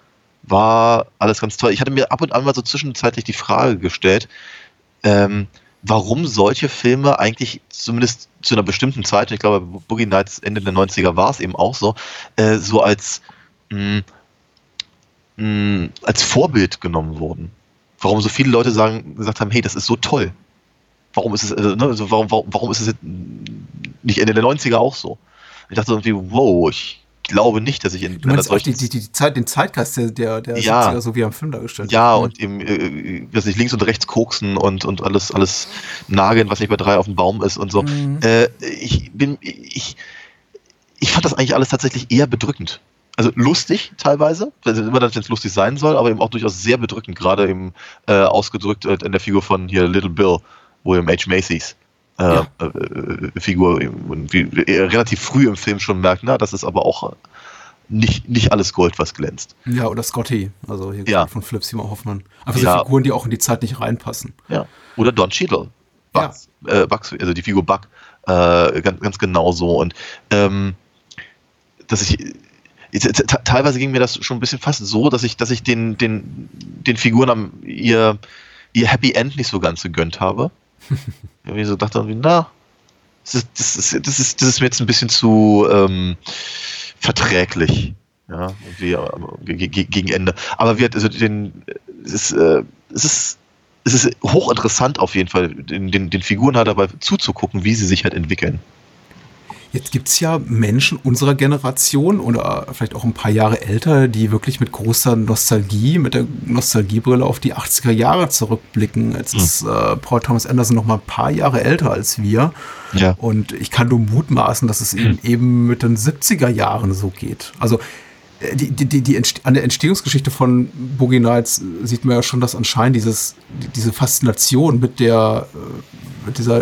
war 0.44 1.08
alles 1.18 1.42
ganz 1.42 1.58
toll. 1.58 1.72
Ich 1.72 1.82
hatte 1.82 1.92
mir 1.92 2.12
ab 2.12 2.22
und 2.22 2.34
an 2.34 2.44
mal 2.44 2.54
so 2.54 2.62
zwischenzeitlich 2.62 3.26
die 3.26 3.34
Frage 3.34 3.78
gestellt, 3.78 4.28
ähm, 5.04 5.48
warum 5.82 6.26
solche 6.28 6.70
Filme 6.70 7.20
eigentlich 7.20 7.62
zumindest 7.70 8.30
zu 8.42 8.56
einer 8.56 8.64
bestimmten 8.64 9.04
Zeit, 9.04 9.32
ich 9.32 9.40
glaube 9.40 9.62
Boogie 9.88 10.06
Nights 10.06 10.40
Ende 10.40 10.62
der 10.62 10.74
90er 10.74 11.16
war 11.16 11.30
es 11.30 11.40
eben 11.40 11.56
auch 11.56 11.76
so, 11.76 11.96
äh, 12.36 12.58
so 12.58 12.82
als 12.82 13.22
mh, 13.70 14.02
mh, 15.38 15.90
als 16.04 16.24
Vorbild 16.24 16.82
genommen 16.82 17.20
wurden. 17.20 17.52
Warum 18.00 18.22
so 18.22 18.30
viele 18.30 18.50
Leute 18.50 18.72
sagen, 18.72 19.16
gesagt 19.16 19.40
haben, 19.40 19.52
hey, 19.52 19.62
das 19.62 19.76
ist 19.76 19.86
so 19.86 19.96
toll. 19.96 20.32
Warum 21.14 21.34
ist 21.34 21.44
es, 21.44 21.52
äh, 21.52 21.76
ne, 21.76 21.86
also 21.86 22.12
warum, 22.12 22.30
warum, 22.30 22.48
warum 22.52 22.72
ist 22.72 22.82
es 22.82 22.96
nicht 24.04 24.20
Ende 24.20 24.34
der 24.34 24.44
90er 24.44 24.76
auch 24.76 24.96
so? 24.96 25.18
Ich 25.70 25.76
dachte 25.76 25.92
irgendwie, 25.92 26.14
wow, 26.14 26.70
ich, 26.70 27.02
glaube 27.26 27.62
nicht, 27.62 27.84
dass 27.84 27.94
ich 27.94 28.04
in 28.04 28.20
Du 28.22 28.30
meinst 28.30 28.50
auch 28.50 28.58
die, 28.60 28.74
die, 28.74 28.90
die 28.90 29.12
Zeit, 29.12 29.36
den 29.36 29.46
Zeitgeist 29.46 29.98
der, 29.98 30.12
der, 30.12 30.42
der 30.42 30.58
Ja. 30.60 30.92
70er, 30.92 31.02
so 31.02 31.16
wie 31.16 31.22
im 31.22 31.32
Film 31.32 31.52
dargestellt 31.52 31.92
Ja, 31.92 32.14
wird. 32.22 32.24
und 32.34 32.40
eben, 32.40 32.62
äh, 32.62 33.28
weiß 33.32 33.46
nicht, 33.46 33.58
links 33.58 33.74
und 33.74 33.86
rechts 33.86 34.08
koksen 34.08 34.58
und, 34.58 34.86
und 34.86 35.02
alles, 35.04 35.32
alles 35.32 35.68
nageln, 36.08 36.50
was 36.50 36.60
nicht 36.60 36.70
bei 36.70 36.78
drei 36.78 36.98
auf 36.98 37.06
dem 37.06 37.16
Baum 37.16 37.44
ist 37.44 37.58
und 37.58 37.72
so. 37.72 37.84
Mhm. 37.84 38.20
Äh, 38.24 38.48
ich 38.62 39.12
bin, 39.14 39.38
ich, 39.42 39.96
ich 41.00 41.12
fand 41.12 41.26
das 41.26 41.34
eigentlich 41.34 41.56
alles 41.56 41.70
tatsächlich 41.70 42.12
eher 42.12 42.28
bedrückend. 42.28 42.80
Also 43.18 43.32
lustig 43.36 43.94
teilweise, 43.98 44.52
also 44.66 44.82
immer 44.82 45.00
dann, 45.00 45.14
wenn 45.16 45.22
es 45.22 45.30
lustig 45.30 45.54
sein 45.54 45.78
soll, 45.78 45.96
aber 45.96 46.10
eben 46.10 46.20
auch 46.20 46.30
durchaus 46.30 46.62
sehr 46.62 46.78
bedrückend, 46.78 47.18
gerade 47.18 47.48
eben 47.50 47.74
äh, 48.08 48.14
ausgedrückt 48.14 48.86
äh, 48.86 48.98
in 49.06 49.12
der 49.14 49.22
Figur 49.22 49.42
von 49.42 49.70
hier 49.70 49.88
Little 49.88 50.10
Bill, 50.10 50.38
William 50.84 51.08
H. 51.08 51.28
Macy's. 51.28 51.76
Äh, 52.18 52.24
Ja. 52.24 52.48
äh, 52.60 52.66
äh, 52.66 53.40
Figur, 53.40 53.82
er 53.82 54.92
relativ 54.92 55.20
früh 55.20 55.48
im 55.48 55.58
Film 55.58 55.80
schon 55.80 56.00
merkt, 56.00 56.24
na, 56.24 56.38
das 56.38 56.54
ist 56.54 56.64
aber 56.64 56.86
auch 56.86 57.12
äh, 57.12 57.16
nicht, 57.90 58.30
nicht 58.30 58.52
alles 58.52 58.74
Gold, 58.74 58.98
was 59.00 59.14
glänzt. 59.14 59.56
Ja, 59.66 59.88
oder 59.88 60.02
Scotty, 60.02 60.50
also 60.68 60.94
hier 60.94 61.04
Ja. 61.08 61.28
von 61.28 61.42
Philipp 61.42 61.64
Seymour 61.64 61.90
Hoffmann. 61.90 62.24
Einfach 62.46 62.62
Ja. 62.62 62.78
so 62.80 62.86
Figuren, 62.86 63.04
die 63.04 63.12
auch 63.12 63.26
in 63.26 63.32
die 63.32 63.38
Zeit 63.38 63.62
nicht 63.62 63.80
reinpassen. 63.80 64.34
Ja. 64.48 64.66
Oder 64.96 65.12
Don 65.12 65.30
Cheadle. 65.30 65.70
Bugs, 66.14 66.48
äh, 66.68 66.88
Bugs, 66.88 67.12
also 67.12 67.34
die 67.34 67.42
Figur 67.42 67.64
Bug. 67.64 67.82
Äh, 68.28 68.82
ganz, 68.82 69.02
ganz 69.02 69.20
genau 69.20 69.52
so. 69.52 69.78
Und 69.78 69.94
ähm, 70.32 70.74
dass 71.88 72.02
ich. 72.02 72.18
Teilweise 73.44 73.78
ging 73.78 73.92
mir 73.92 74.00
das 74.00 74.24
schon 74.24 74.38
ein 74.38 74.40
bisschen 74.40 74.60
fast 74.60 74.80
so, 74.86 75.10
dass 75.10 75.24
ich, 75.24 75.36
dass 75.36 75.52
ich 75.52 75.64
den, 75.64 75.98
den, 75.98 76.48
den 76.54 76.96
Figuren 76.96 77.30
am, 77.30 77.52
ihr, 77.64 78.18
ihr 78.72 78.88
Happy 78.88 79.12
End 79.12 79.36
nicht 79.36 79.50
so 79.50 79.60
ganz 79.60 79.84
gegönnt 79.84 80.22
habe. 80.22 80.50
Irgendwie 81.44 81.66
so 81.66 81.76
dachte, 81.76 82.00
irgendwie, 82.00 82.20
na, 82.22 82.50
das 83.24 83.36
ist, 83.36 83.48
das, 83.58 83.76
ist, 83.76 84.08
das, 84.08 84.20
ist, 84.20 84.42
das 84.42 84.50
ist 84.50 84.60
mir 84.60 84.68
jetzt 84.68 84.80
ein 84.80 84.86
bisschen 84.88 85.10
zu 85.10 85.68
ähm, 85.72 86.16
verträglich. 87.00 87.94
Ja, 88.28 88.54
irgendwie, 88.80 88.98
ge- 89.46 89.68
ge- 89.68 89.84
gegen 89.84 90.08
Ende. 90.10 90.34
Aber 90.58 90.78
wir, 90.80 90.90
also 90.94 91.08
den, 91.08 91.64
es 92.04 92.14
ist, 92.14 92.32
äh, 92.32 92.64
es 92.94 93.06
ist, 93.06 93.38
es 93.84 93.94
ist 93.94 94.18
hochinteressant 94.24 94.98
auf 94.98 95.14
jeden 95.14 95.30
Fall, 95.30 95.50
den, 95.50 95.92
den, 95.92 96.10
den 96.10 96.22
Figuren 96.24 96.58
halt 96.58 96.68
dabei 96.68 96.88
zuzugucken, 97.00 97.64
wie 97.64 97.76
sie 97.76 97.86
sich 97.86 98.04
halt 98.04 98.16
entwickeln. 98.16 98.60
Jetzt 99.76 99.92
gibt's 99.92 100.20
ja 100.22 100.40
Menschen 100.48 100.98
unserer 101.04 101.36
Generation 101.36 102.20
oder 102.22 102.66
vielleicht 102.72 102.96
auch 102.96 103.04
ein 103.04 103.12
paar 103.14 103.30
Jahre 103.30 103.62
älter, 103.62 104.08
die 104.08 104.32
wirklich 104.32 104.60
mit 104.62 104.72
großer 104.72 105.16
Nostalgie, 105.18 106.00
mit 106.00 106.14
der 106.14 106.26
Nostalgiebrille 106.46 107.26
auf 107.26 107.40
die 107.40 107.54
80er 107.54 107.92
Jahre 107.92 108.30
zurückblicken. 108.30 109.12
Jetzt 109.16 109.34
Hm. 109.34 109.40
ist 109.42 109.62
äh, 109.64 109.96
Paul 109.98 110.22
Thomas 110.22 110.46
Anderson 110.48 110.76
noch 110.76 110.86
mal 110.86 110.96
ein 110.96 111.02
paar 111.06 111.30
Jahre 111.30 111.62
älter 111.64 111.92
als 111.92 112.20
wir. 112.22 112.54
Ja. 112.94 113.16
Und 113.20 113.52
ich 113.52 113.70
kann 113.70 113.90
nur 113.90 114.00
mutmaßen, 114.00 114.68
dass 114.68 114.80
es 114.80 114.94
ihm 114.94 115.20
eben 115.24 115.68
mit 115.68 115.84
den 115.84 115.98
70er 115.98 116.48
Jahren 116.48 116.94
so 116.94 117.10
geht. 117.10 117.52
Also 117.60 117.80
äh, 118.40 118.56
die, 118.56 118.72
die, 118.72 118.86
die, 118.86 119.02
die 119.02 119.22
an 119.44 119.54
der 119.56 119.64
Entstehungsgeschichte 119.64 120.32
von 120.32 120.70
Boogie 120.98 121.20
Nights 121.20 121.60
äh, 121.60 121.86
sieht 121.86 122.06
man 122.06 122.16
ja 122.16 122.24
schon, 122.24 122.40
dass 122.40 122.56
anscheinend 122.56 122.96
dieses, 122.96 123.36
die- 123.62 123.68
diese 123.68 123.92
Faszination 123.92 124.80
mit 124.80 125.02
der, 125.02 125.48
äh, 125.54 126.28
mit 126.28 126.38
dieser 126.38 126.62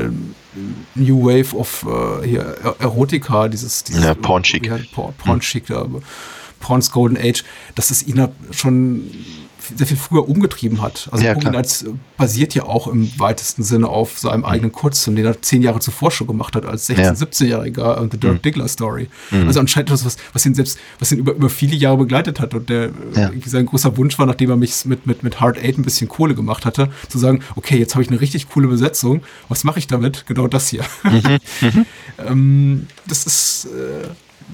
New 0.95 1.23
Wave 1.25 1.55
of 1.55 1.85
äh, 2.23 2.27
hier, 2.27 2.41
Er- 2.63 2.75
Erotika, 2.79 3.47
dieses, 3.47 3.83
dieses 3.83 4.03
Ja, 4.03 4.13
Porn-Chic. 4.13 4.65
Ja, 4.65 4.77
Por- 4.93 5.13
Porn-Chic, 5.13 5.67
da, 5.67 5.87
Porns 6.59 6.91
Golden 6.91 7.17
Age, 7.17 7.43
dass 7.75 7.91
es 7.91 8.03
ihn 8.07 8.25
schon 8.51 9.09
sehr 9.75 9.87
viel 9.87 9.97
früher 9.97 10.27
umgetrieben 10.27 10.81
hat. 10.81 11.09
Also 11.11 11.23
Ja, 11.25 11.35
klar. 11.35 11.53
Nights 11.53 11.85
basiert 12.17 12.53
ja 12.55 12.63
auch 12.63 12.87
im 12.87 13.11
weitesten 13.19 13.63
Sinne 13.63 13.87
auf 13.87 14.19
seinem 14.19 14.45
eigenen 14.45 14.71
Kurzfilm, 14.71 15.15
den 15.15 15.25
er 15.25 15.41
zehn 15.41 15.61
Jahre 15.61 15.79
zuvor 15.79 16.11
schon 16.11 16.27
gemacht 16.27 16.55
hat, 16.55 16.65
als 16.65 16.89
16-, 16.89 17.01
Ja. 17.01 17.11
17-Jähriger 17.11 17.97
und 17.99 18.11
The 18.13 18.19
Dirk 18.19 18.43
Diggler 18.43 18.67
Story. 18.67 19.07
Also 19.31 19.59
anscheinend 19.59 19.89
etwas, 19.89 20.05
was, 20.05 20.17
was 20.33 20.45
ihn 20.45 20.55
selbst, 20.55 20.77
was 20.99 21.11
ihn 21.11 21.19
über, 21.19 21.33
über 21.33 21.49
viele 21.49 21.75
Jahre 21.75 21.97
begleitet 21.97 22.39
hat 22.39 22.53
und 22.53 22.69
der 22.69 22.89
Ja. 23.15 23.29
äh, 23.29 23.39
sein 23.45 23.65
großer 23.65 23.95
Wunsch 23.97 24.17
war, 24.19 24.25
nachdem 24.25 24.49
er 24.49 24.57
mich 24.57 24.85
mit, 24.85 25.05
mit, 25.07 25.23
mit 25.23 25.39
Hard 25.39 25.57
Eight 25.57 25.77
ein 25.77 25.83
bisschen 25.83 26.07
Kohle 26.07 26.35
gemacht 26.35 26.65
hatte, 26.65 26.89
zu 27.09 27.17
sagen, 27.17 27.41
okay, 27.55 27.77
jetzt 27.77 27.95
habe 27.95 28.03
ich 28.03 28.09
eine 28.09 28.19
richtig 28.21 28.49
coole 28.49 28.67
Besetzung, 28.67 29.21
was 29.49 29.63
mache 29.63 29.79
ich 29.79 29.87
damit? 29.87 30.25
Genau 30.27 30.47
das 30.47 30.69
hier. 30.69 30.83
ähm, 32.27 32.87
das 33.07 33.25
ist, 33.25 33.65
äh, 33.65 34.07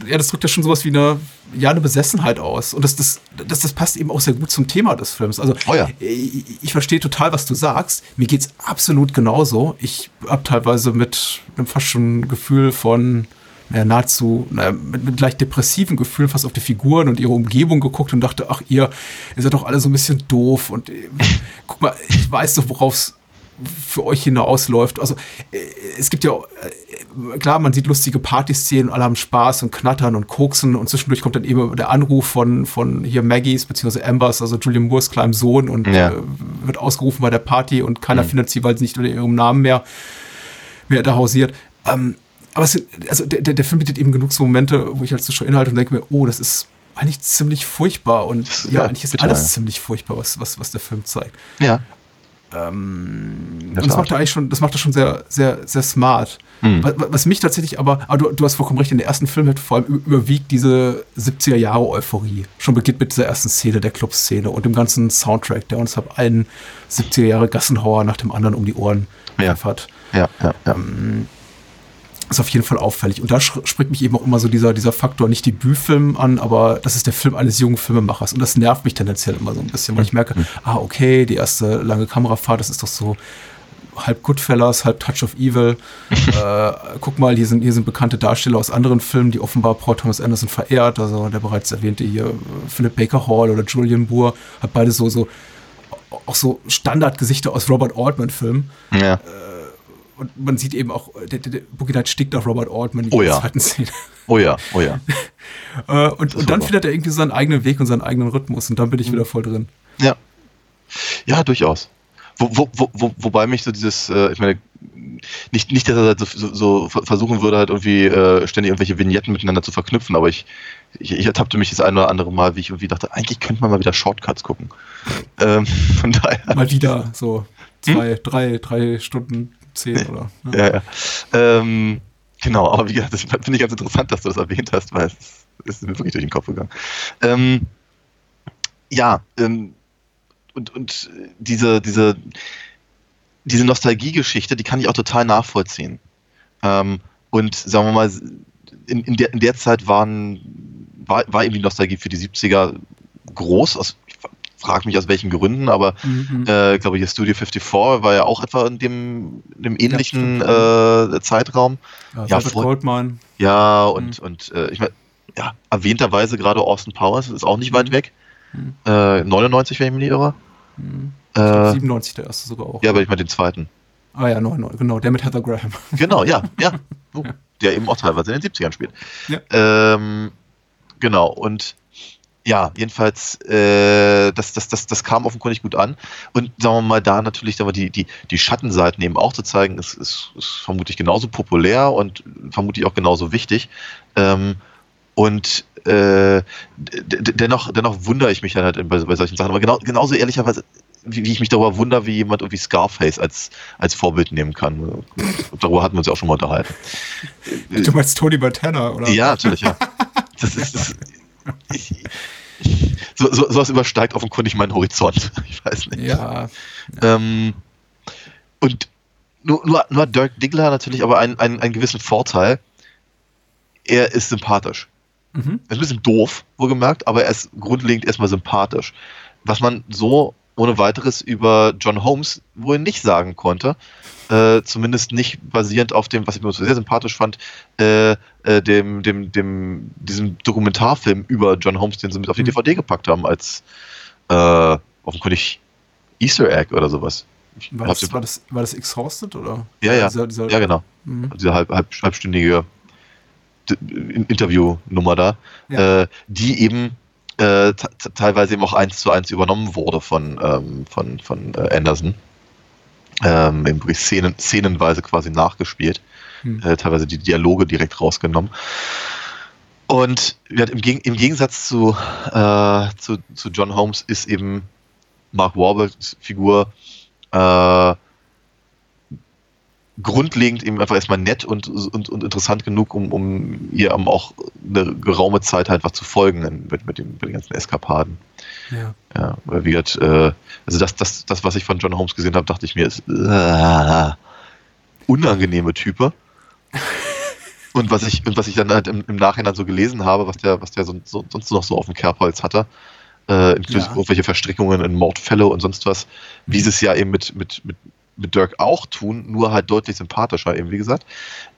ja, 0.07 0.17
das 0.17 0.27
drückt 0.27 0.43
ja 0.43 0.47
schon 0.49 0.63
sowas 0.63 0.85
wie 0.85 0.89
eine, 0.89 1.19
ja, 1.53 1.69
eine 1.69 1.81
Besessenheit 1.81 2.39
aus. 2.39 2.73
Und 2.73 2.83
das, 2.83 2.95
das, 2.95 3.19
das, 3.47 3.59
das 3.59 3.73
passt 3.73 3.97
eben 3.97 4.11
auch 4.11 4.21
sehr 4.21 4.33
gut 4.33 4.51
zum 4.51 4.67
Thema 4.67 4.95
des 4.95 5.11
Films. 5.11 5.39
Also, 5.39 5.53
Oh 5.67 5.73
ja. 5.75 5.89
ich, 5.99 6.43
ich 6.61 6.71
verstehe 6.71 6.99
total, 6.99 7.31
was 7.31 7.45
du 7.45 7.55
sagst. 7.55 8.03
Mir 8.17 8.27
geht's 8.27 8.49
absolut 8.57 9.13
genauso. 9.13 9.75
Ich 9.79 10.09
habe 10.27 10.43
teilweise 10.43 10.91
mit 10.91 11.41
einem 11.57 11.67
fast 11.67 11.87
schon 11.87 12.27
Gefühl 12.27 12.71
von, 12.71 13.27
naja, 13.69 13.85
nahezu, 13.85 14.47
naja, 14.49 14.71
mit, 14.71 15.03
mit 15.03 15.19
leicht 15.19 15.41
depressiven 15.41 15.97
Gefühlen 15.97 16.29
fast 16.29 16.45
auf 16.45 16.53
die 16.53 16.59
Figuren 16.59 17.07
und 17.07 17.19
ihre 17.19 17.31
Umgebung 17.33 17.79
geguckt 17.79 18.13
und 18.13 18.21
dachte, 18.21 18.47
ach, 18.49 18.61
ihr, 18.69 18.89
ihr 19.35 19.43
seid 19.43 19.53
doch 19.53 19.63
alle 19.63 19.79
so 19.79 19.89
ein 19.89 19.91
bisschen 19.91 20.23
doof 20.27 20.69
und 20.69 20.89
äh, 20.89 21.09
guck 21.67 21.81
mal, 21.81 21.93
ich 22.07 22.31
weiß 22.31 22.55
doch, 22.55 22.69
worauf's 22.69 23.15
für 23.65 24.05
euch 24.05 24.23
hinausläuft. 24.23 24.99
Also 24.99 25.15
äh, 25.51 25.57
es 25.97 26.09
gibt 26.09 26.23
ja, 26.23 26.31
äh, 26.33 27.37
klar, 27.39 27.59
man 27.59 27.73
sieht 27.73 27.87
lustige 27.87 28.19
Partyszenen, 28.19 28.89
alle 28.89 29.03
haben 29.03 29.15
Spaß 29.15 29.63
und 29.63 29.71
knattern 29.71 30.15
und 30.15 30.27
koksen 30.27 30.75
und 30.75 30.89
zwischendurch 30.89 31.21
kommt 31.21 31.35
dann 31.35 31.43
eben 31.43 31.75
der 31.75 31.89
Anruf 31.89 32.25
von, 32.27 32.65
von 32.65 33.03
hier 33.03 33.23
Maggies 33.23 33.65
bzw. 33.65 34.03
Ambers, 34.03 34.41
also 34.41 34.57
Julian 34.57 34.83
Moores 34.83 35.09
kleinem 35.09 35.33
Sohn 35.33 35.69
und 35.69 35.87
Ja. 35.87 36.09
äh, 36.09 36.13
wird 36.63 36.77
ausgerufen 36.77 37.21
bei 37.21 37.29
der 37.29 37.39
Party 37.39 37.81
und 37.81 38.01
keiner 38.01 38.23
findet 38.23 38.49
sie, 38.49 38.63
weil 38.63 38.77
sie 38.77 38.83
nicht 38.83 38.97
unter 38.97 39.09
ihrem 39.09 39.35
Namen 39.35 39.61
mehr, 39.61 39.83
mehr 40.87 41.03
da 41.03 41.15
hausiert. 41.15 41.53
Ähm, 41.85 42.15
aber 42.53 42.65
es 42.65 42.81
also 43.09 43.25
der, 43.25 43.53
der, 43.53 43.65
Film 43.65 43.79
bietet 43.79 43.97
eben 43.97 44.11
genug 44.11 44.33
so 44.33 44.43
Momente, 44.43 44.87
wo 44.93 45.03
ich 45.03 45.11
halt 45.11 45.23
so 45.23 45.31
schon 45.31 45.47
inhalte 45.47 45.71
und 45.71 45.77
denke 45.77 45.93
mir, 45.93 46.03
oh, 46.09 46.25
das 46.25 46.39
ist 46.39 46.67
eigentlich 46.95 47.21
ziemlich 47.21 47.65
furchtbar 47.65 48.27
und 48.27 48.65
ja, 48.65 48.71
ja, 48.71 48.85
eigentlich 48.85 49.03
ist 49.03 49.11
bitter, 49.11 49.23
alles 49.23 49.53
ziemlich 49.53 49.79
furchtbar, 49.79 50.17
was, 50.17 50.39
was, 50.39 50.59
was 50.59 50.71
der 50.71 50.81
Film 50.81 51.05
zeigt. 51.05 51.35
Ja. 51.59 51.79
Und 52.51 53.75
das 53.75 53.95
macht 53.95 54.11
er 54.11 54.17
eigentlich 54.17 54.31
schon, 54.31 54.49
das 54.49 54.61
macht 54.61 54.73
er 54.73 54.77
schon 54.79 54.91
sehr, 54.91 55.23
sehr, 55.29 55.59
sehr 55.67 55.83
smart. 55.83 56.39
Hm. 56.61 56.83
Was, 56.83 56.93
was 56.97 57.25
mich 57.25 57.39
tatsächlich 57.39 57.79
aber, 57.79 57.99
aber 58.07 58.17
du, 58.17 58.31
du 58.31 58.43
hast 58.43 58.55
vollkommen 58.55 58.79
recht, 58.79 58.91
in 58.91 58.97
der 58.97 59.07
ersten 59.07 59.27
Filmhälfte 59.27 59.61
vor 59.61 59.77
allem 59.77 60.03
überwiegt 60.05 60.51
diese 60.51 61.05
70er 61.17 61.55
Jahre 61.55 61.87
Euphorie. 61.87 62.45
Schon 62.57 62.73
beginnt 62.75 62.99
mit 62.99 63.11
dieser 63.11 63.25
ersten 63.25 63.49
Szene, 63.49 63.79
der 63.79 63.91
Clubszene 63.91 64.49
und 64.49 64.65
dem 64.65 64.73
ganzen 64.73 65.09
Soundtrack, 65.09 65.67
der 65.69 65.77
uns 65.77 65.97
ab 65.97 66.17
einen 66.17 66.47
70er 66.91 67.25
Jahre 67.25 67.47
Gassenhauer 67.47 68.03
nach 68.03 68.17
dem 68.17 68.31
anderen 68.31 68.55
um 68.55 68.65
die 68.65 68.73
Ohren 68.73 69.07
Ja. 69.37 69.55
pfeffert. 69.55 69.87
Ja, 70.11 70.27
ja, 70.41 70.53
ja. 70.65 70.75
Ist 72.29 72.39
auf 72.39 72.49
jeden 72.49 72.63
Fall 72.65 72.77
auffällig. 72.77 73.21
Und 73.21 73.31
da 73.31 73.39
springt 73.39 73.89
mich 73.89 74.03
eben 74.03 74.15
auch 74.15 74.25
immer 74.25 74.39
so 74.39 74.47
dieser, 74.47 74.73
dieser 74.73 74.91
Faktor, 74.91 75.27
nicht 75.27 75.45
Debütfilm 75.45 76.15
an, 76.15 76.37
aber 76.37 76.79
das 76.83 76.95
ist 76.95 77.07
der 77.07 77.13
Film 77.13 77.35
eines 77.35 77.57
jungen 77.57 77.77
Filmemachers. 77.77 78.33
Und 78.33 78.39
das 78.39 78.55
nervt 78.55 78.85
mich 78.85 78.93
tendenziell 78.93 79.35
immer 79.35 79.55
so 79.55 79.61
ein 79.61 79.67
bisschen, 79.67 79.97
weil 79.97 80.03
ich 80.03 80.13
merke, 80.13 80.35
ah, 80.63 80.75
okay, 80.75 81.25
die 81.25 81.35
erste 81.35 81.77
lange 81.77 82.05
Kamerafahrt, 82.05 82.59
das 82.59 82.69
ist 82.69 82.83
doch 82.83 82.87
so 82.87 83.17
halb 84.05 84.21
Goodfellas, 84.23 84.85
halb 84.85 84.99
Touch 84.99 85.23
of 85.23 85.35
Evil. 85.35 85.77
äh, 86.11 86.71
guck 87.01 87.19
mal, 87.19 87.35
hier 87.35 87.47
sind, 87.47 87.61
hier 87.61 87.73
sind 87.73 87.85
bekannte 87.85 88.17
Darsteller 88.17 88.57
aus 88.57 88.69
anderen 88.71 88.99
Filmen, 88.99 89.31
die 89.31 89.39
offenbar 89.39 89.75
Paul 89.75 89.95
Thomas 89.95 90.21
Anderson 90.21 90.49
verehrt. 90.49 90.99
Also 90.99 91.29
der 91.29 91.39
bereits 91.39 91.71
erwähnte 91.71 92.03
hier 92.03 92.25
äh, 92.25 92.33
Philip 92.67 92.95
Baker 92.95 93.27
Hall 93.27 93.49
oder 93.49 93.63
Julian 93.63 94.07
Moore, 94.09 94.33
hat 94.61 94.73
beide 94.73 94.91
so, 94.91 95.09
so 95.09 95.27
auch 96.25 96.35
so 96.35 96.59
Standardgesichter 96.67 97.53
aus 97.53 97.69
Robert 97.69 97.93
Altman-Filmen. 97.95 98.69
ja. 98.91 99.19
Und 100.19 100.31
man 100.37 100.57
sieht 100.57 100.73
eben 100.73 100.91
auch, 100.91 101.15
äh, 101.15 101.25
der, 101.25 101.39
der, 101.39 101.61
der 101.61 102.05
stickt 102.05 102.35
auf 102.35 102.45
Robert 102.45 102.69
Altman 102.71 103.05
in 103.05 103.13
Oh 103.13 103.21
der 103.21 103.29
ja. 103.29 103.39
zweiten 103.39 103.59
Szene. 103.59 103.87
Oh 104.27 104.37
ja, 104.37 104.57
oh 104.73 104.81
ja. 104.81 104.99
Äh, 105.87 106.09
und, 106.09 106.35
und 106.35 106.49
dann 106.49 106.61
findet 106.61 106.83
er 106.85 106.91
irgendwie 106.91 107.09
seinen 107.11 107.31
eigenen 107.31 107.63
Weg 107.63 107.79
und 107.79 107.85
seinen 107.85 108.01
eigenen 108.01 108.27
Rhythmus 108.29 108.69
und 108.69 108.77
dann 108.79 108.89
bin 108.89 108.99
ich 108.99 109.11
wieder 109.11 109.23
voll 109.23 109.43
drin. 109.43 109.67
Ja. 109.99 110.15
Ja, 111.25 111.43
durchaus. 111.43 111.89
Wo, 112.37 112.49
wo, 112.53 112.69
wo, 112.75 112.89
wo, 112.93 113.15
wobei 113.17 113.47
mich 113.47 113.63
so 113.63 113.71
dieses, 113.71 114.09
äh, 114.09 114.31
ich 114.31 114.39
meine, 114.39 114.57
nicht, 115.51 115.71
nicht, 115.71 115.87
dass 115.87 115.95
er 115.95 116.03
halt 116.05 116.19
so, 116.19 116.25
so, 116.25 116.53
so 116.53 116.89
ver- 116.89 117.03
versuchen 117.03 117.41
würde, 117.41 117.57
halt 117.57 117.69
irgendwie 117.69 118.05
äh, 118.05 118.47
ständig 118.47 118.69
irgendwelche 118.69 118.97
Vignetten 118.97 119.31
miteinander 119.33 119.61
zu 119.61 119.71
verknüpfen, 119.71 120.15
aber 120.15 120.27
ich, 120.29 120.45
ich, 120.99 121.11
ich 121.11 121.25
ertappte 121.25 121.57
mich 121.57 121.69
das 121.69 121.81
ein 121.81 121.97
oder 121.97 122.09
andere 122.09 122.31
Mal, 122.31 122.55
wie 122.55 122.61
ich 122.61 122.69
irgendwie 122.69 122.87
dachte, 122.87 123.13
eigentlich 123.13 123.39
könnte 123.39 123.61
man 123.61 123.71
mal 123.71 123.79
wieder 123.79 123.93
Shortcuts 123.93 124.43
gucken. 124.43 124.69
Ähm, 125.39 125.65
von 125.65 126.11
daher. 126.11 126.55
Mal 126.55 126.71
wieder 126.71 127.09
so 127.13 127.45
zwei, 127.81 128.15
drei, 128.21 128.57
drei 128.57 128.99
Stunden, 128.99 129.53
zehn 129.73 130.05
oder. 130.07 130.31
ne? 130.43 130.57
Ja, 130.57 130.73
ja. 130.73 130.83
Ähm, 131.33 132.01
genau, 132.41 132.71
aber 132.71 132.89
wie 132.89 132.93
gesagt, 132.93 133.13
das 133.13 133.21
finde 133.21 133.53
ich 133.53 133.59
ganz 133.59 133.73
interessant, 133.73 134.11
dass 134.11 134.21
du 134.21 134.29
das 134.29 134.37
erwähnt 134.37 134.71
hast, 134.73 134.93
weil 134.93 135.07
es 135.07 135.45
ist 135.65 135.83
mir 135.83 135.97
wirklich 135.97 136.13
durch 136.13 136.23
den 136.23 136.29
Kopf 136.29 136.47
gegangen. 136.47 136.69
Ähm, 137.21 137.67
ja, 138.91 139.21
ähm, 139.37 139.73
und, 140.53 140.75
und 140.75 141.09
diese, 141.39 141.81
diese, 141.81 142.17
diese 143.45 143.65
Nostalgiegeschichte, 143.65 144.55
die 144.55 144.63
kann 144.63 144.79
ich 144.79 144.87
auch 144.87 144.93
total 144.93 145.25
nachvollziehen. 145.25 145.99
Ähm, 146.63 146.99
und 147.29 147.55
sagen 147.55 147.87
wir 147.87 147.93
mal, 147.93 148.11
in, 148.87 149.03
in, 149.03 149.15
der, 149.15 149.33
in 149.33 149.39
der 149.39 149.55
Zeit 149.55 149.87
waren, 149.87 150.87
war, 151.05 151.23
war 151.27 151.45
eben 151.45 151.53
die 151.53 151.61
Nostalgie 151.61 151.97
für 151.97 152.09
die 152.09 152.17
70er 152.17 152.75
groß. 153.33 153.77
Aus, 153.77 153.97
ich 154.59 154.65
frage 154.65 154.87
mich 154.87 154.97
aus 154.97 155.07
welchen 155.07 155.29
Gründen, 155.29 155.69
aber 155.69 155.93
Mhm. 156.03 156.43
äh, 156.47 156.75
ich 156.75 156.81
glaube, 156.81 156.97
hier 156.97 157.07
Studio 157.07 157.33
54 157.33 157.73
war 158.03 158.13
ja 158.13 158.23
auch 158.23 158.43
etwa 158.43 158.67
in 158.67 158.77
dem, 158.77 159.41
in 159.55 159.63
dem 159.63 159.75
ähnlichen 159.79 160.41
stimmt. 160.41 161.15
äh, 161.15 161.21
Zeitraum. 161.21 161.77
Ja, 162.15 162.25
ja, 162.25 162.39
voll- 162.41 162.63
Goldmine. 162.63 163.17
Ja, 163.37 163.85
und, 163.85 164.19
und 164.19 164.51
äh, 164.53 164.69
ich 164.71 164.79
meine, 164.79 164.91
ja, 165.37 165.53
erwähnterweise 165.69 166.37
gerade 166.37 166.59
Austin 166.59 166.93
Powers 166.93 167.29
ist 167.29 167.43
auch 167.45 167.57
nicht 167.57 167.71
Mhm. 167.71 167.75
weit 167.77 167.91
weg. 167.93 168.11
Äh, 168.85 169.23
99, 169.23 169.79
wenn 169.79 169.87
ich 169.87 169.93
mich 169.93 169.99
nicht 170.01 170.09
irre. 170.11 170.33
Ich 170.77 171.33
glaub, 171.35 171.67
Äh, 171.67 171.71
97 171.73 172.13
der 172.15 172.25
erste 172.25 172.49
sogar 172.49 172.65
auch. 172.67 172.83
ja, 172.83 172.89
aber 172.89 173.01
ich 173.01 173.07
meine 173.07 173.17
den 173.23 173.27
zweiten. 173.29 173.69
Ah 174.13 174.27
ja, 174.27 174.41
99, 174.41 174.77
genau, 174.79 174.99
der 174.99 175.11
mit 175.11 175.23
Heather 175.23 175.41
Graham. 175.41 175.71
Genau, 175.93 176.23
ja, 176.25 176.41
ja. 176.59 176.71
Oh, 177.13 177.23
der 177.61 177.75
eben 177.75 177.87
auch 177.89 177.97
teilweise 177.97 178.33
in 178.33 178.39
den 178.41 178.51
70ern 178.51 178.71
spielt. 178.71 178.91
Ja. 179.29 179.39
Ähm, 179.51 180.31
genau, 180.99 181.27
und 181.27 181.75
ja, 182.49 182.71
jedenfalls, 182.75 183.39
äh, 183.41 184.31
das, 184.31 184.53
das, 184.53 184.67
das, 184.67 184.87
das 184.87 185.03
kam 185.03 185.27
offenkundig 185.27 185.61
gut 185.61 185.75
an. 185.75 185.95
Und 186.33 186.51
sagen 186.57 186.77
wir 186.77 186.81
mal, 186.81 186.99
da 186.99 187.21
natürlich 187.21 187.55
sagen 187.55 187.67
wir, 187.67 187.73
die, 187.73 187.91
die, 187.91 188.07
die 188.31 188.39
Schattenseiten 188.39 189.03
eben 189.03 189.17
auch 189.17 189.33
zu 189.33 189.43
zeigen, 189.43 189.77
ist, 189.77 189.93
ist, 189.93 190.31
ist 190.35 190.61
vermutlich 190.63 190.97
genauso 190.97 191.27
populär 191.27 191.91
und 191.91 192.23
vermutlich 192.49 192.87
auch 192.87 192.95
genauso 192.95 193.31
wichtig. 193.31 193.69
Ähm, 194.15 194.55
und 195.13 195.63
äh, 195.85 196.41
dennoch, 196.87 197.71
dennoch 197.71 197.97
wundere 198.01 198.31
ich 198.31 198.41
mich 198.41 198.53
dann 198.53 198.63
halt 198.63 198.89
bei, 198.89 198.97
bei 198.97 199.15
solchen 199.15 199.37
Sachen. 199.37 199.51
Aber 199.51 199.59
genau, 199.59 199.77
genauso 199.77 200.15
ehrlicherweise, 200.15 200.63
wie, 201.03 201.23
wie 201.23 201.31
ich 201.31 201.39
mich 201.39 201.49
darüber 201.49 201.77
wundere, 201.77 202.07
wie 202.07 202.15
jemand 202.15 202.41
irgendwie 202.41 202.57
Scarface 202.57 203.19
als, 203.19 203.51
als 203.77 203.93
Vorbild 203.93 204.31
nehmen 204.31 204.55
kann. 204.55 205.03
Darüber 205.59 205.83
hatten 205.83 205.93
wir 205.93 205.99
uns 205.99 206.07
ja 206.07 206.13
auch 206.13 206.17
schon 206.17 206.29
mal 206.29 206.33
unterhalten. 206.33 206.73
Du 207.69 207.91
meinst 207.91 208.17
Tony 208.17 208.39
Montana, 208.39 208.89
oder? 208.89 209.07
Ja, 209.07 209.27
natürlich, 209.27 209.61
ja. 209.61 209.77
Das 210.41 210.55
ist, 210.55 210.73
das, 210.73 210.95
ich, 211.73 212.03
so, 213.19 213.33
so, 213.33 213.51
sowas 213.51 213.69
übersteigt 213.69 214.13
offenkundig 214.15 214.55
meinen 214.55 214.73
Horizont. 214.73 215.31
Ich 215.49 215.63
weiß 215.65 215.87
nicht. 215.87 216.03
Ja, 216.03 216.49
Ähm, 217.01 217.53
und 218.59 218.87
nur, 219.43 219.65
nur, 219.65 219.85
nur 219.89 220.01
hat 220.03 220.15
Dirk 220.15 220.39
Diggler 220.39 220.69
natürlich 220.69 221.03
aber 221.03 221.19
einen, 221.19 221.37
einen, 221.39 221.59
einen 221.59 221.73
gewissen 221.73 221.99
Vorteil. 221.99 222.59
Er 223.83 224.13
ist 224.13 224.29
sympathisch. 224.29 224.87
Mhm. 225.33 225.59
Er 225.67 225.71
ist 225.71 225.77
ein 225.77 225.79
bisschen 225.79 226.03
doof, 226.03 226.45
wohlgemerkt, 226.57 227.07
aber 227.07 227.25
er 227.25 227.31
ist 227.31 227.49
grundlegend 227.59 228.05
erstmal 228.05 228.29
sympathisch. 228.29 228.93
Was 229.43 229.59
man 229.59 229.83
so 229.89 230.33
ohne 230.55 230.77
weiteres 230.77 231.21
über 231.21 231.73
John 231.79 232.03
Holmes 232.03 232.41
wohl 232.55 232.79
nicht 232.79 233.01
sagen 233.01 233.35
konnte. 233.35 233.75
Äh, 234.29 234.61
zumindest 234.63 235.11
nicht 235.11 235.39
basierend 235.41 235.93
auf 235.93 236.07
dem, 236.07 236.27
was 236.27 236.35
ich 236.35 236.43
mir 236.43 236.51
sehr 236.51 236.75
sympathisch 236.75 237.15
fand, 237.15 237.37
äh, 237.77 238.15
äh, 238.49 238.61
dem, 238.61 239.03
dem, 239.03 239.31
dem, 239.31 239.91
diesem 239.97 240.37
Dokumentarfilm 240.43 241.25
über 241.27 241.55
John 241.57 241.79
Holmes, 241.79 241.97
den 241.97 242.11
sie 242.11 242.19
mit 242.19 242.29
auf 242.29 242.35
die 242.35 242.41
Mhm. 242.41 242.47
DVD 242.47 242.75
gepackt 242.75 243.07
haben, 243.07 243.25
als 243.25 243.61
äh, 244.29 244.77
offenkundig 245.03 245.59
Easter 246.19 246.49
Egg 246.49 246.73
oder 246.73 246.89
sowas. 246.89 247.25
War 247.71 247.87
das, 247.87 248.11
war, 248.13 248.21
das, 248.21 248.41
war 248.49 248.61
das 248.61 248.73
Exhausted, 248.73 249.35
oder? 249.35 249.65
Ja, 249.81 249.93
ja. 249.93 250.07
Dieser, 250.07 250.27
dieser, 250.27 250.49
ja, 250.49 250.59
genau. 250.59 250.83
Mhm. 251.05 251.29
Diese 251.35 251.53
halb, 251.53 251.69
halb, 251.69 251.87
halbstündige 252.01 252.63
Interviewnummer 254.27 255.15
da, 255.15 255.37
Ja. 255.69 256.01
äh, 256.03 256.07
die 256.27 256.61
eben 256.61 256.91
äh, 257.37 257.73
te- 257.73 257.89
te- 257.97 258.13
teilweise 258.13 258.53
eben 258.53 258.63
auch 258.63 258.73
eins 258.73 258.99
zu 258.99 259.11
eins 259.11 259.31
übernommen 259.31 259.75
wurde 259.75 260.01
von, 260.01 260.39
ähm, 260.41 260.85
von, 260.89 261.19
von 261.19 261.53
äh, 261.55 261.75
Anderson. 261.75 262.15
Ähm, 263.23 263.65
eben 263.67 263.81
Szenen, 263.93 264.35
szenenweise 264.37 265.01
quasi 265.01 265.29
nachgespielt. 265.29 266.01
Hm. 266.41 266.61
Äh, 266.63 266.77
teilweise 266.77 267.07
die 267.07 267.17
Dialoge 267.17 267.65
direkt 267.65 267.99
rausgenommen. 267.99 268.51
Und 269.87 270.37
im, 270.49 270.81
Geg 270.81 271.05
im 271.05 271.15
Gegensatz 271.15 271.67
zu, 271.67 271.95
äh, 272.31 272.87
zu, 272.97 273.17
zu 273.33 273.49
John 273.49 273.75
Holmes 273.75 274.03
ist 274.05 274.27
eben 274.27 274.61
Mark 275.31 275.55
Wahlbergs 275.55 276.15
Figur 276.19 276.71
äh, 277.31 277.95
grundlegend 280.01 280.63
eben 280.63 280.79
einfach 280.79 280.95
erstmal 280.95 281.17
nett 281.17 281.43
und, 281.43 281.67
und, 281.67 282.09
und 282.09 282.23
interessant 282.23 282.63
genug, 282.63 282.93
um, 282.93 283.11
um 283.11 283.69
ihr 283.71 283.93
auch 283.93 284.33
eine 284.63 284.95
geraume 284.95 285.41
Zeit 285.41 285.69
einfach 285.69 285.91
zu 285.91 286.05
folgen 286.05 286.67
mit, 286.69 286.85
mit, 286.85 286.97
den, 286.97 287.13
mit 287.13 287.21
den 287.23 287.33
ganzen 287.33 287.53
Eskapaden. 287.53 288.17
Ja. 288.71 288.93
Ja, 289.15 289.37
weil 289.45 289.65
wie 289.65 289.71
gesagt, 289.71 289.97
äh, 289.97 290.31
also 290.65 290.79
das, 290.79 290.95
das, 290.95 291.25
das, 291.25 291.43
was 291.43 291.55
ich 291.55 291.65
von 291.65 291.79
John 291.79 291.97
Holmes 291.97 292.15
gesehen 292.15 292.35
habe, 292.35 292.45
dachte 292.45 292.65
ich 292.65 292.75
mir, 292.75 292.85
ist 292.85 293.03
äh, 293.09 294.11
unangenehme 295.07 295.73
Type. 295.73 296.13
Und 297.73 297.91
was 297.91 298.03
ich, 298.03 298.25
und 298.25 298.35
was 298.35 298.47
ich 298.47 298.55
dann 298.55 298.69
halt 298.69 298.87
im, 298.87 299.03
im 299.07 299.15
Nachhinein 299.15 299.55
so 299.55 299.63
gelesen 299.63 300.03
habe, 300.03 300.27
was 300.27 300.37
der, 300.37 300.61
was 300.61 300.71
der 300.71 300.85
so, 300.85 300.99
so, 301.03 301.23
sonst 301.29 301.51
noch 301.51 301.63
so 301.63 301.77
auf 301.77 301.85
dem 301.85 301.93
Kerbholz 301.93 302.41
hatte, 302.41 302.65
äh, 303.29 303.55
inklusive 303.55 303.85
Ja. 303.85 303.95
irgendwelche 303.95 304.23
Verstrickungen 304.23 304.81
in 304.81 304.95
Mordfälle 304.95 305.45
und 305.45 305.61
sonst 305.61 305.85
was, 305.85 306.07
wie 306.47 306.59
sie 306.59 306.69
es 306.69 306.81
ja 306.81 306.95
eben 306.95 307.11
mit, 307.11 307.35
mit, 307.35 307.63
mit, 307.63 307.77
mit 308.17 308.35
Dirk 308.35 308.55
auch 308.57 308.85
tun, 308.87 309.31
nur 309.31 309.51
halt 309.51 309.69
deutlich 309.69 309.97
sympathischer, 309.97 310.57
eben 310.57 310.71
wie 310.71 310.77
gesagt. 310.77 311.05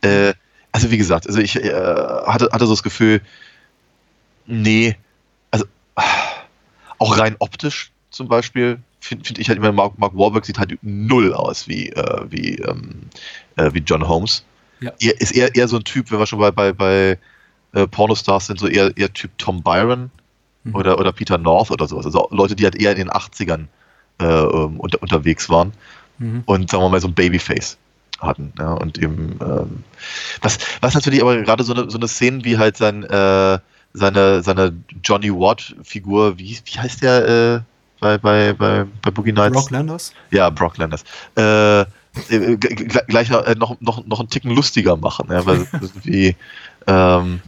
Äh, 0.02 0.34
also 0.74 0.92
wie 0.92 0.98
gesagt, 0.98 1.28
also 1.28 1.40
ich 1.40 1.56
äh, 1.56 1.72
hatte, 1.72 2.50
hatte 2.52 2.66
so 2.66 2.74
das 2.74 2.84
Gefühl, 2.84 3.22
nee, 4.46 4.98
also 5.50 5.66
auch 6.98 7.18
rein 7.18 7.36
optisch 7.40 7.92
zum 8.10 8.28
Beispiel 8.28 8.80
finde 9.00 9.26
find 9.26 9.40
ich 9.40 9.50
halt 9.50 9.58
immer, 9.58 9.72
Mark, 9.72 9.98
Mark 9.98 10.16
Wahlberg 10.16 10.46
sieht 10.46 10.60
halt 10.60 10.78
null 10.82 11.34
aus 11.34 11.68
wie, 11.68 11.90
äh, 11.90 12.26
wie, 12.30 12.56
ähm, 12.58 13.10
äh, 13.56 13.72
wie 13.74 13.80
John 13.80 14.08
Holmes. 14.08 14.46
Ja. 14.82 14.92
Er 15.00 15.22
ist 15.22 15.32
eher, 15.32 15.56
eher 15.56 15.68
so 15.68 15.78
ein 15.78 15.84
Typ, 15.84 16.12
wenn 16.12 16.20
wir 16.20 16.26
schon 16.28 16.40
bei, 16.40 16.52
bei, 16.52 16.74
bei 16.74 17.18
äh, 17.74 17.88
Pornostars 17.88 18.48
sind, 18.48 18.60
so 18.60 18.68
eher, 18.68 18.96
eher 18.98 19.14
Typ 19.14 19.32
Tom 19.38 19.62
Byron 19.64 20.12
Mhm. 20.64 20.76
oder, 20.76 21.00
oder 21.00 21.12
Peter 21.12 21.40
North 21.40 21.72
oder 21.72 21.88
sowas. 21.88 22.06
Also 22.06 22.28
Leute, 22.30 22.56
die 22.56 22.64
halt 22.66 22.76
eher 22.76 22.92
in 22.92 22.98
den 22.98 23.10
80ern 23.10 23.66
äh, 24.22 24.26
ähm, 24.26 24.80
unter, 24.80 25.02
unterwegs 25.02 25.50
waren 25.50 25.74
Mhm. 26.20 26.44
und 26.46 26.70
sagen 26.70 26.84
wir 26.84 26.90
mal 26.90 27.02
so 27.02 27.08
ein 27.08 27.16
Babyface 27.16 27.78
hatten. 28.20 28.54
Ja, 28.60 28.74
und 28.74 29.00
eben, 29.00 29.40
ähm, 29.42 29.84
was, 30.44 30.60
was 30.82 30.94
natürlich 30.94 31.20
aber 31.22 31.42
gerade 31.42 31.64
so 31.64 31.74
eine, 31.74 31.90
so 31.90 31.98
eine 31.98 32.08
Szene 32.08 32.46
wie 32.46 32.60
halt 32.60 32.78
sein, 32.78 33.04
äh, 33.06 33.58
seine, 33.94 34.44
seine 34.44 34.74
Johnny 35.04 35.32
Watt-Figur, 35.32 36.38
wie, 36.38 36.60
wie 36.64 36.80
heißt 36.80 37.02
der 37.02 37.28
äh, 37.28 37.60
bei, 38.00 38.20
bei, 38.20 38.54
bei, 38.54 38.86
bei 39.02 39.10
Boogie 39.10 39.32
Nights? 39.32 39.54
Brock 39.56 39.72
Landers? 39.72 40.14
Ja, 40.30 40.52
Brock 40.52 40.78
Landers. 40.78 41.04
Äh, 41.36 41.86
äh, 42.30 42.58
gleich 42.58 43.30
noch, 43.30 43.46
äh, 43.46 43.56
noch, 43.56 43.80
noch, 43.82 44.06
noch 44.06 44.20
einen 44.20 44.30
Ticken 44.30 44.52
lustiger 44.52 44.98
machen, 44.98 45.28
ja, 45.30 45.46
weil 45.46 45.66
wie, 46.04 46.36
ähm, 46.88 47.42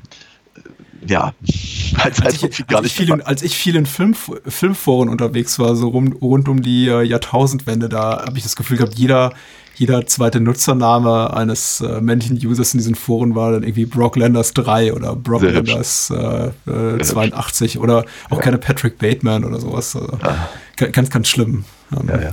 ja, 1.05 1.33
als, 1.97 2.21
als, 2.21 2.41
ich, 2.43 2.67
gar 2.67 2.77
als, 2.79 2.87
ich 2.87 2.93
viel 2.93 3.09
in, 3.09 3.21
als 3.21 3.41
ich 3.41 3.55
viel 3.57 3.75
in 3.75 3.85
Film, 3.85 4.15
Filmforen 4.47 5.09
unterwegs 5.09 5.59
war, 5.59 5.75
so 5.75 5.89
rum, 5.89 6.13
rund 6.13 6.47
um 6.47 6.61
die 6.61 6.87
äh, 6.87 7.01
Jahrtausendwende, 7.03 7.89
da 7.89 8.23
habe 8.25 8.37
ich 8.37 8.43
das 8.43 8.55
Gefühl 8.55 8.77
gehabt, 8.77 8.95
jeder, 8.97 9.33
jeder 9.75 10.05
zweite 10.05 10.39
Nutzername 10.39 11.33
eines 11.35 11.81
äh, 11.81 11.99
männlichen 11.99 12.37
Users 12.37 12.73
in 12.73 12.77
diesen 12.77 12.95
Foren 12.95 13.35
war 13.35 13.51
dann 13.51 13.63
irgendwie 13.63 13.85
Brock 13.85 14.15
Landers 14.15 14.53
3 14.53 14.93
oder 14.93 15.15
Brock 15.15 15.41
Sehr. 15.41 15.51
Landers 15.51 16.09
äh, 16.11 16.47
äh, 16.47 16.51
hübsch. 16.93 17.07
82 17.07 17.79
oder 17.79 18.05
auch 18.29 18.39
keine 18.39 18.59
Patrick 18.59 18.97
Bateman 18.99 19.43
oder 19.43 19.59
sowas. 19.59 19.95
Also, 19.95 20.17
ga- 20.77 20.87
Ganz, 20.87 21.09
ganz 21.09 21.27
schlimm. 21.27 21.65
Ähm, 21.91 22.07
Ja, 22.07 22.21
ja. 22.21 22.31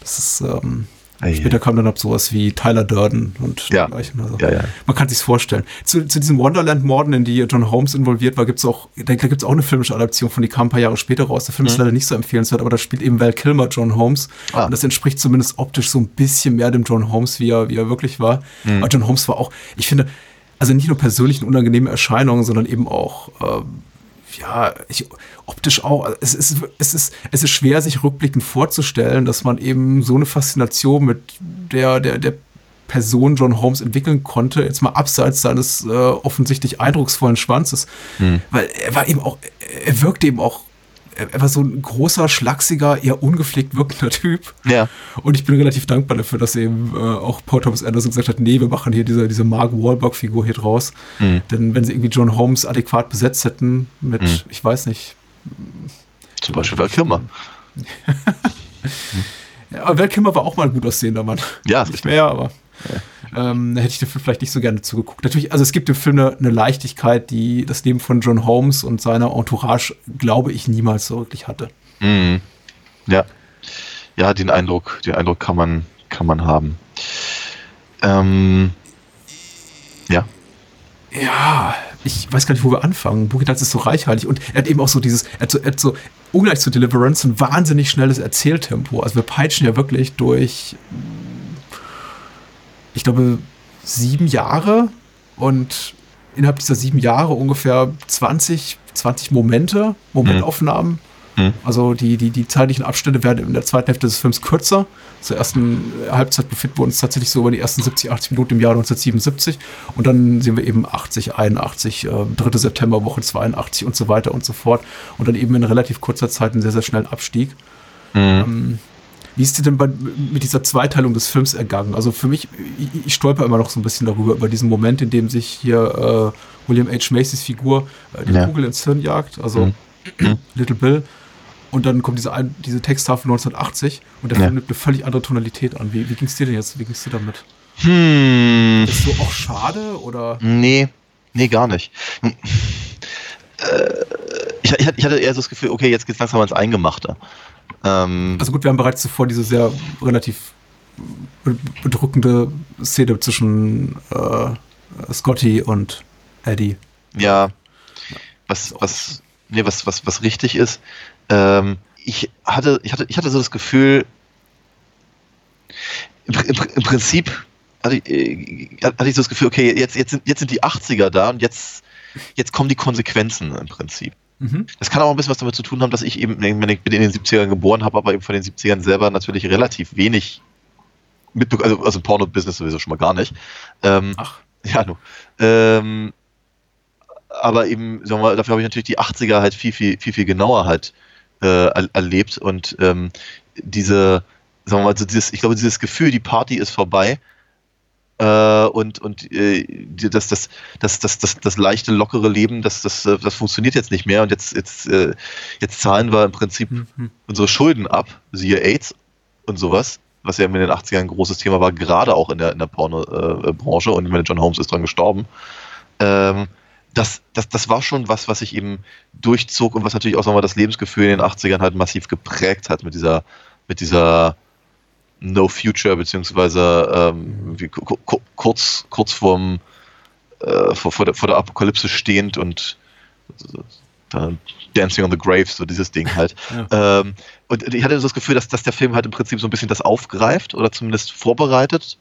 Das 0.00 0.18
ist, 0.18 0.40
ähm, 0.40 0.86
Ei, 1.20 1.34
später 1.34 1.58
kam 1.58 1.74
dann 1.74 1.86
ab 1.88 1.98
sowas 1.98 2.32
wie 2.32 2.52
Tyler 2.52 2.84
Durden 2.84 3.34
und 3.40 3.68
Ja. 3.70 3.86
dergleichen. 3.86 4.20
Also, 4.20 4.36
Ja, 4.38 4.52
ja. 4.52 4.60
Man 4.86 4.94
kann 4.96 5.08
sich's 5.08 5.20
vorstellen. 5.22 5.64
Zu, 5.84 6.06
zu 6.06 6.20
diesen 6.20 6.38
Wonderland-Morden, 6.38 7.12
in 7.12 7.24
die 7.24 7.40
John 7.40 7.70
Holmes 7.70 7.94
involviert 7.94 8.36
war, 8.36 8.46
gibt's 8.46 8.64
auch, 8.64 8.88
da, 8.96 9.14
da 9.14 9.26
gibt's 9.28 9.42
auch 9.42 9.50
eine 9.52 9.62
filmische 9.62 9.94
Adaption 9.94 10.30
von, 10.30 10.42
die 10.42 10.48
kam 10.48 10.68
ein 10.68 10.70
paar 10.70 10.80
Jahre 10.80 10.96
später 10.96 11.24
raus. 11.24 11.46
Der 11.46 11.54
Film 11.54 11.66
ist 11.66 11.76
leider 11.78 11.90
nicht 11.92 12.06
so 12.06 12.14
empfehlenswert, 12.14 12.60
aber 12.60 12.70
da 12.70 12.78
spielt 12.78 13.02
eben 13.02 13.18
Val 13.18 13.32
Kilmer 13.32 13.68
John 13.68 13.96
Holmes. 13.96 14.28
Ah. 14.52 14.66
Und 14.66 14.70
das 14.70 14.84
entspricht 14.84 15.18
zumindest 15.18 15.58
optisch 15.58 15.90
so 15.90 15.98
ein 15.98 16.06
bisschen 16.06 16.54
mehr 16.56 16.70
dem 16.70 16.84
John 16.84 17.10
Holmes, 17.10 17.40
wie 17.40 17.50
er, 17.50 17.68
wie 17.68 17.76
er 17.76 17.88
wirklich 17.88 18.20
war. 18.20 18.42
Aber 18.78 18.86
John 18.88 19.06
Holmes 19.06 19.28
war 19.28 19.38
auch, 19.38 19.50
ich 19.76 19.88
finde, 19.88 20.06
also 20.60 20.72
nicht 20.74 20.88
nur 20.88 20.98
persönlich 20.98 21.38
eine 21.38 21.46
unangenehme 21.48 21.90
Erscheinung, 21.90 22.42
sondern 22.44 22.66
eben 22.66 22.86
auch, 22.88 23.30
ähm, 23.40 23.82
ja, 24.36 24.74
ich, 24.88 25.08
optisch 25.46 25.84
auch. 25.84 26.08
Es 26.20 26.34
ist, 26.34 26.56
es, 26.78 26.94
ist, 26.94 27.14
es 27.30 27.42
ist 27.42 27.50
schwer, 27.50 27.80
sich 27.82 28.02
rückblickend 28.02 28.44
vorzustellen, 28.44 29.24
dass 29.24 29.44
man 29.44 29.58
eben 29.58 30.02
so 30.02 30.16
eine 30.16 30.26
Faszination 30.26 31.04
mit 31.04 31.22
der, 31.40 32.00
der, 32.00 32.18
der 32.18 32.34
Person 32.88 33.36
John 33.36 33.60
Holmes 33.60 33.80
entwickeln 33.80 34.24
konnte, 34.24 34.62
jetzt 34.62 34.82
mal 34.82 34.90
abseits 34.90 35.42
seines 35.42 35.84
äh, 35.84 35.88
offensichtlich 35.88 36.80
eindrucksvollen 36.80 37.36
Schwanzes. 37.36 37.86
Weil 38.50 38.68
er 38.82 38.94
war 38.94 39.06
eben 39.06 39.20
auch, 39.20 39.38
er 39.84 40.02
wirkte 40.02 40.26
eben 40.26 40.40
auch, 40.40 40.62
war 41.32 41.48
so 41.48 41.60
ein 41.60 41.82
großer, 41.82 42.28
schlachsiger, 42.28 43.02
eher 43.02 43.22
ungepflegt 43.22 43.76
wirkender 43.76 44.10
Typ. 44.10 44.54
Ja. 44.64 44.88
Und 45.22 45.36
ich 45.36 45.44
bin 45.44 45.56
relativ 45.56 45.86
dankbar 45.86 46.16
dafür, 46.16 46.38
dass 46.38 46.56
eben 46.56 46.92
äh, 46.94 46.98
auch 46.98 47.40
Paul 47.44 47.60
Thomas 47.60 47.84
Anderson 47.84 48.10
gesagt 48.10 48.28
hat, 48.28 48.40
nee, 48.40 48.60
wir 48.60 48.68
machen 48.68 48.92
hier 48.92 49.04
diese, 49.04 49.28
diese 49.28 49.44
Mark 49.44 49.72
Wahlberg-Figur 49.72 50.44
hier 50.44 50.54
draus. 50.54 50.92
Denn 51.50 51.74
wenn 51.74 51.84
sie 51.84 51.92
irgendwie 51.92 52.10
John 52.10 52.36
Holmes 52.36 52.64
adäquat 52.64 53.08
besetzt 53.08 53.44
hätten 53.44 53.88
mit, 54.00 54.46
ich 54.48 54.62
weiß 54.62 54.86
nicht, 54.86 55.16
Zum 56.40 56.54
Beispiel 56.54 56.78
Val 56.78 56.88
Kilmer. 56.88 57.20
ja, 59.70 59.98
Val 59.98 60.08
Kilmer 60.08 60.34
war 60.34 60.42
auch 60.42 60.56
mal 60.56 60.64
ein 60.64 60.72
gut 60.72 60.86
aussehender 60.86 61.22
Mann. 61.22 61.40
Ja, 61.66 61.84
nicht 61.84 62.04
mehr, 62.04 62.24
aber 62.24 62.50
ähm, 63.36 63.74
da 63.74 63.80
hätte 63.80 63.92
ich 63.92 63.98
dem 63.98 64.08
Film 64.08 64.22
vielleicht 64.22 64.40
nicht 64.40 64.50
so 64.50 64.60
gerne 64.60 64.82
zugeguckt. 64.82 65.24
Natürlich, 65.24 65.52
also 65.52 65.62
es 65.62 65.72
gibt 65.72 65.88
im 65.88 65.94
Film 65.94 66.18
eine, 66.18 66.36
eine 66.38 66.50
Leichtigkeit, 66.50 67.30
die 67.30 67.66
das 67.66 67.84
Leben 67.84 68.00
von 68.00 68.20
John 68.20 68.46
Holmes 68.46 68.84
und 68.84 69.00
seiner 69.00 69.34
Entourage, 69.34 69.94
glaube 70.18 70.52
ich, 70.52 70.68
niemals 70.68 71.06
so 71.06 71.18
wirklich 71.18 71.48
hatte. 71.48 71.68
Mhm. 72.00 72.40
Ja. 73.06 73.24
Ja, 74.16 74.34
den 74.34 74.50
Eindruck, 74.50 75.00
den 75.04 75.14
Eindruck 75.14 75.40
kann 75.40 75.56
man, 75.56 75.86
kann 76.08 76.26
man 76.26 76.44
haben. 76.44 76.76
Ähm, 78.02 78.70
ja. 80.08 80.24
Ja, 81.10 81.74
ich 82.04 82.30
weiß 82.30 82.46
gar 82.46 82.54
nicht, 82.54 82.64
wo 82.64 82.70
wir 82.70 82.84
anfangen. 82.84 83.28
Nights 83.32 83.62
ist 83.62 83.70
so 83.70 83.78
reichhaltig 83.78 84.28
und 84.28 84.40
er 84.52 84.58
hat 84.58 84.68
eben 84.68 84.80
auch 84.80 84.88
so 84.88 85.00
dieses, 85.00 85.24
er 85.24 85.40
hat 85.40 85.50
so, 85.50 85.58
er 85.58 85.66
hat 85.66 85.80
so 85.80 85.96
ungleich 86.32 86.60
zu 86.60 86.70
Deliverance 86.70 87.26
ein 87.26 87.38
wahnsinnig 87.40 87.90
schnelles 87.90 88.18
Erzähltempo. 88.18 89.00
Also 89.00 89.16
wir 89.16 89.22
peitschen 89.22 89.66
ja 89.66 89.76
wirklich 89.76 90.12
durch, 90.12 90.76
ich 92.98 93.04
glaube, 93.04 93.38
sieben 93.84 94.26
Jahre 94.26 94.88
und 95.36 95.94
innerhalb 96.34 96.58
dieser 96.58 96.74
sieben 96.74 96.98
Jahre 96.98 97.32
ungefähr 97.32 97.92
20, 98.08 98.76
20 98.92 99.30
Momente, 99.30 99.94
Momentaufnahmen. 100.12 100.98
Mhm. 101.36 101.52
Also 101.62 101.94
die, 101.94 102.16
die, 102.16 102.30
die 102.30 102.48
zeitlichen 102.48 102.84
Abstände 102.84 103.22
werden 103.22 103.46
in 103.46 103.52
der 103.52 103.64
zweiten 103.64 103.86
Hälfte 103.86 104.08
des 104.08 104.18
Films 104.18 104.42
kürzer. 104.42 104.86
Zur 105.20 105.36
ersten 105.36 105.92
Halbzeit 106.10 106.48
befinden 106.48 106.78
wir 106.78 106.84
uns 106.84 106.98
tatsächlich 106.98 107.30
so 107.30 107.38
über 107.38 107.52
die 107.52 107.60
ersten 107.60 107.82
70, 107.82 108.10
80 108.10 108.32
Minuten 108.32 108.54
im 108.54 108.60
Jahr 108.60 108.72
1977. 108.72 109.60
Und 109.94 110.08
dann 110.08 110.40
sehen 110.40 110.56
wir 110.56 110.66
eben 110.66 110.84
80, 110.84 111.36
81, 111.36 112.06
äh, 112.06 112.10
3. 112.36 112.58
September, 112.58 113.04
Woche 113.04 113.20
82 113.20 113.86
und 113.86 113.94
so 113.94 114.08
weiter 114.08 114.34
und 114.34 114.44
so 114.44 114.52
fort. 114.52 114.82
Und 115.18 115.28
dann 115.28 115.36
eben 115.36 115.54
in 115.54 115.62
relativ 115.62 116.00
kurzer 116.00 116.28
Zeit 116.28 116.52
einen 116.52 116.62
sehr, 116.62 116.72
sehr 116.72 116.82
schnellen 116.82 117.06
Abstieg. 117.06 117.50
Mhm. 118.14 118.20
Ähm, 118.20 118.78
wie 119.38 119.44
ist 119.44 119.56
dir 119.56 119.62
denn 119.62 119.76
bei, 119.76 119.86
mit 119.86 120.42
dieser 120.42 120.64
Zweiteilung 120.64 121.14
des 121.14 121.28
Films 121.28 121.54
ergangen? 121.54 121.94
Also 121.94 122.10
für 122.10 122.26
mich, 122.26 122.48
ich, 122.76 123.06
ich, 123.06 123.14
stolper 123.14 123.44
immer 123.44 123.56
noch 123.56 123.70
so 123.70 123.78
ein 123.78 123.84
bisschen 123.84 124.08
darüber, 124.08 124.34
über 124.34 124.48
diesen 124.48 124.68
Moment, 124.68 125.00
in 125.00 125.10
dem 125.10 125.28
sich 125.28 125.46
hier 125.46 126.34
äh, 126.34 126.68
William 126.68 126.88
H. 126.88 127.14
Macys 127.14 127.42
Figur 127.42 127.86
äh, 128.14 128.24
die 128.24 128.32
ja. 128.32 128.46
Kugel 128.46 128.64
ins 128.64 128.82
Hirn 128.82 129.00
jagt, 129.00 129.40
also 129.40 129.72
mhm. 130.18 130.38
Little 130.56 130.74
Bill. 130.74 131.04
Und 131.70 131.86
dann 131.86 132.02
kommt 132.02 132.18
diese, 132.18 132.32
diese 132.64 132.82
Texttafel 132.82 133.30
1980 133.30 134.00
und 134.22 134.32
der 134.32 134.38
ja. 134.38 134.44
Film 134.46 134.56
nimmt 134.56 134.68
eine 134.68 134.74
völlig 134.74 135.06
andere 135.06 135.22
Tonalität 135.22 135.80
an. 135.80 135.92
Wie, 135.92 136.10
wie 136.10 136.14
ging 136.14 136.26
es 136.26 136.34
dir 136.34 136.46
denn 136.46 136.56
jetzt? 136.56 136.76
Wie 136.80 136.84
ging 136.84 136.94
es 136.94 137.04
dir 137.04 137.10
damit? 137.10 137.44
Hm. 137.76 138.86
Ist 138.88 139.04
so 139.04 139.12
auch 139.22 139.30
schade 139.30 140.02
oder? 140.02 140.38
Nee, 140.40 140.88
nee, 141.32 141.46
gar 141.46 141.68
nicht. 141.68 141.92
Hm. 142.22 142.32
Äh, 143.58 143.88
ich, 144.64 144.72
ich, 144.96 145.04
hatte 145.04 145.18
eher 145.18 145.32
so 145.32 145.38
das 145.38 145.48
Gefühl, 145.48 145.70
okay, 145.70 145.90
jetzt 145.90 146.06
geht 146.06 146.16
es 146.16 146.18
langsam 146.18 146.40
ans 146.40 146.52
Eingemachte. 146.52 147.16
Ähm, 147.84 148.36
also 148.40 148.52
gut, 148.52 148.64
wir 148.64 148.70
haben 148.70 148.76
bereits 148.76 149.02
zuvor 149.02 149.26
diese 149.26 149.44
sehr 149.44 149.72
relativ 150.02 150.52
bedrückende 151.82 152.50
Szene 152.82 153.18
zwischen 153.20 153.96
äh, 154.10 155.12
Scotty 155.12 155.62
und 155.62 156.02
Eddie. 156.44 156.76
Ja, 157.16 157.50
was, 158.48 158.74
was, 158.78 159.22
nee, 159.48 159.64
was, 159.64 159.86
was, 159.86 160.06
was 160.06 160.22
richtig 160.22 160.56
ist, 160.56 160.80
ähm, 161.28 161.78
ich, 161.96 162.30
hatte, 162.44 162.80
ich, 162.82 162.92
hatte, 162.92 163.06
ich 163.08 163.16
hatte 163.16 163.30
so 163.30 163.38
das 163.38 163.50
Gefühl, 163.50 164.06
im, 166.26 166.34
im, 166.34 166.56
im 166.74 166.82
Prinzip 166.82 167.30
hatte 167.84 167.96
ich, 167.96 168.08
äh, 168.08 168.68
hatte 168.82 169.08
ich 169.08 169.14
so 169.14 169.20
das 169.20 169.28
Gefühl, 169.28 169.48
okay, 169.48 169.78
jetzt, 169.78 169.94
jetzt, 169.94 170.10
sind, 170.10 170.22
jetzt 170.26 170.40
sind 170.40 170.50
die 170.50 170.62
80er 170.62 171.10
da 171.10 171.30
und 171.30 171.42
jetzt, 171.42 171.84
jetzt 172.34 172.52
kommen 172.52 172.68
die 172.68 172.74
Konsequenzen 172.74 173.54
im 173.54 173.66
Prinzip. 173.66 174.14
Mhm. 174.38 174.66
Das 174.78 174.90
kann 174.90 175.02
auch 175.02 175.10
ein 175.10 175.16
bisschen 175.16 175.30
was 175.30 175.38
damit 175.38 175.56
zu 175.56 175.62
tun 175.62 175.82
haben, 175.82 175.90
dass 175.90 176.02
ich 176.02 176.20
eben, 176.20 176.40
wenn 176.40 176.68
ich 176.68 176.80
bin 176.80 176.92
in 176.92 177.02
den 177.02 177.10
70ern 177.10 177.48
geboren 177.48 177.84
habe, 177.84 177.98
aber 177.98 178.12
eben 178.12 178.22
von 178.22 178.34
den 178.34 178.42
70ern 178.42 178.82
selber 178.82 179.10
natürlich 179.10 179.46
relativ 179.46 179.96
wenig 179.96 180.42
mitbekommen, 181.34 181.72
also, 181.72 181.84
also 181.84 182.00
Porno-Business 182.00 182.58
sowieso 182.58 182.78
schon 182.78 182.90
mal 182.90 182.96
gar 182.96 183.14
nicht. 183.14 183.34
Ähm, 183.82 184.14
Ach. 184.16 184.38
Ja, 184.64 184.84
nur. 184.84 184.98
Ähm, 185.38 186.12
aber 187.28 187.66
eben, 187.66 188.04
sagen 188.04 188.20
wir 188.20 188.28
mal, 188.28 188.36
dafür 188.36 188.52
habe 188.52 188.62
ich 188.62 188.66
natürlich 188.66 188.86
die 188.86 188.98
80er 188.98 189.40
halt 189.40 189.54
viel, 189.54 189.72
viel, 189.72 189.98
viel, 189.98 190.12
viel 190.12 190.24
genauer 190.24 190.66
halt 190.66 190.92
äh, 191.42 191.68
erlebt 191.92 192.38
und 192.38 192.76
ähm, 192.80 193.10
diese, 193.56 194.24
sagen 194.64 194.82
wir 194.82 194.84
mal, 194.84 194.96
so 194.96 195.04
dieses, 195.04 195.32
ich 195.32 195.40
glaube, 195.40 195.54
dieses 195.54 195.78
Gefühl, 195.78 196.10
die 196.10 196.20
Party 196.20 196.56
ist 196.56 196.70
vorbei, 196.70 197.18
äh, 198.18 198.64
und, 198.66 198.98
und 198.98 199.30
äh, 199.32 199.64
das, 200.10 200.28
das, 200.28 200.48
das, 200.80 200.98
das, 200.98 201.18
das, 201.18 201.38
das 201.38 201.56
leichte, 201.56 201.92
lockere 201.92 202.28
Leben, 202.28 202.62
das, 202.62 202.82
das, 202.82 203.06
äh, 203.06 203.16
das 203.18 203.34
funktioniert 203.34 203.74
jetzt 203.74 203.90
nicht 203.90 204.06
mehr 204.06 204.22
und 204.22 204.30
jetzt, 204.30 204.54
jetzt, 204.56 204.88
äh, 204.88 205.14
jetzt 205.60 205.80
zahlen 205.80 206.12
wir 206.12 206.24
im 206.24 206.32
Prinzip 206.32 206.70
mhm. 206.70 207.10
unsere 207.28 207.46
Schulden 207.46 207.86
ab, 207.86 208.20
siehe 208.32 208.60
AIDS 208.60 208.94
und 209.46 209.58
sowas, 209.58 210.00
was 210.24 210.38
ja 210.38 210.46
in 210.46 210.52
den 210.52 210.70
80ern 210.70 211.00
ein 211.00 211.06
großes 211.08 211.38
Thema 211.38 211.60
war, 211.60 211.70
gerade 211.72 212.14
auch 212.14 212.30
in 212.30 212.38
der, 212.38 212.52
in 212.52 212.58
der 212.58 212.66
Porno-Branche 212.66 213.92
und 213.92 214.04
ich 214.04 214.10
meine, 214.10 214.24
John 214.24 214.40
Holmes 214.40 214.58
ist 214.58 214.72
dran 214.72 214.82
gestorben. 214.82 215.26
Ähm, 216.00 216.48
das, 216.94 217.22
das, 217.34 217.48
das 217.48 217.68
war 217.68 217.82
schon 217.82 218.08
was, 218.08 218.26
was 218.26 218.40
sich 218.40 218.56
eben 218.56 218.80
durchzog 219.12 219.76
und 219.76 219.84
was 219.84 219.94
natürlich 219.94 220.16
auch 220.16 220.26
wir, 220.26 220.42
das 220.42 220.56
Lebensgefühl 220.56 221.04
in 221.04 221.10
den 221.10 221.20
80ern 221.20 221.60
halt 221.60 221.76
massiv 221.76 222.08
geprägt 222.08 222.68
hat 222.68 222.82
mit 222.82 222.94
dieser, 222.94 223.22
mit 223.68 223.78
dieser 223.78 224.36
No 225.20 225.48
Future, 225.48 225.96
beziehungsweise 225.96 227.16
ähm, 227.16 227.56
kurz, 228.36 228.86
kurz 228.88 229.12
vorm, 229.12 229.60
äh, 230.40 230.74
vor, 230.74 230.92
vor, 230.92 231.04
der, 231.04 231.14
vor 231.14 231.26
der 231.26 231.36
Apokalypse 231.36 231.88
stehend 231.88 232.38
und 232.38 232.76
äh, 234.14 234.28
Dancing 234.74 235.04
on 235.04 235.10
the 235.10 235.18
Graves, 235.18 235.56
so 235.56 235.64
dieses 235.64 235.90
Ding 235.90 236.14
halt. 236.14 236.34
Ja. 236.50 237.00
Ähm, 237.00 237.14
und 237.48 237.74
ich 237.74 237.82
hatte 237.82 237.98
so 237.98 238.06
das 238.06 238.14
Gefühl, 238.14 238.34
dass, 238.34 238.48
dass 238.48 238.62
der 238.62 238.72
Film 238.72 238.94
halt 238.94 239.06
im 239.06 239.10
Prinzip 239.10 239.40
so 239.40 239.46
ein 239.46 239.50
bisschen 239.50 239.68
das 239.68 239.80
aufgreift 239.80 240.54
oder 240.54 240.70
zumindest 240.70 241.12
vorbereitet. 241.12 241.98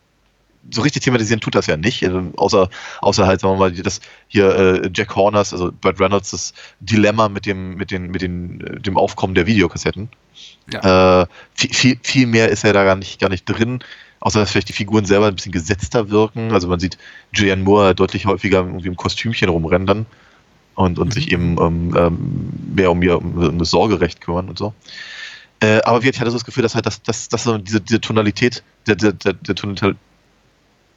So 0.72 0.82
richtig 0.82 1.04
thematisieren 1.04 1.40
tut 1.40 1.56
das 1.56 1.68
ja 1.68 1.78
nicht, 1.78 2.04
äh, 2.04 2.12
außer, 2.36 2.70
außer 3.02 3.26
halt, 3.26 3.40
sagen 3.40 3.54
wir 3.54 3.60
mal, 3.60 3.72
das 3.72 4.02
hier 4.28 4.56
äh, 4.56 4.90
Jack 4.94 5.16
Horners, 5.16 5.54
also 5.54 5.72
Brad 5.72 6.00
Reynolds, 6.00 6.32
das 6.32 6.54
Dilemma 6.80 7.30
mit 7.30 7.46
dem, 7.46 7.76
mit 7.76 7.92
den, 7.92 8.12
mit 8.12 8.22
den, 8.22 8.62
äh, 8.62 8.80
dem 8.80 8.98
Aufkommen 8.98 9.36
der 9.36 9.48
Videokassetten. 9.48 10.10
Ja. 10.72 11.22
Äh, 11.22 11.28
viel, 11.56 11.74
viel, 11.74 12.00
viel 12.04 12.28
mehr 12.28 12.50
ist 12.50 12.64
ja 12.64 12.74
da 12.74 12.84
gar 12.84 12.96
nicht, 12.96 13.20
gar 13.20 13.30
nicht 13.30 13.46
drin, 13.46 13.84
außer 14.20 14.40
dass 14.40 14.52
vielleicht 14.52 14.70
die 14.70 14.74
Figuren 14.74 15.06
selber 15.06 15.28
ein 15.28 15.36
bisschen 15.36 15.52
gesetzter 15.52 16.10
wirken. 16.10 16.52
Also 16.52 16.68
man 16.68 16.80
sieht 16.80 16.98
Julianne 17.34 17.64
Moore 17.64 17.96
deutlich 17.96 18.26
häufiger 18.26 18.60
irgendwie 18.60 18.88
im 18.88 18.98
Kostümchen 18.98 19.50
rumrennen 19.50 20.06
und, 20.76 21.00
und 21.00 21.08
mhm. 21.08 21.12
sich 21.12 21.32
eben 21.32 21.58
ähm, 21.60 21.96
ähm, 21.98 22.50
mehr 22.76 22.92
um 22.92 23.02
ihr 23.02 23.18
um, 23.18 23.38
um 23.38 23.58
das 23.58 23.72
Sorgerecht 23.72 24.22
kümmern 24.22 24.50
und 24.50 24.58
so. 24.58 24.74
Äh, 25.60 25.82
aber 25.84 26.04
wir 26.04 26.12
hatten 26.12 26.30
so 26.30 26.36
das 26.36 26.46
Gefühl, 26.46 26.64
dass 26.64 26.76
halt 26.76 26.86
das, 26.86 27.02
das, 27.02 27.30
das 27.30 27.50
diese, 27.64 27.82
diese 27.82 28.00
Tonalität, 28.00 28.64
der, 28.86 28.96
der, 28.96 29.14
der, 29.14 29.34
der 29.34 29.56
Tonalität, 29.56 29.96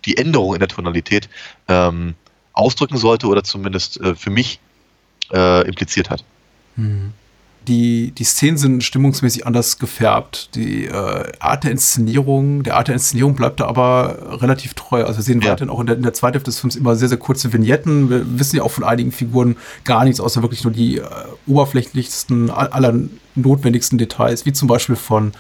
die 0.05 0.17
Änderung 0.17 0.55
in 0.55 0.61
der 0.61 0.69
Tonalität 0.69 1.29
ähm, 1.69 2.15
ausdrücken 2.53 2.97
sollte 2.97 3.27
oder 3.27 3.45
zumindest 3.45 4.01
äh, 4.01 4.15
für 4.15 4.31
mich 4.31 4.61
äh, 5.33 5.67
impliziert 5.67 6.11
hat. 6.11 6.25
Mhm 6.77 7.13
die, 7.69 8.13
die 8.13 8.25
Szenen 8.25 8.57
sind 8.57 8.83
stimmungsmäßig 8.83 9.47
anders 9.47 9.79
gefärbt. 9.79 10.55
Die 10.55 10.87
äh, 10.87 11.33
Art 11.39 11.65
der 11.65 11.71
Inszenierung, 11.71 12.63
der 12.63 12.77
Art 12.77 12.89
der 12.89 12.95
Inszenierung 12.95 13.35
bleibt 13.35 13.61
da 13.61 13.67
aber 13.67 14.41
relativ 14.41 14.75
treu. 14.75 15.05
Also 15.05 15.19
wir 15.19 15.25
sehen 15.25 15.41
ja. 15.41 15.51
weiterhin 15.51 15.71
auch 15.71 15.81
in 15.81 15.87
der, 15.87 15.97
in 15.97 16.03
der 16.03 16.15
zweiten 16.15 16.35
Hälfte 16.35 16.51
des 16.51 16.59
Films 16.59 16.77
immer 16.77 16.97
sehr, 16.97 17.09
sehr 17.09 17.19
kurze 17.19 17.53
Vignetten. 17.53 18.09
Wir 18.09 18.39
wissen 18.39 18.57
ja 18.57 18.63
auch 18.63 18.71
von 18.71 18.85
einigen 18.85 19.13
Figuren 19.13 19.57
gar 19.85 20.05
nichts, 20.05 20.21
außer 20.21 20.43
wirklich 20.43 20.65
nur 20.65 20.73
die 20.73 20.99
äh, 20.99 21.05
oberflächlichsten, 21.47 22.51
aller 22.51 22.95
notwendigsten 23.35 23.99
Details, 23.99 24.47
wie 24.47 24.53
zum 24.53 24.67
Beispiel 24.67 24.97
von 24.97 25.33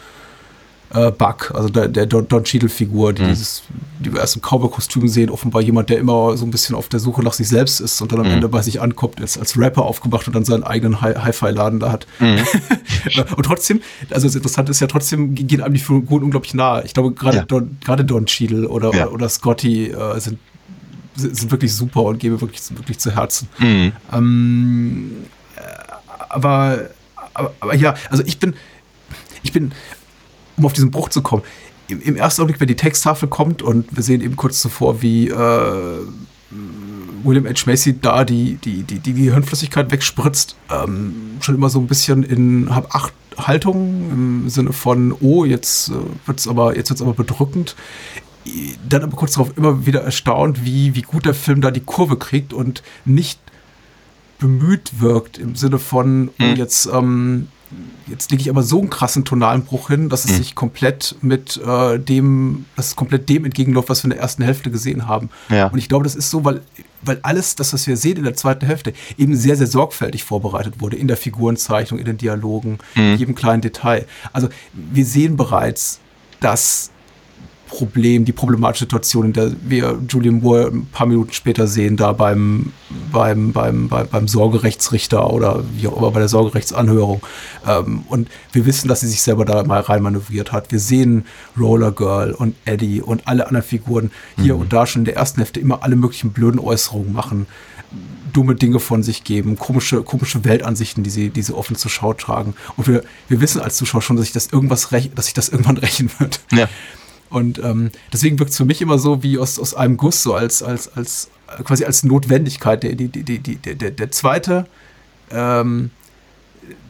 äh, 0.93 1.11
Buck, 1.12 1.53
also 1.55 1.68
der, 1.68 1.88
der 1.88 2.07
Don, 2.07 2.26
Don 2.26 2.43
Cheadle-Figur, 2.43 3.12
die 3.12 3.22
mhm. 3.22 3.28
dieses, 3.28 3.62
die 4.01 4.12
wir 4.12 4.20
erst 4.20 4.36
im 4.36 4.43
Cowboy-Kostüm 4.43 5.07
sehen, 5.09 5.30
offenbar 5.30 5.62
jemand, 5.62 5.88
der 5.88 5.99
immer 5.99 6.36
so 6.36 6.45
ein 6.45 6.51
bisschen 6.51 6.74
auf 6.74 6.88
der 6.88 6.99
Suche 6.99 7.22
nach 7.22 7.32
sich 7.32 7.49
selbst 7.49 7.80
ist 7.80 8.01
und 8.01 8.11
dann 8.11 8.20
am 8.20 8.26
mhm. 8.26 8.34
Ende 8.34 8.49
bei 8.49 8.62
sich 8.62 8.80
ankommt, 8.80 9.20
ist 9.20 9.38
als 9.38 9.57
Rapper 9.57 9.82
aufgemacht 9.82 10.26
und 10.26 10.34
dann 10.34 10.45
seinen 10.45 10.64
eigenen 10.64 11.01
Hi-Fi-Laden 11.01 11.80
da 11.80 11.93
hat. 11.93 12.07
Mhm. 12.18 12.38
und 13.36 13.45
trotzdem, 13.45 13.80
also 14.11 14.26
das 14.26 14.34
Interessante 14.34 14.72
ist 14.72 14.80
ja 14.80 14.88
trotzdem, 14.88 15.34
gehen 15.34 15.62
einem 15.62 15.74
die 15.74 15.80
Figuren 15.80 16.24
unglaublich 16.24 16.55
nah. 16.55 16.82
Ich 16.84 16.93
glaube, 16.93 17.12
gerade 17.12 17.38
ja. 17.38 17.45
Don, 17.45 17.78
gerade 17.84 18.05
Don 18.05 18.26
Cheadle 18.26 18.68
oder, 18.68 18.93
ja. 18.95 19.09
oder, 19.09 19.28
Scotty 19.28 19.91
äh, 19.91 20.18
sind 20.20 20.38
sind 21.16 21.51
wirklich 21.51 21.74
super 21.74 22.03
und 22.03 22.18
geben 22.18 22.41
wirklich, 22.41 22.62
wirklich 22.70 22.99
zu 22.99 23.14
Herzen. 23.14 23.49
Mhm. 23.59 23.93
Ähm, 24.12 25.11
äh, 25.57 25.61
aber, 26.30 26.88
aber, 27.34 27.53
aber 27.61 27.74
ja, 27.74 27.95
also 28.09 28.22
ich 28.24 28.38
bin, 28.38 28.55
ich 29.43 29.53
bin 29.53 29.72
um 30.61 30.66
auf 30.66 30.72
diesen 30.72 30.90
Bruch 30.90 31.08
zu 31.08 31.22
kommen. 31.22 31.42
Im, 31.88 32.00
im 32.02 32.16
ersten 32.16 32.42
Augenblick, 32.42 32.61
wenn 32.61 32.68
die 32.68 32.76
Texttafel 32.76 33.28
kommt 33.28 33.62
und 33.62 33.96
wir 33.96 34.02
sehen 34.02 34.20
eben 34.20 34.36
kurz 34.36 34.61
zuvor, 34.61 35.02
wie 35.02 35.28
äh, 35.28 35.98
William 37.24 37.46
H. 37.46 37.64
Macy 37.66 38.00
da 38.00 38.24
die, 38.24 38.56
die, 38.56 38.82
die, 38.82 38.98
die 38.98 39.14
Gehirnflüssigkeit 39.14 39.90
wegspritzt, 39.90 40.56
ähm, 40.70 41.36
schon 41.40 41.54
immer 41.54 41.68
so 41.68 41.80
ein 41.80 41.86
bisschen 41.86 42.22
in 42.22 42.74
hab 42.74 42.94
acht 42.94 43.12
Haltung 43.36 44.11
im 44.11 44.48
Sinne 44.50 44.72
von, 44.72 45.14
oh, 45.20 45.44
jetzt 45.44 45.88
äh, 45.88 45.94
wird's 46.26 46.46
aber, 46.46 46.76
jetzt 46.76 46.90
wird's 46.90 47.02
aber 47.02 47.14
bedrückend. 47.14 47.74
Dann 48.88 49.02
aber 49.02 49.16
kurz 49.16 49.34
darauf 49.34 49.56
immer 49.56 49.86
wieder 49.86 50.02
erstaunt, 50.02 50.64
wie, 50.64 50.94
wie 50.94 51.02
gut 51.02 51.26
der 51.26 51.34
Film 51.34 51.61
da 51.61 51.70
die 51.70 51.80
Kurve 51.80 52.16
kriegt 52.16 52.52
und 52.52 52.82
nicht 53.04 53.38
bemüht 54.38 55.00
wirkt 55.00 55.38
im 55.38 55.54
Sinne 55.54 55.78
von, 55.78 56.30
oh, 56.40 56.44
jetzt 56.56 56.86
ähm, 56.86 57.48
jetzt 58.06 58.30
lege 58.30 58.42
ich 58.42 58.50
aber 58.50 58.62
so 58.62 58.80
einen 58.80 58.90
krassen 58.90 59.24
tonalen 59.24 59.64
Bruch 59.64 59.88
hin, 59.88 60.08
dass 60.08 60.24
es 60.24 60.32
mhm. 60.32 60.36
sich 60.36 60.54
komplett 60.54 61.16
mit 61.20 61.56
äh, 61.64 61.98
dem, 61.98 62.66
dass 62.76 62.88
es 62.88 62.96
komplett 62.96 63.28
dem 63.28 63.44
entgegenläuft, 63.44 63.88
was 63.88 64.02
wir 64.02 64.06
in 64.06 64.10
der 64.10 64.20
ersten 64.20 64.42
Hälfte 64.42 64.70
gesehen 64.70 65.06
haben. 65.06 65.30
Ja. 65.48 65.66
Und 65.66 65.78
ich 65.78 65.88
glaube, 65.88 66.04
das 66.04 66.14
ist 66.14 66.30
so, 66.30 66.44
weil, 66.44 66.62
weil 67.02 67.20
alles, 67.22 67.54
das, 67.54 67.72
was 67.72 67.86
wir 67.86 67.96
sehen 67.96 68.16
in 68.16 68.24
der 68.24 68.34
zweiten 68.34 68.66
Hälfte, 68.66 68.92
eben 69.16 69.36
sehr, 69.36 69.56
sehr 69.56 69.66
sorgfältig 69.66 70.24
vorbereitet 70.24 70.80
wurde 70.80 70.96
in 70.96 71.08
der 71.08 71.16
Figurenzeichnung, 71.16 72.00
in 72.00 72.06
den 72.06 72.18
Dialogen, 72.18 72.78
mhm. 72.94 73.02
in 73.12 73.18
jedem 73.18 73.34
kleinen 73.34 73.62
Detail. 73.62 74.06
Also 74.32 74.48
wir 74.72 75.04
sehen 75.04 75.36
bereits, 75.36 76.00
dass 76.40 76.90
Problem, 77.70 78.24
die 78.24 78.32
problematische 78.32 78.84
Situation, 78.84 79.26
in 79.26 79.32
der 79.32 79.52
wir 79.62 79.98
Julian 80.08 80.40
Moore 80.40 80.70
ein 80.72 80.86
paar 80.86 81.06
Minuten 81.06 81.32
später 81.32 81.66
sehen, 81.66 81.96
da 81.96 82.12
beim, 82.12 82.72
beim, 83.12 83.52
beim, 83.52 83.88
beim, 83.88 84.08
beim 84.08 84.28
Sorgerechtsrichter 84.28 85.32
oder 85.32 85.62
wie 85.76 85.86
auch 85.86 85.96
immer 85.96 86.10
bei 86.10 86.20
der 86.20 86.28
Sorgerechtsanhörung. 86.28 87.22
Ähm, 87.66 88.02
und 88.08 88.28
wir 88.52 88.66
wissen, 88.66 88.88
dass 88.88 89.00
sie 89.00 89.08
sich 89.08 89.22
selber 89.22 89.44
da 89.44 89.62
mal 89.62 89.80
reinmanövriert 89.80 90.52
hat. 90.52 90.72
Wir 90.72 90.80
sehen 90.80 91.24
Roller 91.58 91.92
Girl 91.92 92.32
und 92.32 92.56
Eddie 92.64 93.00
und 93.00 93.26
alle 93.26 93.46
anderen 93.46 93.66
Figuren 93.66 94.10
hier 94.36 94.56
und 94.56 94.72
da 94.72 94.86
schon 94.86 95.02
in 95.02 95.06
der 95.06 95.16
ersten 95.16 95.40
Hälfte 95.40 95.60
immer 95.60 95.82
alle 95.82 95.96
möglichen 95.96 96.32
blöden 96.32 96.60
Äußerungen 96.60 97.12
machen 97.12 97.46
dumme 98.32 98.54
Dinge 98.54 98.78
von 98.78 99.02
sich 99.02 99.24
geben, 99.24 99.56
komische, 99.56 100.02
komische 100.02 100.44
Weltansichten, 100.44 101.02
die 101.02 101.10
sie, 101.10 101.30
die 101.30 101.42
sie 101.42 101.52
offen 101.52 101.76
zur 101.76 101.90
Schau 101.90 102.12
tragen. 102.14 102.54
Und 102.76 102.86
wir, 102.86 103.02
wir 103.28 103.40
wissen 103.40 103.60
als 103.60 103.76
Zuschauer 103.76 104.02
schon, 104.02 104.16
dass 104.16 104.26
sich 104.26 104.32
das 104.32 104.48
irgendwas 104.48 104.92
rech, 104.92 105.10
dass 105.14 105.26
sich 105.26 105.34
das 105.34 105.48
irgendwann 105.50 105.76
rächen 105.76 106.10
wird. 106.18 106.40
Ja. 106.52 106.68
Und 107.30 107.58
ähm, 107.62 107.90
deswegen 108.12 108.38
wirkt 108.38 108.50
es 108.50 108.56
für 108.56 108.64
mich 108.64 108.82
immer 108.82 108.98
so 108.98 109.22
wie 109.22 109.38
aus, 109.38 109.58
aus 109.58 109.74
einem 109.74 109.96
Guss, 109.96 110.22
so 110.22 110.34
als, 110.34 110.62
als, 110.62 110.88
als 110.96 111.30
quasi 111.64 111.84
als 111.84 112.02
Notwendigkeit. 112.02 112.82
Der, 112.82 112.94
die, 112.94 113.08
die, 113.08 113.22
die, 113.22 113.38
die, 113.38 113.56
der, 113.56 113.90
der 113.92 114.10
zweite, 114.10 114.66
ähm, 115.30 115.90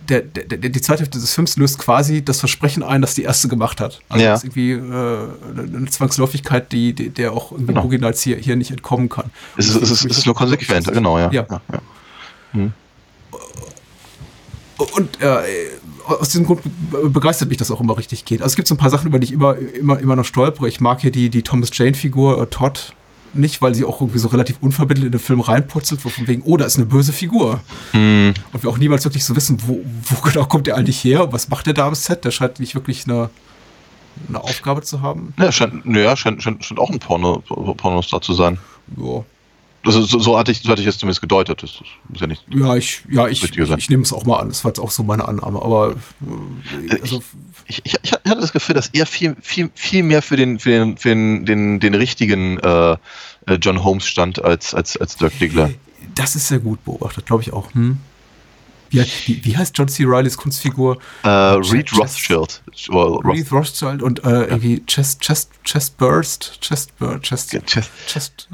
der, 0.08 0.22
der, 0.22 0.44
der, 0.44 0.70
die 0.70 0.80
zweite 0.80 1.00
Hälfte 1.00 1.18
des 1.20 1.34
Films 1.34 1.56
löst 1.56 1.78
quasi 1.78 2.24
das 2.24 2.40
Versprechen 2.40 2.82
ein, 2.82 3.00
das 3.02 3.14
die 3.14 3.22
erste 3.22 3.48
gemacht 3.48 3.80
hat. 3.80 4.00
Also 4.08 4.24
Ja. 4.24 4.32
das 4.32 4.42
ist 4.44 4.56
irgendwie 4.56 4.72
äh, 4.72 5.72
eine 5.76 5.86
Zwangsläufigkeit, 5.88 6.72
die, 6.72 6.94
die, 6.94 7.10
der 7.10 7.32
auch 7.32 7.52
irgendwie 7.52 7.74
Genau. 7.74 7.86
Nights 8.08 8.22
hier, 8.22 8.36
hier 8.38 8.56
nicht 8.56 8.70
entkommen 8.70 9.08
kann. 9.08 9.30
Es 9.56 9.68
ist, 9.68 9.76
es 9.76 9.90
ist, 9.90 10.04
es 10.06 10.18
ist 10.18 10.26
nur 10.26 10.34
konsequent, 10.34 10.90
genau, 10.92 11.18
ja. 11.18 11.30
Ja. 11.30 11.46
ja, 11.50 11.60
ja. 12.54 12.70
Und 14.94 15.20
äh, 15.20 15.42
aus 16.18 16.30
diesem 16.30 16.46
Grund 16.46 16.62
be- 16.90 17.08
begeistert 17.10 17.48
mich 17.48 17.58
das 17.58 17.70
auch 17.70 17.80
immer 17.80 17.96
richtig 17.96 18.24
geht. 18.24 18.42
Also 18.42 18.52
es 18.52 18.56
gibt 18.56 18.68
so 18.68 18.74
ein 18.74 18.78
paar 18.78 18.90
Sachen, 18.90 19.06
über 19.06 19.18
die 19.18 19.26
ich 19.26 19.32
immer, 19.32 19.56
immer, 19.56 19.98
immer 19.98 20.16
noch 20.16 20.24
stolpere. 20.24 20.68
Ich 20.68 20.80
mag 20.80 21.00
hier 21.00 21.10
die, 21.10 21.30
die 21.30 21.42
Thomas 21.42 21.70
Jane-Figur, 21.72 22.42
äh, 22.42 22.46
Todd, 22.46 22.94
nicht, 23.32 23.62
weil 23.62 23.76
sie 23.76 23.84
auch 23.84 24.00
irgendwie 24.00 24.18
so 24.18 24.26
relativ 24.26 24.56
unvermittelt 24.60 25.06
in 25.06 25.12
den 25.12 25.20
Film 25.20 25.38
reinputzelt, 25.38 26.04
wo 26.04 26.08
von 26.08 26.26
wegen, 26.26 26.42
oh, 26.42 26.56
da 26.56 26.64
ist 26.64 26.78
eine 26.78 26.86
böse 26.86 27.12
Figur. 27.12 27.60
Hm. 27.92 28.34
Und 28.52 28.62
wir 28.62 28.70
auch 28.70 28.78
niemals 28.78 29.04
wirklich 29.04 29.24
so 29.24 29.36
wissen, 29.36 29.58
wo, 29.66 29.80
wo 30.02 30.20
genau 30.28 30.46
kommt 30.46 30.66
der 30.66 30.76
eigentlich 30.76 31.04
her 31.04 31.24
und 31.24 31.32
was 31.32 31.48
macht 31.48 31.66
der 31.66 31.74
da 31.74 31.86
am 31.86 31.94
Set. 31.94 32.24
Der 32.24 32.32
scheint 32.32 32.58
nicht 32.58 32.74
wirklich 32.74 33.04
eine, 33.06 33.30
eine 34.28 34.42
Aufgabe 34.42 34.82
zu 34.82 35.00
haben. 35.00 35.32
Ja, 35.38 35.52
scheint, 35.52 35.86
naja, 35.86 36.16
scheint, 36.16 36.42
scheint, 36.42 36.64
scheint 36.64 36.80
auch 36.80 36.90
ein 36.90 36.98
Porno, 36.98 37.40
Pornostar 37.76 38.20
zu 38.20 38.34
sein. 38.34 38.58
Ja, 38.96 39.22
Also, 39.84 40.02
so, 40.02 40.18
so, 40.18 40.38
hatte 40.38 40.52
ich, 40.52 40.60
so 40.60 40.68
hatte 40.68 40.82
ich 40.82 40.88
es 40.88 40.98
zumindest 40.98 41.22
gedeutet. 41.22 41.62
Das 41.62 41.70
ist 41.70 42.20
ja 42.20 42.26
nicht. 42.26 42.44
ja 42.50 42.76
ich, 42.76 43.02
ja, 43.10 43.28
ich, 43.28 43.42
ich, 43.42 43.58
ich 43.58 43.90
nehme 43.90 44.02
es 44.02 44.12
auch 44.12 44.24
mal 44.24 44.38
an. 44.38 44.48
Das 44.48 44.62
war 44.64 44.70
jetzt 44.70 44.78
auch 44.78 44.90
so 44.90 45.02
meine 45.02 45.26
Annahme. 45.26 45.62
Aber 45.62 45.94
äh, 46.90 47.00
also, 47.00 47.22
Ich, 47.66 47.80
ich, 47.84 47.94
ich 48.02 48.12
hatte 48.12 48.40
das 48.40 48.52
Gefühl, 48.52 48.74
dass 48.74 48.88
er 48.88 49.06
viel, 49.06 49.36
viel, 49.40 49.70
viel 49.74 50.02
mehr 50.02 50.22
für 50.22 50.36
den, 50.36 50.58
für 50.58 50.70
den, 50.70 50.96
für 50.96 51.10
den, 51.10 51.46
den, 51.46 51.80
den 51.80 51.94
richtigen 51.94 52.58
äh, 52.58 52.96
äh, 53.46 53.54
John 53.60 53.84
Holmes 53.84 54.06
stand 54.06 54.42
als, 54.44 54.74
als, 54.74 54.96
als 54.96 55.16
Dirk 55.16 55.38
Diggler. 55.38 55.70
das 56.14 56.34
ist 56.36 56.48
sehr 56.48 56.58
gut 56.58 56.84
beobachtet, 56.84 57.26
glaube 57.26 57.42
ich 57.42 57.52
auch. 57.52 57.72
Hm? 57.74 57.98
Wie, 58.90 59.04
wie, 59.26 59.44
wie 59.44 59.56
heißt 59.56 59.76
John 59.78 59.88
C. 59.88 60.04
Rileys 60.04 60.36
Kunstfigur? 60.36 60.98
Äh, 61.22 61.28
Reed 61.28 61.92
Rothschild. 61.96 62.60
Reed 62.88 63.52
Rothschild 63.52 64.02
und 64.02 64.24
äh, 64.24 64.44
irgendwie 64.44 64.84
Chest, 64.86 65.20
Chest, 65.20 65.50
Chest 65.64 65.96
Burst, 65.96 66.60
Chest 66.60 66.96
Burst, 66.98 67.22
Chest, 67.22 67.52
Ja, 67.52 67.60
Chest. 67.60 67.90
Chest. 68.06 68.48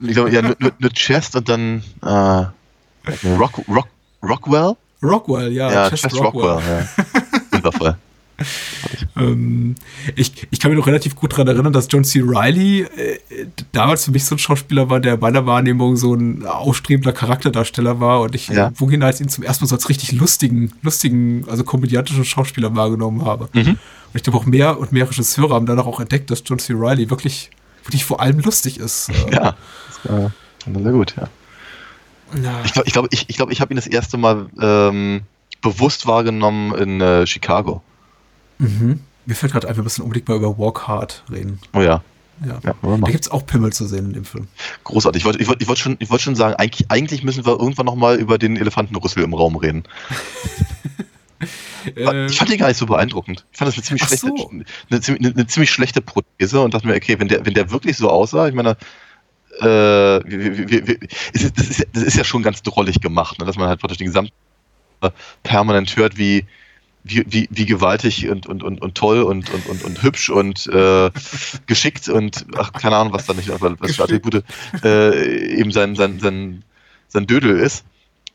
Ich 0.00 0.12
glaube, 0.14 0.30
ja, 0.30 0.42
nur, 0.42 0.56
nur, 0.58 0.72
nur 0.78 0.90
Chest 0.90 1.34
und 1.36 1.48
dann 1.48 1.82
äh, 2.02 2.06
Rock, 3.36 3.60
Rock, 3.68 3.88
Rockwell? 4.22 4.76
Rockwell, 5.02 5.52
ja, 5.52 5.70
Ja, 5.72 5.88
Chest, 5.90 6.04
Chest 6.04 6.16
Rockwell. 6.16 6.50
Rockwell. 6.50 6.88
ja. 6.96 7.04
Wundervoll. 7.52 7.96
Ähm, 9.16 9.74
ich, 10.14 10.46
ich 10.50 10.60
kann 10.60 10.70
mich 10.70 10.78
noch 10.78 10.86
relativ 10.86 11.16
gut 11.16 11.32
daran 11.32 11.48
erinnern, 11.48 11.72
dass 11.72 11.88
John 11.90 12.04
C. 12.04 12.20
Riley 12.20 12.82
äh, 12.82 13.18
damals 13.72 14.04
für 14.04 14.12
mich 14.12 14.24
so 14.24 14.36
ein 14.36 14.38
Schauspieler 14.38 14.88
war, 14.88 15.00
der 15.00 15.14
in 15.14 15.20
meiner 15.20 15.44
Wahrnehmung 15.46 15.96
so 15.96 16.14
ein 16.14 16.46
ausstrebender 16.46 17.12
Charakterdarsteller 17.12 18.00
war 18.00 18.20
und 18.20 18.34
ich 18.34 18.48
Ja. 18.48 18.70
Boogie 18.70 18.96
Nights 18.96 19.20
ihn 19.20 19.28
zum 19.28 19.44
ersten 19.44 19.64
Mal 19.64 19.68
so 19.68 19.74
als 19.74 19.88
richtig 19.88 20.12
lustigen, 20.12 20.72
lustigen, 20.82 21.44
also 21.48 21.64
komödiantischen 21.64 22.24
Schauspieler 22.24 22.74
wahrgenommen 22.76 23.24
habe. 23.24 23.48
Mhm. 23.52 23.70
Und 23.70 23.78
ich 24.14 24.22
glaube 24.22 24.38
auch 24.38 24.46
mehr 24.46 24.78
und 24.78 24.92
mehr 24.92 25.08
Regisseure 25.10 25.54
haben 25.54 25.66
danach 25.66 25.86
auch 25.86 26.00
entdeckt, 26.00 26.30
dass 26.30 26.42
John 26.44 26.58
C. 26.58 26.72
Riley 26.74 27.10
wirklich, 27.10 27.50
wirklich 27.84 28.04
vor 28.04 28.20
allem 28.20 28.38
lustig 28.40 28.78
ist. 28.78 29.10
Ja, 29.32 29.56
das 30.04 30.74
war 30.74 30.82
sehr 30.82 30.92
gut, 30.92 31.14
ja. 31.16 31.28
ja. 32.40 32.60
Ich 32.64 32.72
glaube, 32.72 32.86
ich, 32.86 32.92
glaub, 32.92 33.08
ich, 33.10 33.28
ich, 33.28 33.36
glaub, 33.36 33.50
ich 33.50 33.60
habe 33.60 33.72
ihn 33.72 33.76
das 33.76 33.86
erste 33.86 34.16
Mal 34.16 34.46
ähm, 34.60 35.22
bewusst 35.60 36.06
wahrgenommen 36.06 36.74
in 36.74 37.00
äh, 37.00 37.26
Chicago. 37.26 37.82
Mhm. 38.58 39.00
Mir 39.26 39.34
fällt 39.34 39.52
gerade 39.52 39.68
ein, 39.68 39.76
wir 39.76 39.82
müssen 39.84 40.02
unbedingt 40.02 40.28
mal 40.28 40.36
über 40.36 40.58
Walk 40.58 40.88
Hard 40.88 41.22
reden. 41.30 41.58
Oh 41.74 41.80
ja, 41.80 42.02
Ja. 42.44 42.58
ja 42.64 42.74
wir 42.82 42.98
Da 42.98 43.10
gibt 43.10 43.24
es 43.24 43.30
auch 43.30 43.44
Pimmel 43.46 43.72
zu 43.72 43.86
sehen 43.86 44.06
in 44.06 44.12
dem 44.14 44.24
Film. 44.24 44.48
großartig. 44.84 45.20
Ich 45.20 45.24
wollte 45.26 45.38
ich 45.40 45.48
wollt, 45.48 45.60
ich 45.62 45.68
wollt 45.68 45.78
schon, 45.78 45.96
ich 45.98 46.10
wollt 46.10 46.22
schon 46.22 46.34
sagen, 46.34 46.54
eigentlich, 46.54 46.90
eigentlich 46.90 47.22
müssen 47.24 47.44
wir 47.44 47.52
irgendwann 47.52 47.86
nochmal 47.86 48.16
über 48.16 48.38
den 48.38 48.56
Elefantenrüssel 48.56 49.22
im 49.22 49.34
Raum 49.34 49.56
reden. 49.56 49.84
ich 51.94 52.38
fand 52.38 52.50
den 52.50 52.58
gar 52.58 52.68
nicht 52.68 52.76
so 52.78 52.86
beeindruckend. 52.86 53.44
Ich 53.52 53.58
fand 53.58 53.68
das 53.68 53.74
eine 53.76 53.84
ziemlich, 53.84 54.02
schlechte, 54.04 54.26
so. 54.26 54.50
eine, 54.50 54.64
eine, 54.90 55.28
eine 55.34 55.46
ziemlich 55.46 55.70
schlechte 55.70 56.00
Prothese 56.00 56.60
und 56.60 56.74
dachte 56.74 56.86
mir, 56.86 56.94
okay, 56.96 57.18
wenn 57.20 57.28
der, 57.28 57.44
wenn 57.46 57.54
der 57.54 57.70
wirklich 57.70 57.96
so 57.96 58.10
aussah, 58.10 58.48
ich 58.48 58.54
meine, 58.54 58.76
äh, 59.60 59.66
wie, 59.66 60.98
es 61.34 61.42
ist, 61.44 61.58
das, 61.58 61.66
ist, 61.68 61.78
ja- 61.80 61.86
das 61.92 62.02
ist 62.02 62.16
ja 62.16 62.24
schon 62.24 62.42
ganz 62.42 62.62
drollig 62.62 63.00
gemacht, 63.00 63.38
ne? 63.38 63.46
dass 63.46 63.56
man 63.56 63.68
halt 63.68 63.80
praktisch 63.80 63.98
den 63.98 64.08
gesamten 64.08 64.32
äh, 65.00 65.10
permanent 65.42 65.96
hört, 65.96 66.18
wie, 66.18 66.44
wie, 67.08 67.24
wie, 67.28 67.48
wie 67.50 67.66
gewaltig 67.66 68.28
und, 68.28 68.46
und, 68.46 68.62
und, 68.62 68.80
und 68.80 68.94
toll 68.94 69.22
und, 69.22 69.50
und, 69.50 69.66
und, 69.66 69.84
und 69.84 70.02
hübsch 70.02 70.30
und 70.30 70.66
äh, 70.68 71.10
geschickt 71.66 72.08
und 72.08 72.46
ach, 72.56 72.72
keine 72.72 72.96
Ahnung, 72.96 73.12
was 73.12 73.26
da 73.26 73.34
nicht, 73.34 73.48
was 73.48 73.96
für. 73.96 74.04
Attribute 74.04 74.44
äh, 74.84 75.58
eben 75.58 75.72
sein, 75.72 75.96
sein, 75.96 76.20
sein, 76.20 76.64
sein 77.08 77.26
Dödel 77.26 77.58
ist. 77.58 77.84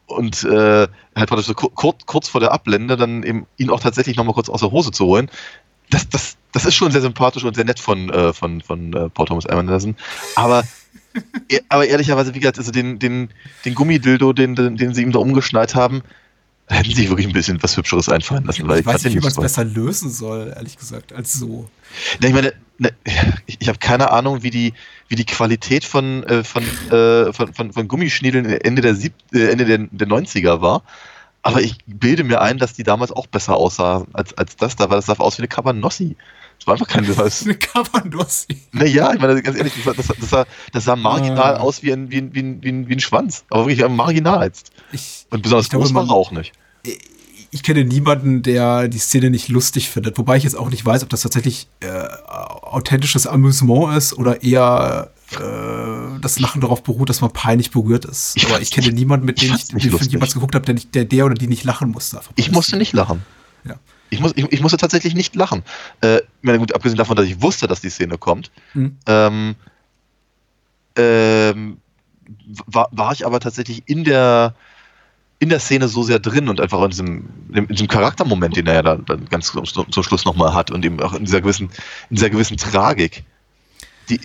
Und 0.05 0.43
äh, 0.43 0.87
halt 1.15 1.29
praktisch 1.29 1.47
so 1.47 1.53
kurz, 1.53 2.05
kurz 2.05 2.27
vor 2.27 2.41
der 2.41 2.51
Ablende 2.51 2.97
dann 2.97 3.23
eben 3.23 3.45
ihn 3.57 3.69
auch 3.69 3.79
tatsächlich 3.79 4.17
nochmal 4.17 4.33
kurz 4.33 4.49
aus 4.49 4.59
der 4.59 4.71
Hose 4.71 4.91
zu 4.91 5.05
holen. 5.05 5.29
Das, 5.89 6.09
das, 6.09 6.37
das 6.51 6.65
ist 6.65 6.75
schon 6.75 6.91
sehr 6.91 7.01
sympathisch 7.01 7.43
und 7.43 7.55
sehr 7.55 7.65
nett 7.65 7.79
von, 7.79 8.09
äh, 8.09 8.33
von, 8.33 8.61
von 8.61 8.93
äh, 8.93 9.09
Paul 9.09 9.27
Thomas 9.27 9.45
Anderson. 9.45 9.95
Aber, 10.35 10.63
e- 11.49 11.61
aber 11.69 11.87
ehrlicherweise, 11.87 12.35
wie 12.35 12.39
gesagt, 12.39 12.57
also 12.57 12.71
den, 12.71 12.99
den, 12.99 13.29
den 13.63 13.75
Gummidildo, 13.75 14.33
den, 14.33 14.55
den, 14.55 14.75
den 14.75 14.93
sie 14.93 15.03
ihm 15.03 15.11
da 15.11 15.19
umgeschneit 15.19 15.73
haben, 15.73 16.03
hätten 16.67 16.95
sich 16.95 17.09
wirklich 17.09 17.27
ein 17.27 17.33
bisschen 17.33 17.61
was 17.61 17.75
Hübscheres 17.75 18.09
einfallen 18.09 18.45
lassen. 18.45 18.67
Weil 18.67 18.79
Ich 18.79 18.85
weiß 18.85 19.03
nicht, 19.03 19.15
wie 19.15 19.19
man 19.19 19.29
es 19.29 19.35
besser 19.35 19.63
lösen 19.63 20.09
soll, 20.09 20.53
ehrlich 20.55 20.77
gesagt, 20.77 21.13
als 21.13 21.33
so. 21.33 21.69
Na, 22.19 22.27
ich 22.27 22.33
meine, 22.33 22.53
ne, 22.77 22.91
ich, 23.45 23.57
ich 23.59 23.67
habe 23.67 23.79
keine 23.79 24.11
Ahnung, 24.11 24.43
wie 24.43 24.49
die, 24.49 24.73
wie 25.07 25.15
die 25.15 25.25
Qualität 25.25 25.83
von, 25.83 26.23
äh, 26.23 26.43
von, 26.43 26.63
äh, 26.63 27.33
von, 27.33 27.53
von, 27.53 27.73
von 27.73 27.87
Gummischniedeln 27.87 28.45
Ende 28.45 28.81
der, 28.81 28.95
Sieb 28.95 29.13
äh, 29.33 29.49
Ende 29.49 29.65
der, 29.65 29.79
der 29.79 30.07
90er 30.07 30.61
war. 30.61 30.83
Aber 31.41 31.61
ich 31.61 31.77
bilde 31.85 32.23
mir 32.23 32.41
ein, 32.41 32.57
dass 32.57 32.73
die 32.73 32.83
damals 32.83 33.11
auch 33.11 33.27
besser 33.27 33.55
aussahen 33.55 34.07
als, 34.13 34.33
als 34.37 34.55
das 34.55 34.77
da, 34.77 34.89
weil 34.89 34.97
das 34.97 35.07
sah 35.07 35.13
aus 35.19 35.37
wie 35.37 35.41
eine 35.41 35.49
Cabanossi. 35.49 36.15
Das 36.65 36.67
war 36.67 36.73
einfach 36.75 36.87
kein 36.87 37.05
das, 37.15 37.43
Eine 37.43 37.55
Cabanossi. 37.55 38.57
Naja, 38.71 39.13
ich 39.13 39.19
meine, 39.19 39.41
ganz 39.41 39.57
ehrlich, 39.57 39.73
das, 39.83 39.97
das, 39.97 40.29
sah, 40.29 40.45
das 40.71 40.85
sah 40.85 40.95
marginal 40.95 41.55
Ah. 41.57 41.59
aus 41.59 41.83
wie 41.83 41.91
ein, 41.91 42.09
wie, 42.09 42.17
ein, 42.19 42.33
wie, 42.33 42.39
ein, 42.39 42.63
wie, 42.63 42.69
ein, 42.69 42.87
wie 42.87 42.93
ein 42.93 42.99
Schwanz. 43.01 43.43
Aber 43.49 43.63
wirklich 43.67 43.83
am 43.83 43.95
marginalst. 43.97 44.71
Ich, 44.93 45.25
Und 45.29 45.41
besonders 45.41 45.65
Ich 45.65 45.69
glaube, 45.71 45.83
groß 45.83 45.93
war 45.93 46.03
man- 46.05 46.11
er 46.15 46.17
auch 46.17 46.31
nicht. 46.31 46.53
ich 47.51 47.63
kenne 47.63 47.83
niemanden, 47.83 48.43
der 48.43 48.87
die 48.87 48.97
Szene 48.99 49.29
nicht 49.29 49.49
lustig 49.49 49.89
findet. 49.89 50.17
Wobei 50.17 50.37
ich 50.37 50.43
jetzt 50.43 50.55
auch 50.55 50.69
nicht 50.69 50.85
weiß, 50.85 51.03
ob 51.03 51.09
das 51.09 51.21
tatsächlich 51.21 51.67
äh, 51.81 51.87
authentisches 52.27 53.27
Amüsement 53.27 53.95
ist 53.97 54.13
oder 54.17 54.41
eher 54.41 55.11
äh, 55.31 56.19
das 56.21 56.39
Lachen 56.39 56.61
darauf 56.61 56.81
beruht, 56.83 57.09
dass 57.09 57.19
man 57.21 57.31
peinlich 57.33 57.71
berührt 57.71 58.05
ist. 58.05 58.33
Ich 58.37 58.45
Aber 58.47 58.61
ich 58.61 58.71
kenne 58.71 58.91
niemanden, 58.93 59.25
mit 59.25 59.41
ich 59.41 59.49
dem 59.49 59.55
ich 59.55 59.61
fand's 59.69 59.83
den 59.83 59.91
Film 59.97 60.09
jemals 60.11 60.33
geguckt 60.33 60.55
habe, 60.55 60.65
der, 60.65 60.75
nicht, 60.75 60.95
der, 60.95 61.05
der 61.05 61.25
oder 61.25 61.35
die 61.35 61.47
nicht 61.47 61.63
lachen 61.65 61.91
musste. 61.91 62.21
Ich 62.35 62.51
musste 62.51 62.77
nicht 62.77 62.93
lachen. 62.93 63.23
Ja. 63.65 63.75
Ich, 64.13 64.19
muss, 64.19 64.33
ich, 64.35 64.51
ich 64.51 64.61
musste 64.61 64.77
tatsächlich 64.77 65.15
nicht 65.15 65.35
lachen. 65.35 65.63
Äh, 66.01 66.21
gut, 66.43 66.73
abgesehen 66.75 66.97
davon, 66.97 67.15
dass 67.15 67.25
ich 67.25 67.41
wusste, 67.41 67.67
dass 67.67 67.81
die 67.81 67.89
Szene 67.89 68.17
kommt, 68.17 68.51
Hm. 68.73 68.97
ähm, 69.07 69.55
ähm, 70.95 71.77
war, 72.67 72.89
war 72.91 73.11
ich 73.11 73.25
aber 73.25 73.39
tatsächlich 73.39 73.83
in 73.87 74.03
der, 74.03 74.53
in 75.39 75.49
der 75.49 75.59
Szene 75.59 75.87
so 75.87 76.03
sehr 76.03 76.19
drin 76.19 76.47
und 76.47 76.61
einfach 76.61 76.81
in 76.83 76.89
diesem, 76.91 77.29
in 77.53 77.67
diesem 77.67 77.87
Charaktermoment, 77.87 78.55
den 78.55 78.67
er 78.67 78.75
ja 78.75 78.81
dann, 78.83 79.05
dann 79.05 79.25
ganz 79.25 79.51
zum, 79.51 79.65
zum 79.65 80.03
Schluss 80.03 80.25
nochmal 80.25 80.53
hat 80.53 80.69
und 80.69 80.85
eben 80.85 81.01
auch 81.01 81.13
in 81.13 81.25
dieser 81.25 81.41
gewissen, 81.41 81.69
in 82.09 82.17
dieser 82.17 82.29
gewissen 82.29 82.57
Tragik. 82.57 83.23
Die, 84.09 84.19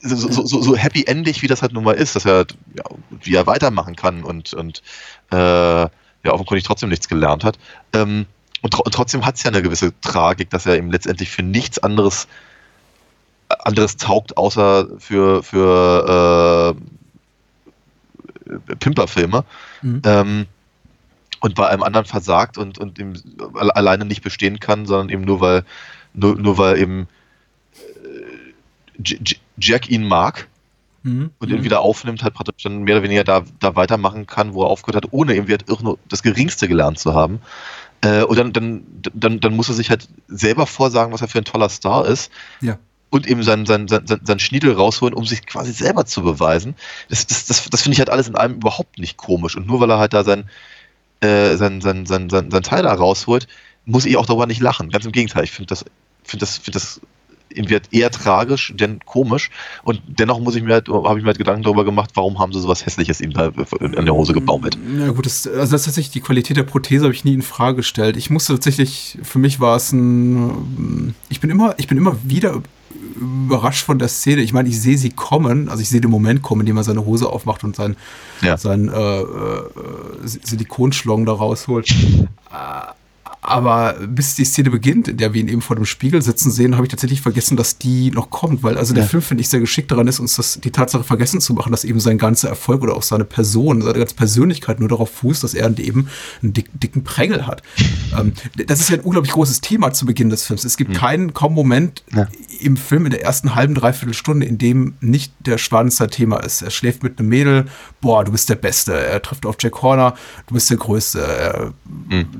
so, 0.00 0.16
so, 0.16 0.44
so, 0.44 0.60
so 0.60 0.76
happy-endig, 0.76 1.40
wie 1.40 1.46
das 1.46 1.62
halt 1.62 1.72
nun 1.72 1.84
mal 1.84 1.92
ist, 1.94 2.14
dass 2.14 2.26
er, 2.26 2.46
ja, 2.76 2.84
wie 3.22 3.34
er 3.34 3.46
weitermachen 3.46 3.96
kann 3.96 4.22
und, 4.22 4.52
und 4.52 4.82
äh, 5.32 5.36
ja, 5.36 6.32
offenkundig 6.32 6.64
trotzdem 6.64 6.90
nichts 6.90 7.08
gelernt 7.08 7.42
hat. 7.42 7.58
Ähm, 7.94 8.26
und, 8.64 8.70
tro 8.72 8.82
und 8.82 8.92
trotzdem 8.94 9.24
hat 9.26 9.36
es 9.36 9.42
ja 9.42 9.50
eine 9.50 9.60
gewisse 9.62 9.92
Tragik, 10.00 10.48
dass 10.50 10.64
er 10.66 10.76
eben 10.76 10.90
letztendlich 10.90 11.30
für 11.30 11.42
nichts 11.42 11.78
anderes 11.78 12.26
anderes 13.48 13.96
taugt, 13.98 14.38
außer 14.38 14.88
für, 14.98 15.42
für 15.42 16.74
äh, 18.48 18.74
Pimperfilme. 18.76 19.44
Mhm. 19.82 20.02
Ähm, 20.04 20.46
und 21.40 21.54
bei 21.54 21.68
einem 21.68 21.82
anderen 21.82 22.06
versagt 22.06 22.56
und, 22.56 22.78
und 22.78 22.98
eben 22.98 23.12
alle- 23.54 23.76
alleine 23.76 24.06
nicht 24.06 24.22
bestehen 24.22 24.60
kann, 24.60 24.86
sondern 24.86 25.10
eben 25.10 25.24
nur 25.24 25.40
weil, 25.40 25.64
nur, 26.14 26.36
nur 26.36 26.56
weil 26.56 26.78
eben 26.78 27.06
J 29.04 29.36
Jack 29.58 29.90
ihn 29.90 30.04
mag 30.08 30.48
Mhm. 31.06 31.32
und 31.38 31.50
ihn 31.50 31.62
wieder 31.64 31.80
aufnimmt, 31.80 32.22
halt 32.22 32.32
praktisch 32.32 32.62
dann 32.62 32.84
mehr 32.84 32.94
oder 32.96 33.02
weniger 33.02 33.24
da, 33.24 33.42
da 33.60 33.76
weitermachen 33.76 34.26
kann, 34.26 34.54
wo 34.54 34.62
er 34.62 34.70
aufgehört 34.70 35.04
hat, 35.04 35.12
ohne 35.12 35.34
irgendwie 35.34 35.52
halt 35.52 35.68
irgend- 35.68 35.98
das 36.08 36.22
Geringste 36.22 36.66
gelernt 36.66 36.98
zu 36.98 37.12
haben. 37.12 37.40
Äh, 38.04 38.22
und 38.24 38.36
dann, 38.38 38.52
dann, 38.52 38.84
dann, 39.14 39.40
dann 39.40 39.56
muss 39.56 39.68
er 39.68 39.74
sich 39.74 39.88
halt 39.90 40.08
selber 40.28 40.66
vorsagen, 40.66 41.12
was 41.12 41.22
er 41.22 41.28
für 41.28 41.38
ein 41.38 41.44
toller 41.44 41.68
Star 41.70 42.06
ist 42.06 42.30
Ja. 42.60 42.78
und 43.10 43.26
eben 43.26 43.42
sein, 43.42 43.64
sein, 43.64 43.88
sein, 43.88 44.06
sein, 44.06 44.20
sein 44.24 44.38
Schniedel 44.38 44.72
rausholen, 44.74 45.14
um 45.14 45.24
sich 45.24 45.46
quasi 45.46 45.72
selber 45.72 46.04
zu 46.04 46.22
beweisen. 46.22 46.74
Das, 47.08 47.26
das, 47.26 47.46
das, 47.46 47.70
das 47.70 47.82
finde 47.82 47.94
ich 47.94 47.98
halt 48.00 48.10
alles 48.10 48.28
in 48.28 48.36
allem 48.36 48.56
überhaupt 48.56 48.98
nicht 48.98 49.16
komisch. 49.16 49.56
Und 49.56 49.66
nur 49.66 49.80
weil 49.80 49.90
er 49.90 49.98
halt 49.98 50.12
da 50.12 50.22
sein, 50.22 50.44
äh, 51.20 51.56
sein, 51.56 51.80
sein, 51.80 52.04
sein, 52.06 52.28
sein, 52.28 52.50
sein 52.50 52.62
Teil 52.62 52.82
da 52.82 52.92
rausholt, 52.92 53.48
muss 53.86 54.04
ich 54.04 54.16
auch 54.16 54.26
darüber 54.26 54.46
nicht 54.46 54.60
lachen. 54.60 54.90
Ganz 54.90 55.04
im 55.06 55.12
Gegenteil, 55.12 55.44
ich 55.44 55.52
finde 55.52 55.68
das, 55.68 55.84
finde 56.24 56.40
das, 56.44 56.58
finde 56.58 56.72
das 56.72 57.00
halt 57.56 57.88
eher 57.92 58.10
tragisch, 58.10 58.72
denn 58.76 59.00
komisch. 59.04 59.50
Und 59.82 60.02
dennoch 60.06 60.40
muss 60.40 60.54
ich 60.56 60.62
mir 60.62 60.74
halt, 60.74 60.88
habe 60.88 61.18
ich 61.18 61.24
mir 61.24 61.28
halt 61.28 61.38
Gedanken 61.38 61.62
darüber 61.62 61.84
gemacht, 61.84 62.10
warum 62.14 62.38
haben 62.38 62.52
sie 62.52 62.60
sowas 62.60 62.84
Hässliches 62.84 63.20
ihm 63.20 63.32
da 63.32 63.52
in 63.80 64.04
der 64.04 64.14
Hose 64.14 64.32
gebaumelt. 64.32 64.78
Ja 64.98 65.10
gut, 65.10 65.26
das, 65.26 65.46
also 65.46 65.72
das 65.72 65.80
ist 65.82 65.84
tatsächlich 65.86 66.12
die 66.12 66.20
Qualität 66.20 66.56
der 66.56 66.62
Prothese 66.64 67.04
habe 67.04 67.14
ich 67.14 67.24
nie 67.24 67.34
in 67.34 67.42
Frage 67.42 67.76
gestellt. 67.76 68.16
Ich 68.16 68.30
musste 68.30 68.54
tatsächlich, 68.54 69.18
für 69.22 69.38
mich 69.38 69.60
war 69.60 69.76
es 69.76 69.92
ein, 69.92 71.14
ich 71.28 71.40
bin 71.40 71.50
immer, 71.50 71.74
ich 71.78 71.86
bin 71.88 71.98
immer 71.98 72.16
wieder 72.24 72.60
überrascht 73.16 73.84
von 73.84 73.98
der 73.98 74.08
Szene. 74.08 74.40
Ich 74.42 74.52
meine, 74.52 74.68
ich 74.68 74.80
sehe 74.80 74.98
sie 74.98 75.10
kommen, 75.10 75.68
also 75.68 75.80
ich 75.82 75.88
sehe 75.88 76.00
den 76.00 76.10
Moment 76.10 76.42
kommen, 76.42 76.62
in 76.62 76.66
dem 76.66 76.76
er 76.76 76.84
seine 76.84 77.04
Hose 77.04 77.28
aufmacht 77.28 77.62
und 77.64 77.76
sein, 77.76 77.96
Ja. 78.42 78.56
sein 78.56 78.88
äh, 78.88 79.20
äh, 79.20 79.24
Silikonschlong 80.24 81.26
da 81.26 81.32
rausholt. 81.32 81.88
Aber 83.46 83.94
bis 84.08 84.34
die 84.34 84.44
Szene 84.44 84.70
beginnt, 84.70 85.06
in 85.08 85.18
der 85.18 85.34
wir 85.34 85.40
ihn 85.40 85.48
eben 85.48 85.60
vor 85.60 85.76
dem 85.76 85.84
Spiegel 85.84 86.22
sitzen 86.22 86.50
sehen, 86.50 86.74
habe 86.76 86.86
ich 86.86 86.90
tatsächlich 86.90 87.20
vergessen, 87.20 87.56
dass 87.58 87.76
die 87.78 88.10
noch 88.10 88.30
kommt, 88.30 88.62
weil 88.62 88.78
also 88.78 88.94
der 88.94 89.02
Ja. 89.04 89.08
Film, 89.08 89.22
finde 89.22 89.42
ich, 89.42 89.48
sehr 89.50 89.60
geschickt 89.60 89.90
daran 89.90 90.08
ist, 90.08 90.18
uns 90.18 90.36
das, 90.36 90.58
die 90.62 90.70
Tatsache 90.70 91.04
vergessen 91.04 91.40
zu 91.40 91.52
machen, 91.52 91.70
dass 91.70 91.84
eben 91.84 92.00
sein 92.00 92.16
ganzer 92.16 92.48
Erfolg 92.48 92.82
oder 92.82 92.96
auch 92.96 93.02
seine 93.02 93.24
Person, 93.24 93.82
seine 93.82 93.98
ganze 93.98 94.14
Persönlichkeit 94.14 94.80
nur 94.80 94.88
darauf 94.88 95.10
fußt, 95.10 95.44
dass 95.44 95.52
er 95.54 95.78
eben 95.78 96.08
einen 96.42 96.52
dick, 96.54 96.70
dicken 96.72 97.04
Prängel 97.04 97.46
hat. 97.46 97.62
ähm, 98.18 98.32
das 98.66 98.80
ist 98.80 98.88
ja 98.88 98.96
ein 98.96 99.02
unglaublich 99.02 99.32
großes 99.32 99.60
Thema 99.60 99.92
zu 99.92 100.06
Beginn 100.06 100.30
des 100.30 100.44
Films. 100.46 100.64
Es 100.64 100.76
gibt 100.78 100.94
keinen 100.94 101.34
kaum 101.34 101.52
Moment 101.54 102.02
Ja. 102.14 102.28
im 102.60 102.76
Film 102.78 103.04
in 103.04 103.10
der 103.10 103.22
ersten 103.22 103.54
halben, 103.54 103.74
dreiviertel 103.74 104.14
Stunde, 104.14 104.46
in 104.46 104.56
dem 104.58 104.94
nicht 105.00 105.32
der 105.40 105.58
Schwanzer 105.58 106.08
Thema 106.08 106.38
ist. 106.38 106.62
Er 106.62 106.70
schläft 106.70 107.02
mit 107.02 107.18
einem 107.18 107.28
Mädel, 107.28 107.66
boah, 108.04 108.22
du 108.22 108.32
bist 108.32 108.50
der 108.50 108.56
Beste. 108.56 108.92
Er 108.92 109.22
trifft 109.22 109.46
auf 109.46 109.56
Jack 109.58 109.80
Horner, 109.80 110.14
du 110.46 110.54
bist 110.54 110.68
der 110.68 110.76
Größte. 110.76 111.20
Er 111.20 111.72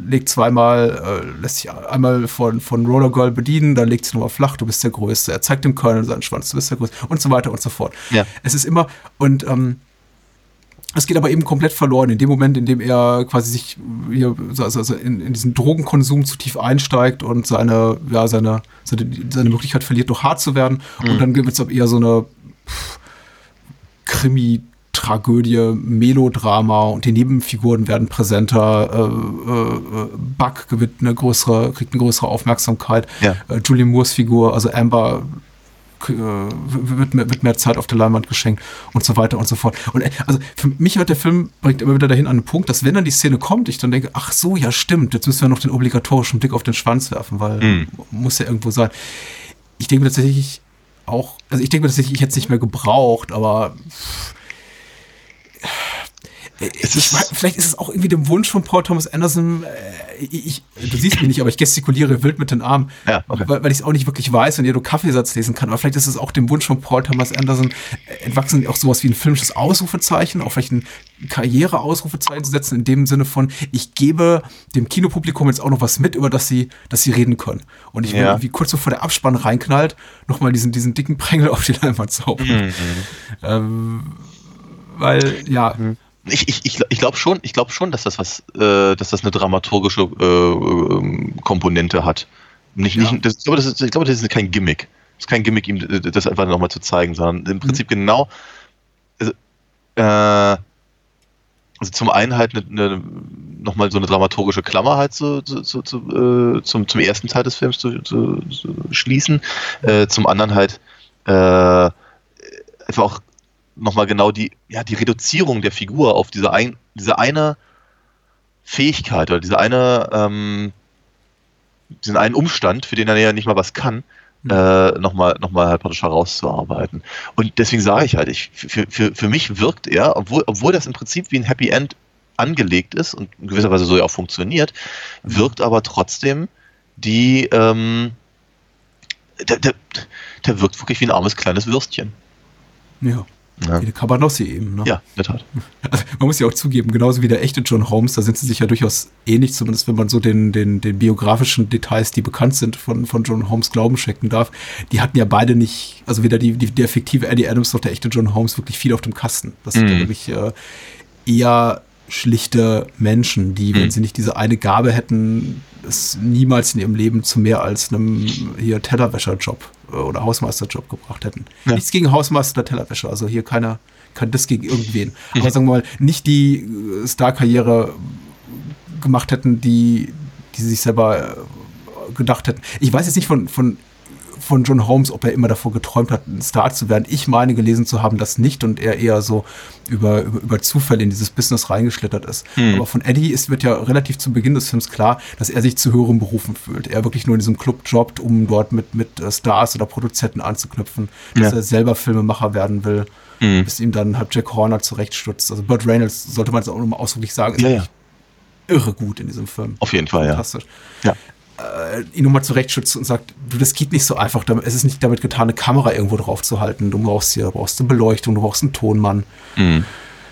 legt 0.06 0.28
zweimal, 0.28 1.22
äh, 1.24 1.40
lässt 1.40 1.56
sich 1.56 1.72
einmal 1.72 2.28
von, 2.28 2.60
von 2.60 2.84
Roller 2.84 3.10
Girl 3.10 3.30
bedienen, 3.30 3.74
dann 3.74 3.88
legt 3.88 4.04
sie 4.04 4.14
nochmal 4.14 4.28
flach, 4.28 4.58
du 4.58 4.66
bist 4.66 4.84
der 4.84 4.90
Größte. 4.90 5.32
Er 5.32 5.40
zeigt 5.40 5.64
dem 5.64 5.74
Colonel 5.74 6.04
seinen 6.04 6.20
Schwanz, 6.20 6.50
du 6.50 6.56
bist 6.56 6.70
der 6.70 6.76
Größte 6.76 6.94
und 7.08 7.20
so 7.20 7.30
weiter 7.30 7.50
und 7.50 7.62
so 7.62 7.70
fort. 7.70 7.94
Ja. 8.10 8.26
Es 8.42 8.52
ist 8.52 8.66
immer, 8.66 8.88
und 9.16 9.46
ähm, 9.48 9.80
es 10.94 11.06
geht 11.06 11.16
aber 11.16 11.30
eben 11.30 11.44
komplett 11.44 11.72
verloren 11.72 12.10
in 12.10 12.18
dem 12.18 12.28
Moment, 12.28 12.58
in 12.58 12.66
dem 12.66 12.82
er 12.82 13.24
quasi 13.24 13.52
sich 13.52 13.78
hier, 14.12 14.36
also 14.58 14.94
in, 14.94 15.22
in 15.22 15.32
diesen 15.32 15.54
Drogenkonsum 15.54 16.26
zu 16.26 16.36
tief 16.36 16.58
einsteigt 16.58 17.22
und 17.22 17.46
seine, 17.46 17.96
ja, 18.10 18.28
seine, 18.28 18.60
seine, 18.84 19.08
seine 19.30 19.48
Möglichkeit 19.48 19.82
verliert, 19.82 20.10
noch 20.10 20.22
hart 20.22 20.42
zu 20.42 20.54
werden. 20.54 20.82
Und 21.00 21.18
dann 21.22 21.34
wird 21.34 21.48
es 21.48 21.58
eher 21.58 21.88
so 21.88 21.96
eine 21.96 22.26
Krimi- 24.06 24.60
Tragödie, 24.94 25.74
Melodrama 25.74 26.84
und 26.84 27.04
die 27.04 27.12
Nebenfiguren 27.12 27.86
werden 27.88 28.08
präsenter. 28.08 28.88
Äh, 28.92 29.50
äh, 29.50 30.08
Buck 30.38 30.68
gewinnt 30.68 30.94
eine 31.00 31.14
größere, 31.14 31.72
kriegt 31.72 31.92
eine 31.92 32.00
größere 32.00 32.28
Aufmerksamkeit. 32.28 33.06
Ja. 33.20 33.36
Äh, 33.48 33.60
Julie 33.64 33.84
Moores 33.84 34.12
Figur, 34.14 34.54
also 34.54 34.72
Amber, 34.72 35.22
äh, 36.08 36.12
wird, 36.12 37.14
mehr, 37.14 37.28
wird 37.30 37.42
mehr 37.42 37.56
Zeit 37.56 37.76
auf 37.78 37.86
der 37.86 37.96
Leinwand 37.98 38.28
geschenkt 38.28 38.62
und 38.92 39.02
so 39.04 39.16
weiter 39.16 39.38
und 39.38 39.48
so 39.48 39.56
fort. 39.56 39.76
Und 39.92 40.02
äh, 40.02 40.10
also 40.26 40.38
für 40.56 40.68
mich 40.78 40.96
hat 40.98 41.08
der 41.08 41.16
Film 41.16 41.50
bringt 41.62 41.80
immer 41.82 41.94
wieder 41.94 42.08
dahin 42.08 42.26
an 42.26 42.38
den 42.38 42.44
Punkt, 42.44 42.68
dass 42.68 42.84
wenn 42.84 42.94
dann 42.94 43.04
die 43.04 43.10
Szene 43.10 43.38
kommt, 43.38 43.68
ich 43.68 43.78
dann 43.78 43.90
denke, 43.90 44.10
ach 44.12 44.32
so, 44.32 44.56
ja 44.56 44.70
stimmt, 44.72 45.14
jetzt 45.14 45.26
müssen 45.26 45.42
wir 45.42 45.48
noch 45.48 45.60
den 45.60 45.70
obligatorischen 45.70 46.40
Blick 46.40 46.52
auf 46.52 46.62
den 46.62 46.74
Schwanz 46.74 47.10
werfen, 47.10 47.40
weil 47.40 47.58
Mhm. 47.60 47.86
muss 48.10 48.38
ja 48.38 48.46
irgendwo 48.46 48.70
sein. 48.70 48.90
Ich 49.78 49.88
denke 49.88 50.04
mir 50.04 50.10
tatsächlich 50.10 50.60
auch, 51.06 51.36
also 51.50 51.62
ich 51.62 51.68
denke 51.70 51.82
mir 51.84 51.88
tatsächlich, 51.88 52.14
ich 52.14 52.20
hätte 52.20 52.30
es 52.30 52.36
nicht 52.36 52.48
mehr 52.48 52.58
gebraucht, 52.58 53.32
aber 53.32 53.74
Es 56.60 56.94
ich, 56.94 57.06
weiß- 57.09 57.35
vielleicht 57.35 57.56
ist 57.56 57.66
es 57.66 57.76
auch 57.78 57.89
irgendwie 57.89 58.09
dem 58.09 58.28
Wunsch 58.28 58.48
von 58.48 58.62
Paul 58.62 58.82
Thomas 58.85 59.06
Anderson, 59.09 59.64
äh, 59.64 60.24
ich, 60.24 60.62
du 60.81 60.97
siehst 60.97 61.16
mich 61.18 61.26
nicht, 61.28 61.40
aber 61.40 61.48
ich 61.48 61.56
gestikuliere 61.56 62.22
wild 62.22 62.39
mit 62.39 62.52
den 62.52 62.62
Armen, 62.62 62.90
Ja, 63.09 63.24
okay. 63.26 63.43
weil, 63.48 63.64
weil 63.64 63.72
ich 63.72 63.78
es 63.78 63.85
auch 63.85 63.93
nicht 63.93 64.06
wirklich 64.06 64.32
weiß 64.32 64.60
und 64.60 64.64
ihr 64.64 64.72
nur 64.72 64.82
Kaffeesatz 64.82 65.35
lesen 65.35 65.55
kann. 65.56 65.68
Aber 65.68 65.78
vielleicht 65.78 65.97
ist 65.97 66.06
es 66.06 66.16
auch 66.16 66.31
dem 66.31 66.48
Wunsch 66.51 66.64
von 66.66 66.81
Paul 66.81 67.02
Thomas 67.02 67.32
Anderson 67.32 67.70
äh, 68.06 68.24
entwachsen, 68.24 68.64
auch 68.68 68.76
sowas 68.76 69.02
wie 69.02 69.09
ein 69.09 69.14
filmisches 69.14 69.56
Ausrufezeichen, 69.56 70.40
auch 70.43 70.52
vielleicht 70.52 70.70
ein 70.72 70.85
Karriereausrufezeichen 71.28 72.44
zu 72.44 72.51
setzen, 72.52 72.76
in 72.78 72.85
dem 72.85 73.06
Sinne 73.06 73.24
von, 73.24 73.51
ich 73.72 73.94
gebe 73.94 74.43
dem 74.74 74.89
Kinopublikum 74.89 75.48
jetzt 75.48 75.60
auch 75.60 75.70
noch 75.70 75.81
was 75.81 75.98
mit, 75.98 76.14
über 76.14 76.31
das 76.31 76.47
sie, 76.48 76.68
dass 76.89 77.02
sie 77.02 77.10
reden 77.10 77.36
können. 77.36 77.62
Und 77.93 78.05
ich 78.06 78.12
will 78.12 78.20
Ja. 78.20 78.28
irgendwie 78.28 78.48
kurz 78.51 78.70
bevor 78.70 78.90
der 78.90 79.02
Abspann 79.02 79.35
reinknallt, 79.36 79.97
nochmal 80.28 80.52
diesen, 80.52 80.70
diesen 80.72 80.94
dicken 80.94 81.16
Prängel 81.18 81.48
auf 81.51 81.64
die 81.64 81.72
Leinwand 81.72 82.12
zaubern. 82.12 82.72
Ähm, 83.43 84.12
weil, 84.97 85.43
ja, 85.48 85.76
Ich, 86.26 86.48
ich, 86.48 86.60
ich, 86.64 86.80
ich 86.88 86.98
glaube 86.98 87.16
schon, 87.16 87.38
ich 87.42 87.52
glaube 87.52 87.70
schon, 87.70 87.90
dass 87.90 88.05
das 88.05 88.18
was, 88.18 88.40
äh, 88.55 88.96
dass 88.96 89.10
das 89.10 89.22
eine 89.22 89.30
dramaturgische 89.30 90.02
äh, 90.02 90.24
ähm, 90.24 91.36
Komponente 91.42 92.05
hat. 92.05 92.26
Nicht, 92.74 92.96
Ja. 92.96 93.12
nicht, 93.12 93.24
das, 93.24 93.38
ich, 93.38 93.44
glaube, 93.44 93.56
das 93.56 93.66
ist, 93.66 93.80
ich 93.80 93.90
glaube, 93.90 94.06
das 94.06 94.20
ist 94.20 94.28
kein 94.30 94.51
Gimmick. 94.51 94.88
Das 95.16 95.24
ist 95.24 95.28
kein 95.28 95.42
Gimmick, 95.42 95.68
ihm 95.68 95.76
äh, 95.76 96.01
das 96.01 96.26
einfach 96.26 96.46
nochmal 96.46 96.70
zu 96.70 96.80
zeigen, 96.80 97.14
sondern 97.14 97.52
im 97.52 97.60
Prinzip 97.60 97.88
genau. 97.88 98.28
Also, 99.20 99.32
äh, 99.96 100.56
also 101.80 101.90
zum 101.92 102.09
einen 102.10 102.36
halt 102.36 102.55
eine, 102.55 102.64
eine, 102.70 103.02
nochmal 103.60 103.90
so 103.90 103.98
eine 103.98 104.06
dramaturgische 104.06 104.62
Klammer 104.62 104.96
halt 104.96 105.12
zu, 105.12 105.42
zu, 105.42 105.62
zu, 105.62 105.82
zu, 105.82 105.98
äh, 106.59 106.62
zum, 106.62 106.88
zum 106.88 107.01
ersten 107.01 107.28
Teil 107.28 107.42
des 107.42 107.56
Films 107.56 107.78
zu, 107.78 108.01
zu, 108.01 108.40
zu 108.48 108.74
schließen. 108.90 109.42
Äh, 109.82 110.06
zum 110.06 110.26
anderen 110.26 110.55
halt 110.55 110.80
äh, 111.26 111.30
einfach 111.30 113.02
auch 113.02 113.20
nochmal 113.76 114.06
genau 114.06 114.30
die, 114.30 114.52
ja, 114.68 114.84
die 114.84 114.94
Reduzierung 114.94 115.62
der 115.62 115.72
Figur 115.72 116.14
auf 116.14 116.30
diese, 116.30 116.52
ein, 116.52 116.76
diese 116.94 117.18
eine 117.18 117.56
Fähigkeit 118.64 119.30
oder 119.30 119.40
diese 119.40 119.59
eine, 119.59 120.09
ähm, 120.12 120.72
diesen 122.05 122.16
einen 122.16 122.34
Umstand, 122.34 122.86
für 122.86 122.96
den 122.96 123.09
er 123.09 123.16
ja 123.16 123.32
nicht 123.32 123.46
mal 123.46 123.56
was 123.56 123.74
kann, 123.74 124.05
äh, 124.48 124.90
nochmal 124.98 125.36
noch 125.40 125.51
mal 125.51 125.68
halt 125.68 125.82
praktisch 125.82 126.02
herauszuarbeiten. 126.02 127.02
Und 127.34 127.59
deswegen 127.59 127.82
sage 127.82 128.05
ich 128.05 128.16
halt, 128.16 128.28
ich, 128.28 128.51
für, 128.52 128.86
für, 128.88 129.14
für 129.14 129.28
mich 129.28 129.59
wirkt 129.59 129.86
er, 129.86 130.16
obwohl, 130.16 130.44
obwohl 130.46 130.72
das 130.72 130.86
im 130.86 130.92
Prinzip 130.92 131.30
wie 131.30 131.38
ein 131.38 131.44
Happy 131.44 131.68
End 131.70 131.96
angelegt 132.36 132.94
ist 132.94 133.14
und 133.14 133.30
in 133.40 133.48
gewisser 133.48 133.70
Weise 133.70 133.84
so 133.84 133.96
ja 133.96 134.05
auch 134.05 134.10
funktioniert, 134.10 134.72
wirkt 135.22 135.60
aber 135.60 135.82
trotzdem 135.82 136.48
die, 136.96 137.44
ähm, 137.46 138.12
der, 139.48 139.59
der, 139.59 139.74
der 140.46 140.60
wirkt 140.60 140.80
wirklich 140.80 141.01
wie 141.01 141.06
ein 141.06 141.10
armes 141.10 141.36
kleines 141.36 141.66
Würstchen. 141.66 142.12
ja. 143.01 143.24
Ja, 143.62 143.81
Wie 143.81 143.85
eine 143.85 143.93
Cabanossi 143.93 144.44
eben. 144.44 144.74
Ne? 144.74 144.82
ja 144.85 144.97
in 144.97 145.01
der 145.16 145.24
Tat. 145.24 145.44
Also, 145.90 146.05
man 146.18 146.26
muss 146.26 146.39
ja 146.40 146.47
auch 146.48 146.55
zugeben, 146.55 146.90
genauso 146.90 147.22
wie 147.22 147.28
der 147.28 147.43
echte 147.43 147.60
John 147.60 147.89
Holmes, 147.89 148.14
da 148.14 148.22
sind 148.22 148.36
sie 148.36 148.47
sich 148.47 148.59
ja 148.59 148.66
durchaus 148.66 149.10
ähnlich, 149.26 149.52
zumindest 149.55 149.86
wenn 149.86 149.94
man 149.94 150.09
so 150.09 150.18
den, 150.18 150.51
den, 150.51 150.81
den 150.81 150.98
biografischen 150.98 151.68
Details, 151.68 152.10
die 152.10 152.22
bekannt 152.22 152.56
sind 152.56 152.74
von, 152.74 153.06
von 153.06 153.22
John 153.22 153.48
Holmes, 153.51 153.70
Glauben 153.70 153.97
schenken 153.97 154.28
darf. 154.28 154.51
Die 154.90 155.01
hatten 155.01 155.16
ja 155.18 155.24
beide 155.24 155.55
nicht, 155.55 156.02
also 156.06 156.22
weder 156.24 156.39
die, 156.39 156.52
die, 156.55 156.70
der 156.70 156.89
fiktive 156.89 157.28
Eddie 157.28 157.48
Adams 157.48 157.72
noch 157.74 157.81
der 157.81 157.93
echte 157.93 158.09
John 158.09 158.35
Holmes 158.35 158.59
wirklich 158.59 158.76
viel 158.78 158.93
auf 158.93 159.02
dem 159.02 159.14
Kasten. 159.14 159.52
Das 159.64 159.74
sind 159.74 159.89
ja 159.89 159.94
Mhm. 159.94 159.98
wirklich 160.01 160.28
äh, 160.31 160.52
eher 161.26 161.82
schlichte 162.09 162.86
Menschen, 162.98 163.55
die, 163.55 163.74
wenn 163.74 163.85
Mhm. 163.85 163.90
sie 163.90 164.01
nicht 164.01 164.16
diese 164.16 164.36
eine 164.36 164.56
Gabe 164.56 164.93
hätten, 164.93 165.62
es 165.86 166.18
niemals 166.20 166.74
in 166.74 166.81
ihrem 166.81 166.94
Leben 166.94 167.22
zu 167.24 167.39
mehr 167.40 167.62
als 167.62 167.93
einem 167.93 168.26
hier 168.59 168.81
Tellerwäscherjob 168.82 169.62
oder 169.94 170.24
Hausmeisterjob 170.24 170.88
gebracht 170.88 171.24
hätten. 171.24 171.44
Ja. 171.64 171.74
Nichts 171.74 171.90
gegen 171.90 172.10
Hausmeister 172.12 172.60
oder 172.60 172.64
Tellerwäscher, 172.64 173.10
also 173.10 173.26
hier 173.28 173.42
keiner 173.42 173.78
kann 174.14 174.30
das 174.30 174.46
gegen 174.46 174.64
irgendwen. 174.64 175.12
Aber 175.32 175.50
sagen 175.50 175.66
wir 175.66 175.72
mal, 175.72 175.82
nicht 175.98 176.26
die 176.26 176.58
äh, 176.58 177.06
Star-Karriere 177.06 177.94
gemacht 179.00 179.32
hätten, 179.32 179.60
die, 179.60 180.12
die 180.56 180.62
sich 180.62 180.80
selber 180.80 181.36
äh, 181.36 182.12
gedacht 182.14 182.46
hätten. 182.46 182.62
Ich 182.80 182.92
weiß 182.92 183.06
jetzt 183.06 183.16
nicht 183.16 183.26
von, 183.26 183.48
von, 183.48 183.76
von 184.44 184.64
John 184.64 184.86
Holmes, 184.86 185.10
ob 185.10 185.24
er 185.24 185.32
immer 185.32 185.48
davor 185.48 185.72
geträumt 185.72 186.10
hat, 186.10 186.26
ein 186.28 186.42
Star 186.42 186.72
zu 186.72 186.88
werden. 186.88 187.04
Ich 187.08 187.26
meine 187.28 187.54
gelesen 187.54 187.86
zu 187.86 188.02
haben, 188.02 188.18
das 188.18 188.38
nicht 188.38 188.62
und 188.64 188.78
er 188.80 188.98
eher 188.98 189.22
so 189.22 189.44
über, 189.88 190.22
über, 190.22 190.40
über 190.40 190.62
Zufälle 190.62 191.02
in 191.02 191.10
dieses 191.10 191.30
Business 191.30 191.70
reingeschlittert 191.70 192.24
ist. 192.26 192.44
Hm. 192.54 192.76
Aber 192.76 192.86
von 192.86 193.00
Eddie 193.00 193.32
ist, 193.32 193.50
wird 193.50 193.62
ja 193.62 193.74
relativ 193.74 194.18
zu 194.18 194.32
Beginn 194.32 194.54
des 194.54 194.68
Films 194.68 194.90
klar, 194.90 195.20
dass 195.38 195.50
er 195.50 195.62
sich 195.62 195.76
zu 195.76 195.92
höheren 195.92 196.18
Berufen 196.18 196.54
fühlt. 196.56 196.86
Er 196.86 197.04
wirklich 197.04 197.26
nur 197.26 197.34
in 197.34 197.40
diesem 197.40 197.58
Club 197.58 197.80
jobbt, 197.86 198.20
um 198.20 198.46
dort 198.46 198.72
mit, 198.72 198.94
mit 198.94 199.20
äh, 199.20 199.32
Stars 199.32 199.74
oder 199.74 199.86
Produzenten 199.86 200.40
anzuknüpfen, 200.40 201.08
dass 201.34 201.50
Ja. 201.52 201.58
er 201.58 201.62
selber 201.62 201.94
Filmemacher 201.94 202.54
werden 202.54 202.84
will, 202.84 203.06
Mhm. 203.40 203.64
bis 203.64 203.80
ihm 203.80 203.90
dann 203.90 204.16
halt 204.16 204.32
Jack 204.34 204.52
Horner 204.54 204.78
zurechtstutzt. 204.80 205.50
Also 205.50 205.62
Burt 205.64 205.86
Reynolds, 205.86 206.34
sollte 206.34 206.52
man 206.52 206.62
es 206.62 206.68
auch 206.68 206.78
nochmal 206.78 207.00
ausdrücklich 207.00 207.34
sagen, 207.34 207.56
ist 207.56 207.62
Ja, 207.62 207.68
ja. 207.68 207.84
irre 208.68 208.92
gut 208.92 209.18
in 209.20 209.26
diesem 209.26 209.46
Film. 209.48 209.74
Auf 209.80 209.92
jeden 209.92 210.06
Fall, 210.06 210.22
ja. 210.26 210.30
Fantastisch. 210.30 210.64
Ja. 211.02 211.14
Äh, 211.64 212.04
ihn 212.16 212.24
nochmal 212.24 212.44
zurechtschützt 212.44 212.96
und 212.96 213.04
sagt, 213.04 213.34
du, 213.50 213.58
das 213.58 213.74
geht 213.74 213.92
nicht 213.92 214.04
so 214.04 214.16
einfach. 214.16 214.44
Es 214.64 214.74
ist 214.74 214.84
nicht 214.84 215.02
damit 215.02 215.20
getan, 215.20 215.42
eine 215.42 215.54
Kamera 215.54 215.92
irgendwo 215.92 216.16
drauf 216.16 216.42
zu 216.42 216.60
halten. 216.60 216.90
Du 216.90 216.98
brauchst 216.98 217.32
hier, 217.34 217.44
du 217.44 217.50
brauchst 217.52 217.78
eine 217.80 217.88
Beleuchtung, 217.88 218.34
du 218.34 218.40
brauchst 218.42 218.62
einen 218.62 218.72
Tonmann, 218.72 219.24
Mhm. 219.56 219.84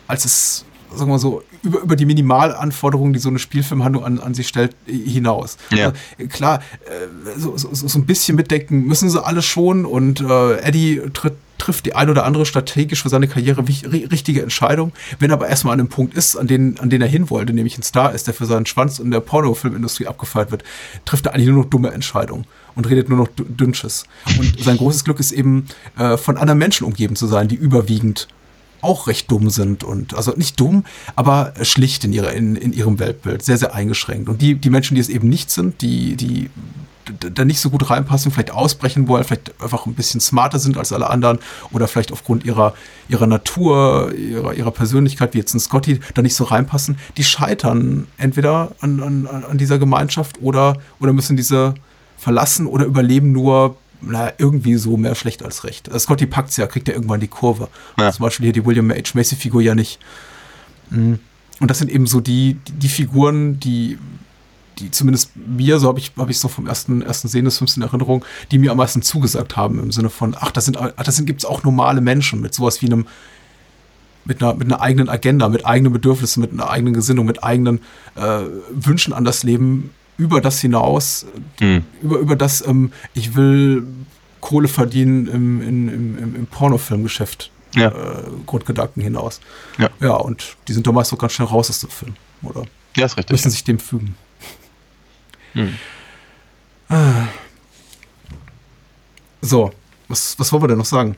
als 0.07 0.25
es, 0.25 0.65
sagen 0.97 1.11
wir 1.11 1.19
so, 1.19 1.43
über, 1.63 1.81
über 1.81 1.97
die 1.97 2.07
Minimalanforderungen, 2.07 3.13
die 3.13 3.19
so 3.19 3.29
eine 3.29 3.39
Spielfilmhandlung 3.39 4.05
an, 4.05 4.19
an 4.21 4.35
sie 4.35 4.45
stellt, 4.45 4.75
äh, 4.87 4.93
hinaus. 4.93 5.57
Ja. 5.71 5.93
Also, 6.19 6.29
klar, 6.29 6.61
äh, 6.87 7.39
so, 7.39 7.57
so, 7.57 7.69
so 7.73 7.99
ein 7.99 8.07
bisschen 8.07 8.37
mitdenken 8.37 8.85
müssen 8.85 9.11
sie 9.11 9.23
alle 9.23 9.43
schon 9.43 9.85
und 9.85 10.21
äh, 10.21 10.59
Eddie 10.59 11.03
tritt, 11.13 11.35
trifft 11.57 11.87
die 11.87 11.95
ein 11.95 12.11
oder 12.11 12.25
andere 12.25 12.47
strategisch 12.47 13.03
für 13.03 13.09
seine 13.09 13.29
Karriere 13.29 13.65
richtige 13.67 14.43
Entscheidung. 14.43 14.93
Wenn 15.21 15.31
er 15.31 15.35
aber 15.35 15.49
erstmal 15.49 15.73
an 15.75 15.81
einem 15.81 15.89
Punkt 15.89 16.15
ist, 16.15 16.37
an 16.37 16.47
den, 16.47 16.79
an 16.81 16.91
den 16.91 17.01
er 17.01 17.09
hin 17.09 17.31
wollte, 17.31 17.53
nämlich 17.53 17.79
ein 17.79 17.83
Star 17.83 18.13
ist, 18.13 18.27
der 18.27 18.35
für 18.35 18.45
seinen 18.45 18.67
Schwanz 18.67 18.99
in 18.99 19.11
der 19.11 19.21
Pornofilmindustrie 19.21 20.07
abgefeiert 20.09 20.51
wird, 20.51 20.65
trifft 21.05 21.27
er 21.27 21.33
eigentlich 21.35 21.49
nur 21.49 21.63
noch 21.63 21.71
dumme 21.71 21.93
Entscheidungen 21.93 22.45
und 22.75 22.91
redet 22.91 23.09
nur 23.09 23.19
noch 23.19 23.29
dü- 23.29 23.47
Dünnsches. 23.49 24.05
Und 24.39 24.63
sein 24.63 24.77
großes 24.77 25.05
Glück 25.05 25.21
ist 25.21 25.31
eben, 25.31 25.67
äh, 25.97 26.17
von 26.17 26.37
anderen 26.37 26.59
Menschen 26.59 26.87
umgeben 26.87 27.15
zu 27.15 27.29
sein, 27.29 27.47
die 27.47 27.55
überwiegend 27.57 28.27
auch 28.85 29.07
recht 29.07 29.31
dumm 29.31 29.51
sind 29.51 29.85
und 29.85 30.15
also 30.15 30.33
nicht 30.37 30.61
dumm, 30.61 30.85
aber 31.17 31.53
schlicht 31.63 32.05
in 32.05 32.13
ihrer 32.13 32.33
in, 32.33 32.57
in 32.57 32.73
ihrem 32.73 32.99
Weltbild, 32.99 33.43
sehr 33.43 33.59
sehr 33.59 33.75
eingeschränkt. 33.75 34.29
Und 34.29 34.43
die 34.43 34.55
die 34.55 34.71
Menschen, 34.71 34.95
die 34.95 35.01
es 35.01 35.09
eben 35.09 35.29
nicht 35.29 35.51
sind, 35.51 35.83
die 35.83 36.17
die 36.17 36.51
da 37.05 37.45
nicht 37.45 37.61
so 37.61 37.71
gut 37.71 37.91
reinpassen, 37.91 38.33
vielleicht 38.33 38.51
ausbrechen 38.51 39.09
wollen, 39.09 39.25
vielleicht 39.25 39.61
einfach 39.61 39.87
ein 39.87 39.95
bisschen 39.95 40.21
smarter 40.21 40.59
sind 40.59 40.79
als 40.79 40.93
alle 40.93 41.11
anderen 41.11 41.39
oder 41.71 41.89
vielleicht 41.89 42.13
aufgrund 42.13 42.45
ihrer 42.45 42.75
ihrer 43.09 43.27
Natur, 43.27 44.13
ihrer 44.15 44.55
ihrer 44.55 44.71
Persönlichkeit, 44.71 45.35
wie 45.35 45.39
jetzt 45.39 45.55
ein 45.55 45.61
Scotty, 45.61 46.01
da 46.15 46.23
nicht 46.23 46.35
so 46.35 46.45
reinpassen, 46.45 46.97
die 47.17 47.25
scheitern 47.25 48.07
entweder 48.17 48.73
an, 48.81 49.03
an, 49.03 49.27
an 49.27 49.59
dieser 49.59 49.79
Gemeinschaft 49.79 50.41
oder 50.41 50.79
oder 51.01 51.13
müssen 51.13 51.37
diese 51.37 51.75
verlassen 52.17 52.67
oder 52.67 52.87
überleben 52.87 53.33
nur 53.33 53.77
na, 54.07 54.33
irgendwie 54.39 54.77
so 54.77 54.97
mehr 54.97 55.15
schlecht 55.15 55.43
als 55.43 55.65
recht. 55.65 55.89
Äh, 55.89 55.99
Scotty 55.99 56.27
packt's 56.27 56.57
ja, 56.57 56.67
kriegt 56.67 56.89
ja 56.89 56.95
irgendwann 56.95 57.21
die 57.21 57.29
Kurve. 57.29 57.69
Ja. 57.99 58.13
Zum 58.13 58.25
Beispiel 58.25 58.45
hier 58.45 58.53
die 58.53 58.65
William 58.65 58.91
H. 58.91 59.13
Macy-Figur 59.15 59.63
ja 59.63 59.75
nicht. 59.75 59.99
Mm. 60.91 61.15
Und 61.61 61.71
das 61.71 61.79
sind 61.79 61.91
eben 61.91 62.07
so 62.07 62.21
die, 62.21 62.55
die, 62.67 62.73
die 62.73 62.89
Figuren, 62.89 63.61
die, 63.61 63.99
die 64.79 64.91
zumindest 64.91 65.31
mir, 65.37 65.79
so 65.79 65.89
habe 65.89 65.99
ich 65.99 66.13
habe 66.17 66.31
ich 66.31 66.39
so 66.39 66.49
vom 66.49 66.67
ersten, 66.67 67.01
ersten 67.03 67.29
Sehen 67.29 67.45
des 67.45 67.59
Films 67.59 67.77
in 67.77 67.83
Erinnerung, 67.83 68.25
die 68.51 68.59
mir 68.59 68.73
am 68.73 68.77
meisten 68.77 69.03
zugesagt 69.03 69.57
haben, 69.57 69.79
im 69.79 69.93
Sinne 69.93 70.11
von, 70.11 70.37
ach, 70.39 70.51
das 70.51 70.65
sind, 70.65 70.77
ach, 70.77 70.91
das 71.05 71.17
sind, 71.17 71.27
gibt's 71.27 71.45
auch 71.45 71.63
normale 71.63 72.01
Menschen 72.01 72.41
mit 72.41 72.55
sowas 72.55 72.83
wie 72.83 72.87
einem, 72.87 73.07
mit 74.25 74.43
einer, 74.43 74.55
mit 74.55 74.67
einer 74.67 74.81
eigenen 74.81 75.09
Agenda, 75.09 75.49
mit 75.49 75.65
eigenen 75.65 75.93
Bedürfnissen, 75.93 76.41
mit 76.41 76.53
einer 76.53 76.69
eigenen 76.69 76.95
Gesinnung, 76.95 77.27
mit 77.27 77.45
eigenen 77.45 77.81
äh, 78.17 78.41
Wünschen 78.73 79.13
an 79.13 79.25
das 79.25 79.45
Leben, 79.45 79.91
über 80.19 80.41
das 80.41 80.61
hinaus, 80.61 81.27
Hm. 81.61 81.85
über, 82.03 82.19
über 82.19 82.37
das, 82.37 82.67
ähm, 82.67 82.93
ich 83.15 83.35
will 83.35 83.87
Kohle 84.41 84.69
verdienen 84.69 85.27
im, 85.27 85.63
im, 85.63 85.89
im, 86.19 86.37
im 86.37 86.47
Pornofilmgeschäft 86.47 87.51
Ja. 87.75 87.89
äh, 87.89 88.23
Grundgedanken 88.47 89.03
hinaus. 89.03 89.41
Ja. 89.79 89.89
ja, 90.01 90.11
und 90.15 90.57
die 90.69 90.73
sind 90.73 90.87
doch 90.87 90.93
meist 90.93 91.13
auch 91.13 91.19
ganz 91.19 91.33
schnell 91.33 91.49
raus 91.49 91.71
aus 91.71 91.81
dem 91.81 91.91
Film, 91.91 92.15
oder? 92.43 92.65
Ja, 92.97 93.07
ist 93.07 93.17
richtig. 93.17 93.33
Müssen 93.33 93.51
sich 93.51 93.65
dem 93.65 93.79
fügen. 93.79 94.15
Hm. 95.55 95.75
Ah. 96.89 97.27
So, 99.41 99.73
was, 100.09 100.39
was 100.39 100.53
wollen 100.53 100.63
wir 100.63 100.69
denn 100.69 100.79
noch 100.79 100.85
sagen? 100.85 101.17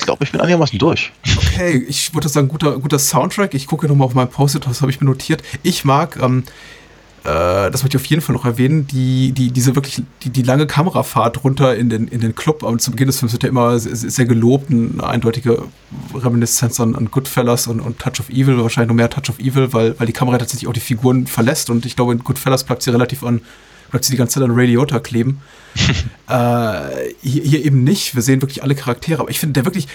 Ich 0.00 0.06
glaube, 0.06 0.24
ich 0.24 0.32
bin 0.32 0.40
einigermaßen 0.40 0.78
durch. 0.78 1.12
Okay, 1.36 1.84
ich 1.86 2.14
würde 2.14 2.30
sagen, 2.30 2.48
guter, 2.48 2.78
guter 2.78 2.98
Soundtrack. 2.98 3.52
Ich 3.52 3.66
gucke 3.66 3.86
nochmal 3.86 4.06
auf 4.06 4.14
mein 4.14 4.30
Post-it, 4.30 4.66
das 4.66 4.80
habe 4.80 4.90
ich 4.90 4.98
mir 4.98 5.06
notiert. 5.06 5.42
Ich 5.62 5.84
mag, 5.84 6.18
ähm, 6.22 6.44
äh, 7.24 7.70
das 7.70 7.82
möchte 7.82 7.98
ich 7.98 8.02
auf 8.02 8.06
jeden 8.06 8.22
Fall 8.22 8.34
noch 8.34 8.46
erwähnen, 8.46 8.86
die, 8.86 9.32
die, 9.32 9.50
diese 9.50 9.74
wirklich, 9.74 10.02
die, 10.22 10.30
die 10.30 10.40
lange 10.40 10.66
Kamerafahrt 10.66 11.44
runter 11.44 11.76
in 11.76 11.90
den, 11.90 12.08
in 12.08 12.22
den 12.22 12.34
Club. 12.34 12.62
Und 12.62 12.80
zu 12.80 12.92
Beginn 12.92 13.08
des 13.08 13.18
Films 13.18 13.34
wird 13.34 13.42
ja 13.42 13.50
immer 13.50 13.78
sehr, 13.78 13.94
sehr 13.94 14.24
gelobt, 14.24 14.70
eine 14.70 15.04
eindeutige 15.04 15.64
Reminiszenz 16.14 16.80
an, 16.80 16.94
an 16.94 17.10
Goodfellas 17.10 17.66
und, 17.66 17.80
und 17.80 17.98
Touch 17.98 18.20
of 18.20 18.30
Evil, 18.30 18.56
wahrscheinlich 18.62 18.88
noch 18.88 18.96
mehr 18.96 19.10
Touch 19.10 19.28
of 19.28 19.38
Evil, 19.38 19.70
weil, 19.74 20.00
weil 20.00 20.06
die 20.06 20.14
Kamera 20.14 20.38
tatsächlich 20.38 20.66
auch 20.66 20.72
die 20.72 20.80
Figuren 20.80 21.26
verlässt. 21.26 21.68
Und 21.68 21.84
ich 21.84 21.94
glaube, 21.94 22.12
in 22.12 22.20
Goodfellas 22.20 22.64
bleibt 22.64 22.82
sie 22.82 22.90
relativ 22.90 23.22
an, 23.22 23.42
bleibt 23.90 24.04
sie 24.04 24.12
die 24.12 24.16
ganze 24.16 24.34
Zeit 24.34 24.44
an 24.44 24.52
Ray 24.52 24.66
Liotta 24.66 25.00
kleben. 25.00 25.40
Äh, 26.28 27.12
hier, 27.22 27.42
hier 27.42 27.64
eben 27.64 27.82
nicht. 27.82 28.14
Wir 28.14 28.22
sehen 28.22 28.40
wirklich 28.40 28.62
alle 28.62 28.76
Charaktere. 28.76 29.20
Aber 29.20 29.30
ich 29.30 29.40
finde, 29.40 29.54
der 29.54 29.64
wirklich, 29.64 29.88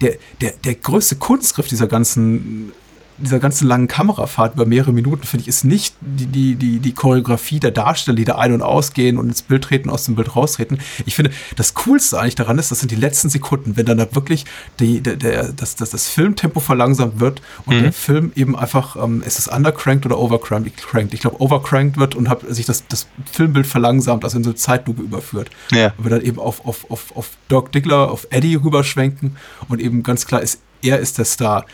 der, 0.00 0.14
der, 0.40 0.54
der 0.64 0.76
größte 0.76 1.16
Kunstgriff 1.16 1.68
dieser 1.68 1.86
ganzen, 1.86 2.72
dieser 3.18 3.38
ganzen 3.38 3.68
langen 3.68 3.88
Kamerafahrt 3.88 4.54
über 4.54 4.66
mehrere 4.66 4.92
Minuten, 4.92 5.24
finde 5.24 5.42
ich, 5.42 5.48
ist 5.48 5.64
nicht 5.64 5.94
die, 6.00 6.26
die, 6.26 6.54
die, 6.56 6.78
die 6.78 6.92
Choreografie 6.92 7.60
der 7.60 7.70
Darsteller, 7.70 8.16
die 8.16 8.24
da 8.24 8.36
ein- 8.36 8.52
und 8.52 8.62
ausgehen 8.62 9.18
und 9.18 9.28
ins 9.28 9.42
Bild 9.42 9.64
treten, 9.64 9.90
aus 9.90 10.04
dem 10.04 10.16
Bild 10.16 10.34
raustreten. 10.34 10.78
Ich 11.06 11.14
finde, 11.14 11.30
das 11.56 11.74
Coolste 11.74 12.18
eigentlich 12.18 12.34
daran 12.34 12.58
ist, 12.58 12.70
das 12.70 12.80
sind 12.80 12.90
die 12.90 12.96
letzten 12.96 13.28
Sekunden, 13.28 13.76
wenn 13.76 13.86
dann 13.86 13.98
da 13.98 14.14
wirklich 14.14 14.44
die, 14.80 15.00
der, 15.00 15.16
der, 15.16 15.52
das, 15.52 15.76
das, 15.76 15.90
das 15.90 16.08
Filmtempo 16.08 16.60
verlangsamt 16.60 17.20
wird 17.20 17.40
und 17.66 17.80
der 17.80 17.92
Film 17.92 18.32
eben 18.34 18.56
einfach, 18.56 18.96
ähm, 18.96 19.22
ist 19.22 19.38
es 19.38 19.48
undercranked 19.48 20.06
oder 20.06 20.18
overcranked? 20.18 20.72
Ich 21.12 21.20
glaube, 21.20 21.40
overcranked 21.40 21.98
wird 21.98 22.14
und 22.14 22.28
hat 22.28 22.42
sich 22.48 22.66
das, 22.66 22.86
das 22.88 23.06
Filmbild 23.30 23.66
verlangsamt, 23.66 24.24
also 24.24 24.38
in 24.38 24.44
so 24.44 24.50
eine 24.50 24.56
Zeitlupe 24.56 25.02
überführt. 25.02 25.50
Ja. 25.70 25.92
Aber 25.98 26.10
dann 26.10 26.22
eben 26.22 26.38
auf, 26.38 26.64
auf, 26.66 26.90
auf, 26.90 27.16
auf 27.16 27.30
Doc 27.48 27.72
Diggler, 27.72 28.10
auf 28.10 28.26
Eddie 28.30 28.56
rüberschwenken 28.56 29.36
und 29.68 29.80
eben 29.80 30.02
ganz 30.02 30.26
klar 30.26 30.42
ist, 30.42 30.60
er 30.82 30.98
ist 30.98 31.18
der 31.18 31.24
Star. 31.24 31.64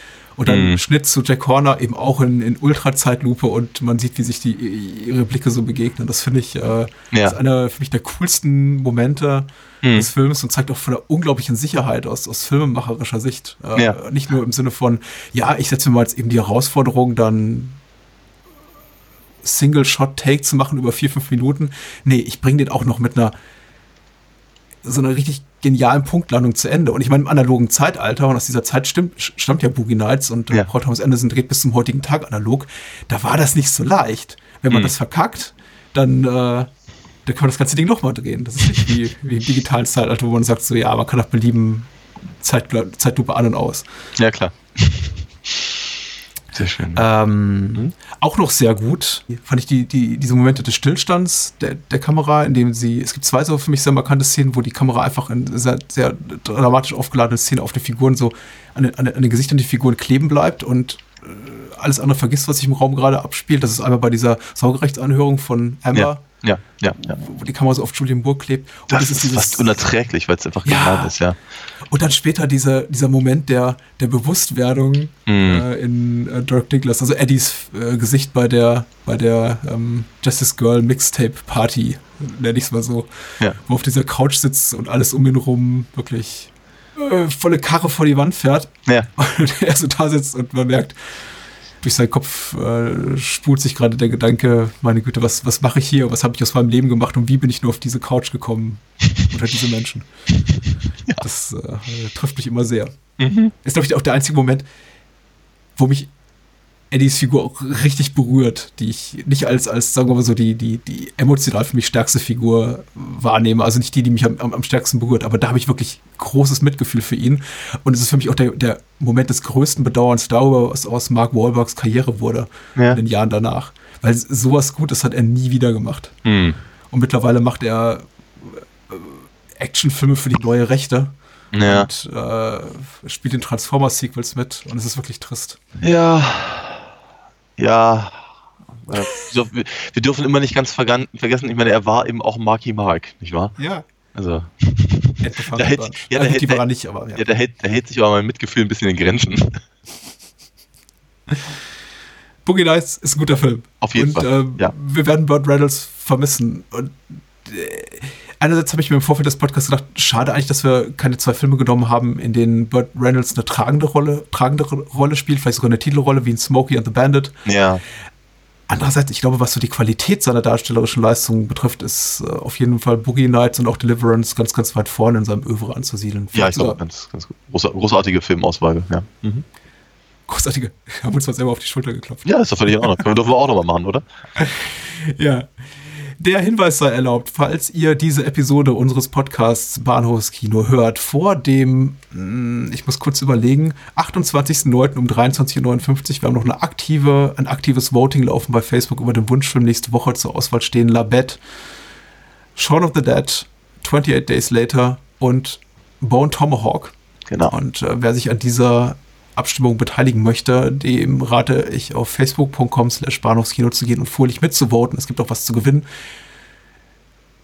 Und 0.40 0.48
dann 0.48 0.70
Mhm. 0.70 0.78
Schnitt 0.78 1.04
zu 1.04 1.22
Jack 1.22 1.46
Horner 1.48 1.82
eben 1.82 1.94
auch 1.94 2.22
in, 2.22 2.40
in 2.40 2.56
Ultra-Zeitlupe 2.58 3.46
und 3.46 3.82
man 3.82 3.98
sieht, 3.98 4.16
wie 4.16 4.22
sich 4.22 4.40
die, 4.40 4.52
ihre 4.54 5.26
Blicke 5.26 5.50
so 5.50 5.60
begegnen. 5.60 6.06
Das 6.06 6.22
finde 6.22 6.40
ich, 6.40 6.56
äh, 6.56 6.86
Ja. 7.10 7.26
ist 7.26 7.34
einer 7.34 7.68
für 7.68 7.80
mich 7.80 7.90
der 7.90 8.00
coolsten 8.00 8.76
Momente 8.76 9.44
Mhm. 9.82 9.96
des 9.96 10.08
Films 10.08 10.42
und 10.42 10.50
zeigt 10.50 10.70
auch 10.70 10.78
von 10.78 10.94
der 10.94 11.10
unglaublichen 11.10 11.56
Sicherheit 11.56 12.06
aus, 12.06 12.26
aus 12.26 12.42
filmemacherischer 12.46 13.20
Sicht. 13.20 13.58
Äh, 13.62 13.84
Ja. 13.84 14.10
Nicht 14.10 14.30
nur 14.30 14.42
im 14.42 14.52
Sinne 14.52 14.70
von, 14.70 15.00
ja, 15.34 15.58
ich 15.58 15.68
setze 15.68 15.90
mir 15.90 15.96
mal 15.96 16.02
jetzt 16.04 16.18
eben 16.18 16.30
die 16.30 16.38
Herausforderung, 16.38 17.14
dann 17.16 17.68
Single-Shot-Take 19.42 20.40
zu 20.40 20.56
machen 20.56 20.78
über 20.78 20.92
vier, 20.92 21.10
fünf 21.10 21.30
Minuten. 21.30 21.68
Nee, 22.04 22.16
ich 22.20 22.40
bringe 22.40 22.58
den 22.64 22.70
auch 22.70 22.86
noch 22.86 22.98
mit 22.98 23.18
einer 23.18 23.32
so 24.82 25.00
einer 25.02 25.14
richtig 25.14 25.42
genialen 25.62 26.04
Punktlandung 26.04 26.54
zu 26.54 26.68
Ende. 26.68 26.92
Und 26.92 27.00
ich 27.00 27.08
meine, 27.08 27.22
im 27.22 27.28
analogen 27.28 27.68
Zeitalter, 27.70 28.28
und 28.28 28.36
aus 28.36 28.46
dieser 28.46 28.62
Zeit 28.62 28.86
stimmt, 28.86 29.12
stammt 29.36 29.62
ja 29.62 29.68
Boogie 29.68 29.94
Nights 29.94 30.30
und 30.30 30.50
äh, 30.50 30.56
Ja. 30.56 30.64
Paul 30.64 30.80
Thomas 30.80 31.00
Anderson 31.00 31.28
dreht 31.28 31.48
bis 31.48 31.60
zum 31.60 31.74
heutigen 31.74 32.02
Tag 32.02 32.26
analog, 32.26 32.66
da 33.08 33.22
war 33.22 33.36
das 33.36 33.56
nicht 33.56 33.70
so 33.70 33.84
leicht. 33.84 34.36
Wenn 34.62 34.72
man 34.72 34.82
Mhm. 34.82 34.86
das 34.86 34.96
verkackt, 34.96 35.54
dann, 35.92 36.24
äh, 36.24 36.26
dann 36.26 36.66
kann 37.26 37.40
man 37.40 37.48
das 37.50 37.58
ganze 37.58 37.76
Ding 37.76 37.86
nochmal 37.86 38.14
drehen. 38.14 38.44
Das 38.44 38.56
ist 38.56 38.68
nicht 38.68 38.88
wie, 38.88 39.10
wie 39.22 39.36
im 39.36 39.44
digitalen 39.44 39.86
Zeitalter, 39.86 40.26
wo 40.26 40.30
man 40.32 40.44
sagt, 40.44 40.62
so 40.62 40.74
ja, 40.74 40.94
man 40.96 41.06
kann 41.06 41.18
nach 41.18 41.26
Belieben 41.26 41.84
Zeit, 42.40 42.66
Zeitlupe 42.98 43.34
an 43.36 43.46
und 43.46 43.54
aus. 43.54 43.84
Ja, 44.18 44.30
klar. 44.30 44.52
Sehr 46.52 46.66
schön. 46.66 46.94
Ähm, 46.96 47.92
Auch 48.20 48.36
noch 48.38 48.50
sehr 48.50 48.74
gut 48.74 49.24
fand 49.44 49.60
ich 49.60 49.66
die, 49.66 49.84
die, 49.86 50.18
diese 50.18 50.34
Momente 50.34 50.62
des 50.62 50.74
Stillstands 50.74 51.54
der, 51.60 51.76
der 51.76 51.98
Kamera, 52.00 52.42
in 52.44 52.54
dem 52.54 52.74
sie, 52.74 53.00
es 53.00 53.12
gibt 53.14 53.24
zwei 53.24 53.44
so 53.44 53.56
für 53.58 53.70
mich 53.70 53.82
sehr 53.82 53.92
markante 53.92 54.24
Szenen, 54.24 54.56
wo 54.56 54.60
die 54.60 54.70
Kamera 54.70 55.02
einfach 55.02 55.30
in 55.30 55.46
sehr, 55.58 55.78
sehr 55.88 56.14
dramatisch 56.44 56.92
aufgeladene 56.92 57.38
Szenen 57.38 57.60
auf 57.60 57.72
den 57.72 57.82
Figuren 57.82 58.14
so 58.16 58.32
an, 58.74 58.82
den- 58.82 58.94
an, 58.96 59.04
den- 59.04 59.14
an 59.16 59.22
den 59.22 59.30
Gesichtern 59.30 59.58
der 59.58 59.66
Figuren 59.66 59.96
kleben 59.96 60.28
bleibt 60.28 60.62
und 60.64 60.98
äh, 61.22 61.26
alles 61.78 62.00
andere 62.00 62.18
vergisst, 62.18 62.48
was 62.48 62.56
sich 62.58 62.66
im 62.66 62.72
Raum 62.72 62.94
gerade 62.96 63.22
abspielt. 63.24 63.62
Das 63.62 63.70
ist 63.70 63.80
einmal 63.80 63.98
bei 64.00 64.10
dieser 64.10 64.38
Sorgerechtsanhörung 64.54 65.38
von 65.38 65.76
Amber, 65.82 66.00
ja, 66.00 66.20
ja, 66.42 66.58
ja, 66.80 66.94
ja. 67.06 67.16
wo 67.38 67.44
die 67.44 67.52
Kamera 67.52 67.74
so 67.74 67.82
auf 67.82 67.92
Julian 67.94 68.22
Moore 68.22 68.38
klebt. 68.38 68.68
Und 68.82 68.92
Das, 68.92 69.10
ist 69.10 69.26
fast 69.34 69.58
unerträglich, 69.58 70.28
weil 70.28 70.36
es 70.36 70.46
einfach 70.46 70.64
Ja. 70.66 70.78
genial 70.84 71.06
ist, 71.06 71.18
ja. 71.18 71.36
Und 71.90 72.02
dann 72.02 72.10
später 72.10 72.46
dieser, 72.46 72.82
dieser 72.82 73.08
Moment 73.08 73.48
der, 73.48 73.76
der 74.00 74.06
Bewusstwerdung 74.06 75.08
Mhm. 75.26 75.60
äh, 75.60 75.74
in 75.76 76.28
äh, 76.28 76.42
Dirk 76.42 76.70
Douglas, 76.70 77.00
also 77.02 77.14
Eddies 77.14 77.54
äh, 77.74 77.96
Gesicht 77.96 78.32
bei 78.32 78.48
der, 78.48 78.86
bei 79.06 79.16
der 79.16 79.58
ähm, 79.68 80.04
Justice 80.24 80.54
Girl 80.56 80.82
Mixtape 80.82 81.34
Party, 81.46 81.96
nenne 82.38 82.56
ich 82.58 82.64
es 82.64 82.70
mal 82.72 82.82
so, 82.82 83.06
Ja. 83.38 83.54
wo 83.68 83.74
auf 83.74 83.82
dieser 83.82 84.04
Couch 84.04 84.36
sitzt 84.36 84.74
und 84.74 84.88
alles 84.88 85.12
um 85.14 85.26
ihn 85.26 85.36
rum 85.36 85.86
wirklich 85.94 86.50
äh, 87.10 87.28
volle 87.30 87.58
Karre 87.58 87.88
vor 87.88 88.04
die 88.06 88.16
Wand 88.16 88.34
fährt 88.34 88.68
Ja, 88.86 89.02
und 89.38 89.62
er 89.62 89.76
so 89.76 89.86
da 89.86 90.08
sitzt 90.08 90.34
und 90.34 90.52
man 90.52 90.66
merkt, 90.66 90.94
durch 91.82 91.94
seinen 91.94 92.10
Kopf 92.10 92.54
äh, 92.54 93.16
spult 93.16 93.60
sich 93.60 93.74
gerade 93.74 93.96
der 93.96 94.08
Gedanke, 94.08 94.70
meine 94.82 95.00
Güte, 95.00 95.22
was, 95.22 95.44
was 95.46 95.62
mache 95.62 95.78
ich 95.78 95.88
hier, 95.88 96.10
was 96.10 96.24
habe 96.24 96.34
ich 96.36 96.42
aus 96.42 96.54
meinem 96.54 96.68
Leben 96.68 96.88
gemacht 96.88 97.16
und 97.16 97.28
wie 97.28 97.38
bin 97.38 97.50
ich 97.50 97.62
nur 97.62 97.70
auf 97.70 97.78
diese 97.78 98.00
Couch 98.00 98.32
gekommen 98.32 98.78
unter 99.32 99.46
diese 99.46 99.68
Menschen. 99.68 100.02
Das 101.22 101.52
äh, 101.52 102.08
trifft 102.14 102.38
mich 102.38 102.46
immer 102.46 102.64
sehr. 102.64 102.88
Ist, 103.64 103.74
glaube 103.74 103.84
ich, 103.84 103.94
auch 103.94 104.00
der 104.00 104.14
einzige 104.14 104.36
Moment, 104.36 104.64
wo 105.76 105.86
mich 105.86 106.08
Eddies 106.92 107.18
Figur 107.18 107.44
auch 107.44 107.62
richtig 107.84 108.14
berührt, 108.14 108.72
die 108.80 108.90
ich 108.90 109.24
nicht 109.24 109.46
als, 109.46 109.68
als 109.68 109.94
sagen 109.94 110.08
wir 110.08 110.16
mal 110.16 110.24
so, 110.24 110.34
die, 110.34 110.56
die, 110.56 110.78
die 110.78 111.12
emotional 111.16 111.64
für 111.64 111.76
mich 111.76 111.86
stärkste 111.86 112.18
Figur 112.18 112.82
wahrnehme. 112.94 113.62
Also 113.62 113.78
nicht 113.78 113.94
die, 113.94 114.02
die 114.02 114.10
mich 114.10 114.24
am, 114.24 114.36
am, 114.38 114.62
stärksten 114.64 114.98
berührt, 114.98 115.22
aber 115.22 115.38
da 115.38 115.48
habe 115.48 115.58
ich 115.58 115.68
wirklich 115.68 116.00
großes 116.18 116.62
Mitgefühl 116.62 117.00
für 117.00 117.14
ihn. 117.14 117.44
Und 117.84 117.94
es 117.94 118.00
ist 118.00 118.10
für 118.10 118.16
mich 118.16 118.28
auch 118.28 118.34
der, 118.34 118.50
der 118.50 118.80
Moment 118.98 119.30
des 119.30 119.42
größten 119.42 119.84
Bedauerns 119.84 120.26
darüber, 120.26 120.70
was 120.70 120.84
aus 120.84 121.10
Mark 121.10 121.32
Wahlbergs 121.32 121.76
Karriere 121.76 122.18
wurde 122.18 122.48
Ja. 122.74 122.90
in 122.90 122.96
den 122.96 123.06
Jahren 123.06 123.30
danach. 123.30 123.72
Weil 124.02 124.14
sowas 124.14 124.74
Gutes 124.74 125.04
hat 125.04 125.14
er 125.14 125.22
nie 125.22 125.52
wieder 125.52 125.72
gemacht. 125.72 126.10
Hm. 126.24 126.54
Und 126.90 127.00
mittlerweile 127.00 127.40
macht 127.40 127.62
er 127.62 128.00
äh, 128.90 128.94
Actionfilme 129.62 130.16
für 130.16 130.28
die 130.28 130.42
neue 130.42 130.68
Rechte 130.70 131.10
ja. 131.52 131.82
und 131.82 132.10
äh, 132.12 133.08
spielt 133.08 133.34
in 133.34 133.40
Transformers-Sequels 133.40 134.34
mit. 134.34 134.64
Und 134.68 134.76
es 134.76 134.84
ist 134.84 134.96
wirklich 134.96 135.20
trist. 135.20 135.58
Ja. 135.82 136.20
Ja. 137.60 138.12
Äh, 138.90 139.02
wir, 139.32 139.64
wir 139.92 140.02
dürfen 140.02 140.24
immer 140.24 140.40
nicht 140.40 140.54
ganz 140.54 140.72
vergessen, 140.72 141.08
ich 141.48 141.56
meine, 141.56 141.70
er 141.70 141.86
war 141.86 142.08
eben 142.08 142.20
auch 142.22 142.38
Marky 142.38 142.72
Mark, 142.72 143.08
nicht 143.20 143.32
wahr? 143.32 143.52
Ja. 143.58 143.84
Also, 144.14 144.42
Da 145.56 145.64
hält- 145.64 145.80
ja, 146.10 146.18
da 146.18 146.24
also, 146.24 146.30
hält- 146.30 146.50
da- 146.50 146.66
nicht, 146.66 146.86
aber 146.86 147.08
ja. 147.10 147.18
ja, 147.18 147.24
da 147.24 147.34
hält, 147.34 147.52
da 147.62 147.68
hält 147.68 147.86
sich 147.88 147.98
aber 147.98 148.10
mein 148.10 148.26
Mitgefühl 148.26 148.64
ein 148.64 148.68
bisschen 148.68 148.88
in 148.88 148.96
Grenzen. 148.96 149.34
Boogie 152.44 152.64
Nights 152.64 152.96
ist 152.96 153.16
ein 153.16 153.18
guter 153.20 153.36
Film. 153.36 153.62
Auf 153.80 153.94
jeden 153.94 154.08
und, 154.08 154.14
Fall, 154.14 154.40
ähm, 154.40 154.54
ja. 154.58 154.72
Wir 154.76 155.06
werden 155.06 155.26
Burt 155.26 155.46
Reynolds 155.46 155.88
vermissen. 155.98 156.64
Und 156.70 156.90
äh, 157.52 158.00
einerseits 158.40 158.72
habe 158.72 158.82
ich 158.82 158.90
mir 158.90 158.96
im 158.96 159.02
Vorfeld 159.02 159.26
des 159.26 159.36
Podcasts 159.36 159.70
gedacht, 159.70 159.84
schade 159.94 160.32
eigentlich, 160.32 160.46
dass 160.46 160.64
wir 160.64 160.92
keine 160.96 161.16
zwei 161.18 161.34
Filme 161.34 161.56
genommen 161.56 161.88
haben, 161.88 162.18
in 162.18 162.32
denen 162.32 162.66
Burt 162.68 162.88
Reynolds 162.98 163.36
eine 163.36 163.44
tragende 163.44 163.86
Rolle, 163.86 164.24
tragende 164.32 164.64
Rolle 164.64 165.14
spielt, 165.14 165.38
vielleicht 165.38 165.56
sogar 165.56 165.68
eine 165.68 165.78
Titelrolle 165.78 166.26
wie 166.26 166.30
in 166.30 166.38
Smokey 166.38 166.76
and 166.76 166.86
the 166.86 166.92
Bandit. 166.92 167.32
Ja. 167.44 167.78
Andererseits, 168.66 169.10
ich 169.10 169.20
glaube, 169.20 169.40
was 169.40 169.52
so 169.52 169.60
die 169.60 169.68
Qualität 169.68 170.22
seiner 170.22 170.42
darstellerischen 170.42 171.02
Leistungen 171.02 171.48
betrifft, 171.48 171.82
ist 171.82 172.22
äh, 172.24 172.30
auf 172.30 172.58
jeden 172.58 172.78
Fall 172.78 172.96
Boogie 172.96 173.28
Nights 173.28 173.58
und 173.58 173.66
auch 173.66 173.76
Deliverance 173.76 174.34
ganz, 174.36 174.54
ganz 174.54 174.74
weit 174.76 174.88
vorne 174.88 175.18
in 175.18 175.24
seinem 175.24 175.42
Övre 175.42 175.76
anzusiedeln. 175.76 176.28
Ja, 176.32 176.48
ich 176.48 176.54
glaube, 176.54 176.76
ganz, 176.76 177.08
ganz 177.10 177.28
großartige 177.52 178.20
Filmauswahl, 178.22 178.82
ja. 178.90 179.02
Mhm. 179.22 179.44
großartige, 180.28 180.70
haben 181.02 181.14
uns 181.14 181.26
mal 181.26 181.32
selber 181.32 181.50
auf 181.50 181.58
die 181.58 181.66
Schulter 181.66 181.92
geklopft. 181.92 182.24
Ja, 182.26 182.38
ist 182.38 182.52
doch 182.52 182.58
völlig 182.58 182.74
in 182.74 182.80
Ordnung. 182.80 182.96
Können 182.96 183.16
wir 183.16 183.26
wir 183.26 183.34
auch 183.34 183.48
nochmal 183.48 183.64
machen, 183.64 183.86
oder? 183.86 184.02
Ja. 185.18 185.48
Der 186.22 186.40
Hinweis 186.40 186.76
sei 186.76 186.90
erlaubt, 186.90 187.30
falls 187.32 187.70
ihr 187.70 187.94
diese 187.94 188.26
Episode 188.26 188.74
unseres 188.74 189.08
Podcasts 189.08 189.82
Bahnhofskino 189.82 190.68
hört, 190.68 190.98
vor 190.98 191.34
dem, 191.34 191.96
mh, 192.12 192.74
ich 192.74 192.84
muss 192.84 192.98
kurz 192.98 193.22
überlegen, 193.22 193.72
28.09. 193.96 194.98
um 194.98 195.06
23.59 195.06 195.62
Uhr. 195.64 196.20
Wir 196.20 196.26
haben 196.26 196.34
noch 196.34 196.44
eine 196.44 196.62
aktive, 196.62 197.32
ein 197.38 197.46
aktives 197.46 197.94
Voting 197.94 198.24
laufen 198.24 198.52
bei 198.52 198.60
Facebook 198.60 199.00
über 199.00 199.14
den 199.14 199.30
Wunschfilm 199.30 199.64
nächste 199.64 199.92
Woche 199.92 200.12
zur 200.12 200.36
Auswahl 200.36 200.60
stehen. 200.60 200.88
La 200.88 201.04
Bette, 201.04 201.38
Shaun 202.54 202.84
of 202.84 202.92
the 202.94 203.00
Dead, 203.00 203.46
28 203.86 204.26
Days 204.26 204.50
Later 204.50 204.98
und 205.20 205.58
Bone 206.02 206.28
Tomahawk. 206.28 206.92
Genau. 207.28 207.50
Und 207.50 207.80
äh, 207.80 207.94
wer 207.96 208.12
sich 208.12 208.30
an 208.30 208.38
dieser 208.38 208.96
Abstimmung 209.36 209.76
beteiligen 209.78 210.22
möchte, 210.22 210.70
dem 210.72 211.22
rate 211.22 211.68
ich 211.72 211.94
auf 211.94 212.08
facebook.com 212.08 212.90
slash 212.90 213.20
Bahnhofskino 213.20 213.70
zu 213.70 213.86
gehen 213.86 214.00
und 214.00 214.08
fröhlich 214.08 214.40
mitzuvoten. 214.42 214.98
Es 214.98 215.06
gibt 215.06 215.20
auch 215.20 215.30
was 215.30 215.44
zu 215.44 215.52
gewinnen. 215.52 215.84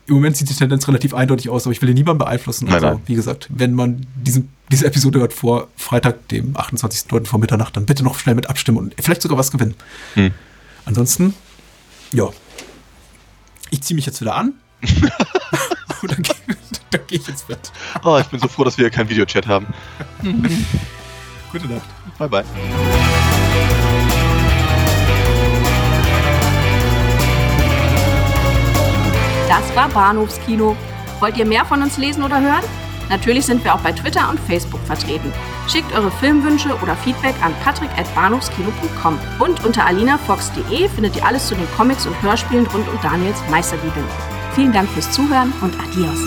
Im 0.09 0.15
Moment 0.15 0.37
sieht 0.37 0.49
die 0.49 0.55
Tendenz 0.55 0.87
relativ 0.87 1.15
eindeutig 1.15 1.49
aus, 1.49 1.65
aber 1.67 1.73
ich 1.73 1.83
will 1.83 1.89
hier 1.89 1.95
niemanden 1.95 2.19
beeinflussen. 2.19 2.67
Nein, 2.67 2.75
also, 2.75 2.87
nein. 2.89 3.01
wie 3.07 3.15
gesagt, 3.17 3.49
wenn 3.51 3.75
man 3.75 4.07
diesen, 4.17 4.51
diese 4.71 4.87
Episode 4.87 5.19
hört 5.21 5.33
vor 5.33 5.67
Freitag, 5.77 6.29
dem 6.29 6.55
28.09. 6.55 7.27
vor 7.27 7.41
Mitternacht, 7.41 7.77
dann 7.77 7.87
bitte 7.87 8.05
noch 8.05 8.19
schnell 8.19 8.37
mit 8.37 8.49
abstimmen 8.49 8.79
und 8.79 8.95
vielleicht 9.01 9.23
sogar 9.23 9.37
was 9.39 9.51
gewinnen. 9.51 9.75
Hm. 10.15 10.31
Ansonsten, 10.85 11.35
ja. 12.13 12.29
Ich 13.71 13.81
ziehe 13.83 13.97
mich 13.97 14.07
jetzt 14.07 14.21
wieder 14.21 14.37
an. 14.37 14.53
und 16.03 16.11
dann, 16.13 16.23
gehe- 16.23 16.35
dann 16.91 17.01
gehe 17.09 17.19
ich 17.19 17.29
ins 17.29 17.43
Bett. 17.43 17.73
Oh, 18.05 18.19
ich 18.21 18.27
bin 18.29 18.39
so 18.39 18.47
froh, 18.47 18.63
dass 18.63 18.79
wir 18.79 18.85
hier 18.85 18.91
keinen 18.91 19.09
Videochat 19.09 19.47
haben. 19.49 19.67
Gute 21.59 21.73
Nacht. 21.73 21.87
Bye, 22.19 22.29
bye. 22.29 22.45
Das 29.49 29.75
war 29.75 29.89
Bahnhofskino. 29.89 30.77
Wollt 31.21 31.37
ihr 31.39 31.47
mehr 31.47 31.65
von 31.65 31.83
uns 31.83 31.97
lesen 31.97 32.23
oder 32.23 32.41
hören? 32.41 32.65
Natürlich 33.09 33.47
sind 33.47 33.65
wir 33.65 33.75
auch 33.75 33.81
bei 33.81 33.93
Twitter 33.93 34.29
und 34.29 34.41
Facebook 34.41 34.81
vertreten. 34.81 35.33
Schickt 35.69 35.93
eure 35.95 36.11
Filmwünsche 36.11 36.75
oder 36.83 36.97
Feedback 36.97 37.35
an 37.43 37.55
patrick.bahnhofskino.com. 37.65 39.19
Und 39.39 39.65
unter 39.65 39.87
alinafox.de 39.87 40.89
findet 40.89 41.17
ihr 41.17 41.25
alles 41.25 41.47
zu 41.47 41.55
den 41.55 41.71
Comics 41.77 42.07
und 42.07 42.21
Hörspielen 42.23 42.67
rund 42.67 42.87
um 42.89 42.99
Daniels 43.03 43.39
Meisterliebe. 43.51 44.05
Vielen 44.55 44.73
Dank 44.73 44.89
fürs 44.91 45.11
Zuhören 45.13 45.53
und 45.63 45.75
adios. 45.81 46.19